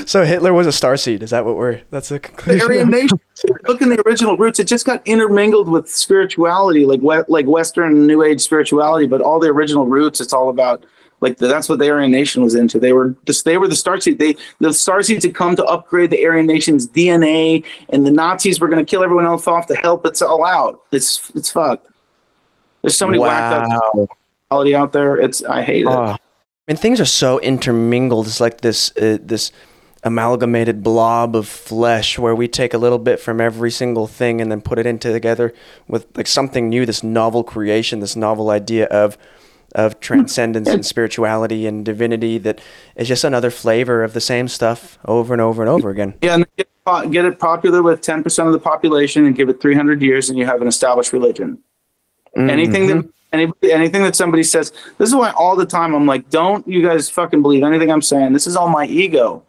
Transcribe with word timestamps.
so 0.06 0.24
Hitler 0.24 0.52
was 0.52 0.66
a 0.66 0.72
star 0.72 0.96
seed. 0.96 1.22
Is 1.22 1.30
that 1.30 1.44
what 1.44 1.56
we're? 1.56 1.80
That's 1.90 2.08
the 2.08 2.18
conclusion. 2.18 2.58
The 2.58 2.64
Aryan 2.64 2.90
nation. 2.90 3.20
Look 3.68 3.80
in 3.82 3.88
the 3.88 4.00
original 4.06 4.36
roots. 4.36 4.58
It 4.58 4.64
just 4.64 4.84
got 4.84 5.06
intermingled 5.06 5.68
with 5.68 5.88
spirituality, 5.88 6.84
like 6.84 7.00
like 7.28 7.46
Western 7.46 8.06
New 8.06 8.22
Age 8.22 8.40
spirituality. 8.40 9.06
But 9.06 9.20
all 9.20 9.38
the 9.38 9.48
original 9.48 9.86
roots, 9.86 10.20
it's 10.20 10.32
all 10.32 10.48
about 10.48 10.84
like 11.20 11.36
the, 11.36 11.46
that's 11.46 11.68
what 11.68 11.78
the 11.78 11.88
Aryan 11.90 12.10
Nation 12.10 12.42
was 12.42 12.54
into. 12.54 12.80
They 12.80 12.92
were 12.92 13.14
just 13.26 13.44
they 13.44 13.58
were 13.58 13.68
the 13.68 13.76
star 13.76 14.00
seed. 14.00 14.18
They 14.18 14.36
the 14.58 14.72
star 14.72 15.02
seeds 15.02 15.24
had 15.24 15.34
come 15.34 15.54
to 15.56 15.64
upgrade 15.64 16.10
the 16.10 16.24
Aryan 16.24 16.46
Nation's 16.46 16.88
DNA, 16.88 17.64
and 17.90 18.06
the 18.06 18.10
Nazis 18.10 18.60
were 18.60 18.68
going 18.68 18.84
to 18.84 18.90
kill 18.90 19.04
everyone 19.04 19.26
else 19.26 19.46
off 19.46 19.66
to 19.68 19.76
help 19.76 20.04
it 20.06 20.20
all 20.22 20.44
out. 20.44 20.80
It's 20.92 21.30
it's 21.34 21.50
fucked. 21.50 21.86
There's 22.82 22.96
so 22.96 23.06
many 23.06 23.18
wow. 23.18 23.26
whacked 23.26 23.72
up 23.72 24.18
quality 24.50 24.74
out 24.74 24.92
there. 24.92 25.16
It's 25.16 25.42
I 25.44 25.62
hate 25.62 25.82
it. 25.82 25.86
Uh, 25.86 26.16
and 26.66 26.78
things 26.78 27.00
are 27.00 27.06
so 27.06 27.38
intermingled. 27.40 28.26
It's 28.26 28.40
like 28.40 28.60
this 28.60 28.94
uh, 28.96 29.18
this 29.20 29.52
amalgamated 30.02 30.82
blob 30.82 31.36
of 31.36 31.46
flesh 31.46 32.18
where 32.18 32.34
we 32.34 32.48
take 32.48 32.72
a 32.72 32.78
little 32.78 32.98
bit 32.98 33.20
from 33.20 33.40
every 33.40 33.70
single 33.70 34.06
thing 34.06 34.40
and 34.40 34.50
then 34.50 34.60
put 34.60 34.78
it 34.78 34.86
into 34.86 35.12
together 35.12 35.52
with 35.88 36.06
like 36.16 36.26
something 36.26 36.68
new. 36.68 36.84
This 36.84 37.02
novel 37.02 37.44
creation, 37.44 38.00
this 38.00 38.16
novel 38.16 38.50
idea 38.50 38.86
of 38.86 39.16
of 39.76 40.00
transcendence 40.00 40.68
and 40.68 40.84
spirituality 40.84 41.64
and 41.64 41.84
divinity 41.84 42.38
that 42.38 42.60
is 42.96 43.06
just 43.06 43.22
another 43.22 43.52
flavor 43.52 44.02
of 44.02 44.14
the 44.14 44.20
same 44.20 44.48
stuff 44.48 44.98
over 45.04 45.32
and 45.32 45.40
over 45.40 45.62
and 45.62 45.68
over 45.68 45.90
again. 45.90 46.12
Yeah, 46.22 46.34
and 46.34 46.46
get, 46.56 46.68
get 47.12 47.24
it 47.24 47.38
popular 47.38 47.80
with 47.80 48.00
10% 48.00 48.46
of 48.46 48.52
the 48.52 48.58
population 48.58 49.26
and 49.26 49.36
give 49.36 49.48
it 49.48 49.60
300 49.60 50.02
years 50.02 50.28
and 50.28 50.36
you 50.36 50.44
have 50.44 50.60
an 50.60 50.66
established 50.66 51.12
religion. 51.12 51.62
Mm-hmm. 52.36 52.50
Anything 52.50 52.86
that 52.88 53.08
Anybody, 53.32 53.72
anything 53.72 54.02
that 54.02 54.16
somebody 54.16 54.42
says, 54.42 54.72
this 54.98 55.08
is 55.08 55.14
why 55.14 55.30
all 55.30 55.54
the 55.54 55.66
time 55.66 55.94
I'm 55.94 56.06
like, 56.06 56.28
don't 56.30 56.66
you 56.66 56.82
guys 56.82 57.08
fucking 57.08 57.42
believe 57.42 57.62
anything 57.62 57.90
I'm 57.90 58.02
saying. 58.02 58.32
This 58.32 58.46
is 58.46 58.56
all 58.56 58.68
my 58.68 58.86
ego. 58.86 59.42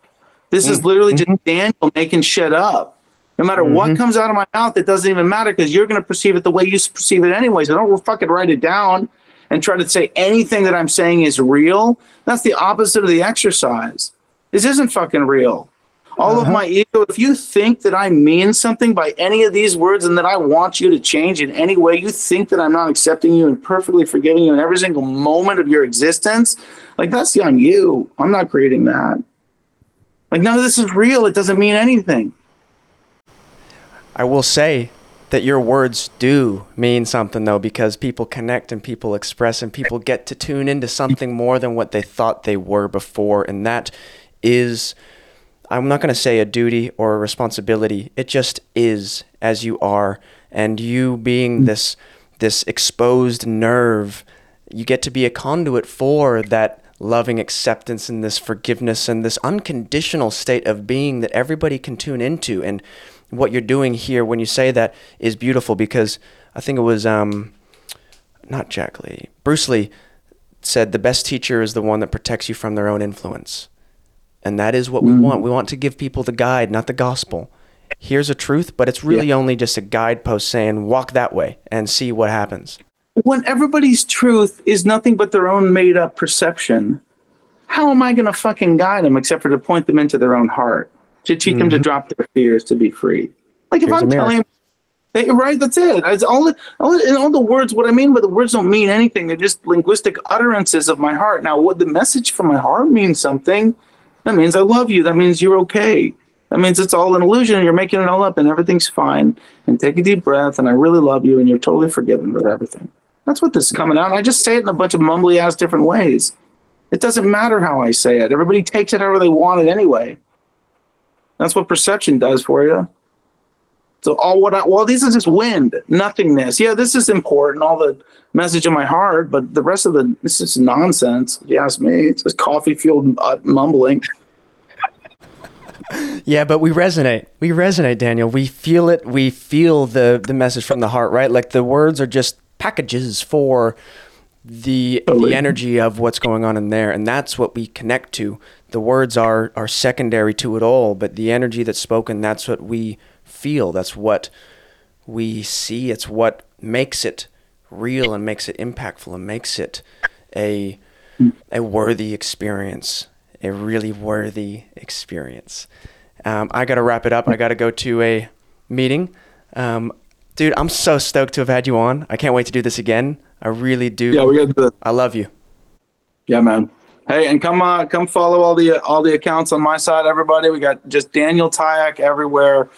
This 0.51 0.65
mm-hmm. 0.65 0.73
is 0.73 0.85
literally 0.85 1.13
just 1.13 1.29
mm-hmm. 1.29 1.43
Daniel 1.45 1.91
making 1.95 2.21
shit 2.21 2.53
up. 2.53 2.99
No 3.39 3.45
matter 3.45 3.63
mm-hmm. 3.63 3.73
what 3.73 3.97
comes 3.97 4.17
out 4.17 4.29
of 4.29 4.35
my 4.35 4.45
mouth, 4.53 4.77
it 4.77 4.85
doesn't 4.85 5.09
even 5.09 5.27
matter 5.27 5.51
because 5.51 5.73
you're 5.73 5.87
going 5.87 5.99
to 5.99 6.05
perceive 6.05 6.35
it 6.35 6.43
the 6.43 6.51
way 6.51 6.63
you 6.63 6.77
perceive 6.93 7.23
it 7.23 7.33
anyway. 7.33 7.65
So 7.65 7.75
don't 7.75 8.05
fucking 8.05 8.29
write 8.29 8.51
it 8.51 8.59
down 8.59 9.09
and 9.49 9.63
try 9.63 9.77
to 9.77 9.89
say 9.89 10.11
anything 10.15 10.63
that 10.65 10.75
I'm 10.75 10.87
saying 10.87 11.23
is 11.23 11.39
real. 11.39 11.99
That's 12.25 12.43
the 12.43 12.53
opposite 12.53 13.03
of 13.03 13.09
the 13.09 13.23
exercise. 13.23 14.11
This 14.51 14.63
isn't 14.65 14.89
fucking 14.89 15.23
real 15.23 15.70
all 16.21 16.39
uh-huh. 16.39 16.41
of 16.41 16.53
my 16.53 16.65
ego. 16.65 17.01
If 17.09 17.17
you 17.17 17.35
think 17.35 17.81
that 17.81 17.95
I 17.95 18.09
mean 18.09 18.53
something 18.53 18.93
by 18.93 19.13
any 19.17 19.43
of 19.43 19.53
these 19.53 19.75
words 19.75 20.05
and 20.05 20.17
that 20.17 20.25
I 20.25 20.37
want 20.37 20.79
you 20.79 20.89
to 20.91 20.99
change 20.99 21.41
in 21.41 21.51
any 21.51 21.75
way, 21.75 21.97
you 21.97 22.11
think 22.11 22.49
that 22.49 22.59
I'm 22.59 22.71
not 22.71 22.89
accepting 22.89 23.33
you 23.33 23.47
and 23.47 23.61
perfectly 23.61 24.05
forgiving 24.05 24.43
you 24.43 24.53
in 24.53 24.59
every 24.59 24.77
single 24.77 25.01
moment 25.01 25.59
of 25.59 25.67
your 25.67 25.83
existence, 25.83 26.55
like 26.97 27.09
that's 27.09 27.35
on 27.37 27.57
you. 27.57 28.09
I'm 28.19 28.31
not 28.31 28.49
creating 28.49 28.85
that. 28.85 29.23
Like 30.29 30.41
none 30.41 30.57
of 30.57 30.63
this 30.63 30.77
is 30.77 30.93
real. 30.93 31.25
It 31.25 31.33
doesn't 31.33 31.57
mean 31.57 31.75
anything. 31.75 32.33
I 34.15 34.23
will 34.23 34.43
say 34.43 34.91
that 35.31 35.43
your 35.43 35.59
words 35.59 36.09
do 36.19 36.65
mean 36.75 37.05
something 37.05 37.45
though 37.45 37.57
because 37.57 37.95
people 37.97 38.25
connect 38.25 38.71
and 38.71 38.83
people 38.83 39.15
express 39.15 39.61
and 39.61 39.73
people 39.73 39.97
get 39.97 40.25
to 40.27 40.35
tune 40.35 40.67
into 40.67 40.87
something 40.87 41.33
more 41.33 41.57
than 41.57 41.73
what 41.73 41.91
they 41.91 42.01
thought 42.01 42.43
they 42.43 42.57
were 42.57 42.89
before 42.89 43.43
and 43.43 43.65
that 43.65 43.89
is 44.43 44.93
I'm 45.71 45.87
not 45.87 46.01
going 46.01 46.09
to 46.09 46.19
say 46.19 46.39
a 46.39 46.45
duty 46.45 46.91
or 46.97 47.15
a 47.15 47.17
responsibility. 47.17 48.11
It 48.17 48.27
just 48.27 48.59
is 48.75 49.23
as 49.41 49.63
you 49.63 49.79
are, 49.79 50.19
and 50.51 50.81
you 50.81 51.15
being 51.15 51.61
mm. 51.61 51.65
this 51.65 51.95
this 52.39 52.63
exposed 52.63 53.47
nerve, 53.47 54.25
you 54.69 54.83
get 54.83 55.01
to 55.03 55.11
be 55.11 55.25
a 55.25 55.29
conduit 55.29 55.85
for 55.85 56.41
that 56.41 56.83
loving 56.99 57.39
acceptance 57.39 58.09
and 58.09 58.23
this 58.23 58.37
forgiveness 58.37 59.07
and 59.07 59.23
this 59.23 59.37
unconditional 59.43 60.29
state 60.29 60.67
of 60.67 60.85
being 60.85 61.21
that 61.21 61.31
everybody 61.31 61.79
can 61.79 61.95
tune 61.95 62.19
into. 62.19 62.61
And 62.61 62.83
what 63.29 63.51
you're 63.53 63.61
doing 63.61 63.93
here 63.93 64.25
when 64.25 64.39
you 64.39 64.45
say 64.45 64.71
that 64.71 64.93
is 65.19 65.35
beautiful 65.37 65.75
because 65.75 66.19
I 66.53 66.59
think 66.59 66.79
it 66.79 66.81
was 66.81 67.05
um, 67.05 67.53
not 68.49 68.69
Jack 68.69 68.99
Lee, 69.03 69.29
Bruce 69.45 69.69
Lee 69.69 69.89
said 70.61 70.91
the 70.91 70.99
best 70.99 71.25
teacher 71.25 71.61
is 71.61 71.73
the 71.73 71.81
one 71.81 72.01
that 72.01 72.11
protects 72.11 72.49
you 72.49 72.55
from 72.55 72.75
their 72.75 72.89
own 72.89 73.01
influence 73.01 73.69
And 74.43 74.59
that 74.59 74.75
is 74.75 74.89
what 74.89 75.03
we 75.03 75.11
mm. 75.11 75.21
want. 75.21 75.41
We 75.41 75.49
want 75.49 75.69
to 75.69 75.75
give 75.75 75.97
people 75.97 76.23
the 76.23 76.31
guide, 76.31 76.71
not 76.71 76.87
the 76.87 76.93
gospel. 76.93 77.51
Here's 77.99 78.29
a 78.29 78.35
truth, 78.35 78.75
but 78.77 78.89
it's 78.89 79.03
really 79.03 79.31
only 79.31 79.55
just 79.55 79.77
a 79.77 79.81
guidepost 79.81 80.47
saying 80.47 80.85
walk 80.85 81.11
that 81.11 81.33
way 81.33 81.59
and 81.71 81.89
see 81.89 82.11
what 82.11 82.29
happens. 82.29 82.79
When 83.23 83.45
everybody's 83.45 84.03
truth 84.03 84.61
is 84.65 84.85
nothing 84.85 85.15
but 85.15 85.31
their 85.31 85.49
own 85.49 85.73
made 85.73 85.97
up 85.97 86.15
perception, 86.15 87.01
how 87.67 87.91
am 87.91 88.01
I 88.01 88.13
going 88.13 88.25
to 88.25 88.33
fucking 88.33 88.77
guide 88.77 89.03
them 89.03 89.17
except 89.17 89.43
for 89.43 89.49
to 89.49 89.57
point 89.57 89.87
them 89.87 89.99
into 89.99 90.17
their 90.17 90.35
own 90.35 90.47
heart, 90.47 90.91
to 91.25 91.35
teach 91.35 91.57
them 91.57 91.69
to 91.69 91.75
mm-hmm. 91.75 91.83
drop 91.83 92.09
their 92.09 92.27
fears, 92.33 92.63
to 92.65 92.75
be 92.75 92.89
free? 92.89 93.29
Like 93.71 93.83
if 93.83 93.89
Here's 93.89 94.01
I'm 94.01 94.09
telling 94.09 94.43
Hey, 95.13 95.29
right, 95.29 95.59
that's 95.59 95.77
it. 95.77 96.03
It's 96.05 96.23
all, 96.23 96.45
the- 96.45 96.55
all 96.79 96.97
in 96.97 97.17
all 97.17 97.29
the 97.29 97.39
words. 97.39 97.73
What 97.73 97.87
I 97.87 97.91
mean 97.91 98.13
by 98.13 98.21
the 98.21 98.29
words 98.29 98.53
don't 98.53 98.69
mean 98.69 98.89
anything. 98.89 99.27
They're 99.27 99.35
just 99.35 99.65
linguistic 99.67 100.15
utterances 100.27 100.87
of 100.87 100.99
my 100.99 101.13
heart. 101.13 101.43
Now, 101.43 101.59
what 101.59 101.79
the 101.79 101.85
message 101.85 102.31
from 102.31 102.47
my 102.47 102.57
heart 102.57 102.89
means 102.89 103.19
something. 103.19 103.75
That 104.23 104.35
means 104.35 104.55
I 104.55 104.61
love 104.61 104.89
you. 104.89 105.03
That 105.03 105.15
means 105.15 105.41
you're 105.41 105.59
okay. 105.59 106.13
That 106.49 106.59
means 106.59 106.79
it's 106.79 106.93
all 106.93 107.15
an 107.15 107.21
illusion. 107.21 107.55
and 107.55 107.63
You're 107.63 107.73
making 107.73 108.01
it 108.01 108.09
all 108.09 108.23
up, 108.23 108.37
and 108.37 108.47
everything's 108.47 108.87
fine. 108.87 109.37
And 109.67 109.79
take 109.79 109.97
a 109.97 110.03
deep 110.03 110.23
breath. 110.23 110.59
And 110.59 110.67
I 110.67 110.71
really 110.71 110.99
love 110.99 111.25
you, 111.25 111.39
and 111.39 111.47
you're 111.47 111.57
totally 111.57 111.89
forgiven 111.89 112.33
for 112.33 112.47
everything. 112.49 112.89
That's 113.25 113.41
what 113.41 113.53
this 113.53 113.67
is 113.67 113.71
coming 113.71 113.97
out. 113.97 114.11
I 114.11 114.21
just 114.21 114.43
say 114.43 114.57
it 114.57 114.61
in 114.63 114.69
a 114.69 114.73
bunch 114.73 114.93
of 114.93 115.01
mumbly 115.01 115.37
ass 115.37 115.55
different 115.55 115.85
ways. 115.85 116.35
It 116.91 116.99
doesn't 116.99 117.29
matter 117.29 117.61
how 117.61 117.81
I 117.81 117.91
say 117.91 118.19
it. 118.19 118.31
Everybody 118.31 118.63
takes 118.63 118.93
it 118.93 118.99
however 118.99 119.19
they 119.19 119.29
want 119.29 119.61
it 119.61 119.69
anyway. 119.69 120.17
That's 121.37 121.55
what 121.55 121.67
perception 121.67 122.19
does 122.19 122.43
for 122.43 122.63
you. 122.63 122.87
So 124.01 124.15
all 124.15 124.41
what 124.41 124.53
I 124.53 124.65
well, 124.65 124.85
these 124.85 125.03
is 125.03 125.13
just 125.13 125.27
wind, 125.27 125.75
nothingness. 125.87 126.59
Yeah, 126.59 126.73
this 126.73 126.95
is 126.95 127.07
important, 127.07 127.63
all 127.63 127.77
the 127.77 128.01
message 128.33 128.65
in 128.65 128.73
my 128.73 128.85
heart, 128.85 129.29
but 129.29 129.53
the 129.53 129.61
rest 129.61 129.85
of 129.85 129.93
the 129.93 130.15
this 130.23 130.41
is 130.41 130.57
nonsense. 130.57 131.39
If 131.41 131.49
you 131.49 131.59
ask 131.59 131.79
me, 131.79 132.07
it's 132.07 132.23
just 132.23 132.37
coffee 132.37 132.73
fueled 132.73 133.15
uh, 133.19 133.37
mumbling. 133.43 134.01
Yeah, 136.23 136.45
but 136.45 136.59
we 136.59 136.69
resonate. 136.71 137.25
We 137.39 137.49
resonate, 137.49 137.97
Daniel. 137.97 138.29
We 138.29 138.47
feel 138.47 138.89
it. 138.89 139.05
We 139.05 139.29
feel 139.29 139.85
the 139.85 140.21
the 140.25 140.33
message 140.33 140.65
from 140.65 140.79
the 140.79 140.89
heart, 140.89 141.11
right? 141.11 141.29
Like 141.29 141.51
the 141.51 141.63
words 141.63 141.99
are 141.99 142.07
just 142.07 142.37
packages 142.57 143.21
for 143.21 143.75
the 144.43 145.03
the 145.07 145.35
energy 145.35 145.79
of 145.79 145.99
what's 145.99 146.17
going 146.17 146.43
on 146.43 146.57
in 146.57 146.69
there, 146.69 146.91
and 146.91 147.05
that's 147.05 147.37
what 147.37 147.55
we 147.55 147.67
connect 147.67 148.13
to. 148.13 148.39
The 148.69 148.79
words 148.79 149.17
are 149.17 149.51
are 149.55 149.67
secondary 149.67 150.33
to 150.35 150.55
it 150.57 150.63
all, 150.63 150.95
but 150.95 151.15
the 151.15 151.31
energy 151.31 151.63
that's 151.63 151.79
spoken, 151.79 152.21
that's 152.21 152.47
what 152.47 152.61
we 152.61 152.97
feel. 153.31 153.71
That's 153.71 153.95
what 153.95 154.29
we 155.07 155.43
see. 155.43 155.91
It's 155.91 156.07
what 156.07 156.45
makes 156.59 157.05
it 157.05 157.27
real 157.69 158.13
and 158.13 158.25
makes 158.25 158.49
it 158.49 158.57
impactful 158.57 159.13
and 159.13 159.25
makes 159.25 159.57
it 159.57 159.81
a 160.35 160.79
a 161.51 161.61
worthy 161.61 162.13
experience, 162.13 163.07
a 163.43 163.51
really 163.51 163.91
worthy 163.91 164.63
experience. 164.75 165.67
Um, 166.25 166.49
I 166.51 166.65
got 166.65 166.75
to 166.75 166.81
wrap 166.81 167.05
it 167.05 167.13
up. 167.13 167.27
I 167.27 167.35
got 167.35 167.49
to 167.49 167.55
go 167.55 167.69
to 167.69 168.01
a 168.01 168.29
meeting. 168.69 169.13
Um, 169.55 169.91
dude, 170.35 170.53
I'm 170.57 170.69
so 170.69 170.97
stoked 170.97 171.33
to 171.35 171.41
have 171.41 171.47
had 171.47 171.67
you 171.67 171.77
on. 171.77 172.05
I 172.09 172.17
can't 172.17 172.33
wait 172.33 172.47
to 172.47 172.51
do 172.51 172.61
this 172.61 172.79
again. 172.79 173.17
I 173.41 173.49
really 173.49 173.89
do. 173.89 174.11
Yeah, 174.13 174.23
we 174.23 174.37
got 174.37 174.55
the 174.55 174.71
I 174.81 174.91
love 174.91 175.15
you. 175.15 175.27
yeah, 176.27 176.41
man. 176.41 176.71
Hey, 177.07 177.27
and 177.27 177.41
come 177.41 177.61
uh, 177.61 177.85
come 177.85 178.07
follow 178.07 178.41
all 178.41 178.55
the 178.55 178.79
all 178.83 179.01
the 179.01 179.13
accounts 179.13 179.51
on 179.51 179.61
my 179.61 179.77
side, 179.77 180.05
everybody. 180.05 180.49
We 180.49 180.59
got 180.59 180.87
just 180.87 181.11
Daniel 181.11 181.49
Tyack 181.49 181.99
everywhere. 181.99 182.69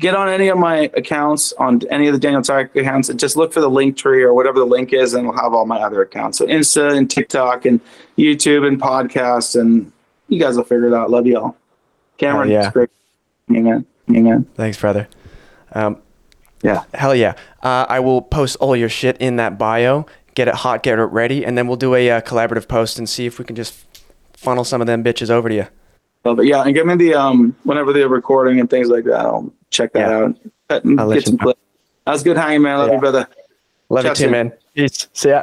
Get 0.00 0.14
on 0.14 0.28
any 0.30 0.48
of 0.48 0.56
my 0.58 0.90
accounts 0.96 1.52
on 1.52 1.80
any 1.90 2.06
of 2.06 2.14
the 2.14 2.18
Daniel 2.18 2.40
Tyack 2.40 2.74
accounts 2.74 3.10
and 3.10 3.20
just 3.20 3.36
look 3.36 3.52
for 3.52 3.60
the 3.60 3.68
link 3.68 3.98
tree 3.98 4.22
or 4.22 4.32
whatever 4.32 4.58
the 4.58 4.64
link 4.64 4.94
is, 4.94 5.12
and 5.12 5.28
we'll 5.28 5.36
have 5.36 5.52
all 5.52 5.66
my 5.66 5.78
other 5.80 6.00
accounts. 6.00 6.38
So 6.38 6.46
Insta 6.46 6.96
and 6.96 7.10
TikTok 7.10 7.66
and 7.66 7.80
YouTube 8.16 8.66
and 8.66 8.80
podcasts, 8.80 9.60
and 9.60 9.92
you 10.28 10.40
guys 10.40 10.56
will 10.56 10.64
figure 10.64 10.86
it 10.86 10.94
out. 10.94 11.10
Love 11.10 11.26
you 11.26 11.38
all. 11.38 11.56
Cameron, 12.16 12.48
Hell 12.48 12.60
yeah. 12.60 12.66
it's 12.66 12.72
great. 12.72 12.90
Amen. 13.50 13.84
Amen. 14.10 14.46
Thanks, 14.54 14.80
brother. 14.80 15.06
Um, 15.72 15.98
Yeah. 16.62 16.84
hell 16.94 17.14
yeah. 17.14 17.34
Uh, 17.62 17.84
I 17.88 18.00
will 18.00 18.22
post 18.22 18.56
all 18.56 18.74
your 18.74 18.88
shit 18.88 19.16
in 19.18 19.36
that 19.36 19.58
bio. 19.58 20.06
Get 20.34 20.48
it 20.48 20.54
hot, 20.54 20.82
get 20.82 20.98
it 20.98 21.02
ready, 21.04 21.44
and 21.44 21.58
then 21.58 21.66
we'll 21.66 21.76
do 21.76 21.94
a 21.94 22.10
uh, 22.10 22.20
collaborative 22.22 22.68
post 22.68 22.98
and 22.98 23.06
see 23.08 23.26
if 23.26 23.38
we 23.38 23.44
can 23.44 23.54
just 23.56 23.74
funnel 24.32 24.64
some 24.64 24.80
of 24.80 24.86
them 24.86 25.04
bitches 25.04 25.28
over 25.28 25.48
to 25.50 25.54
you. 25.54 25.66
Love 26.24 26.40
it. 26.40 26.46
Yeah, 26.46 26.62
and 26.62 26.74
give 26.74 26.86
me 26.86 26.96
the 26.96 27.14
um 27.14 27.54
whenever 27.64 27.92
they're 27.92 28.08
recording 28.08 28.60
and 28.60 28.68
things 28.68 28.88
like 28.88 29.04
that. 29.04 29.20
I'll 29.20 29.52
check 29.70 29.92
that 29.94 30.00
Yeah. 30.08 30.18
out. 30.26 30.36
Cut 30.68 30.82
I'll 30.98 31.06
let 31.06 31.14
Get 31.16 31.26
you 31.26 31.32
know. 31.32 31.38
clips. 31.44 31.60
That 32.06 32.12
was 32.12 32.22
good 32.22 32.36
hanging, 32.36 32.62
man. 32.62 32.78
Love 32.78 32.88
Yeah. 32.88 32.94
you, 32.94 33.00
brother. 33.00 33.28
Love 33.88 34.04
Chat 34.04 34.10
you 34.10 34.14
too, 34.16 34.22
soon. 34.24 34.32
man. 34.32 34.52
Peace. 34.74 35.08
See 35.12 35.30
ya. 35.30 35.42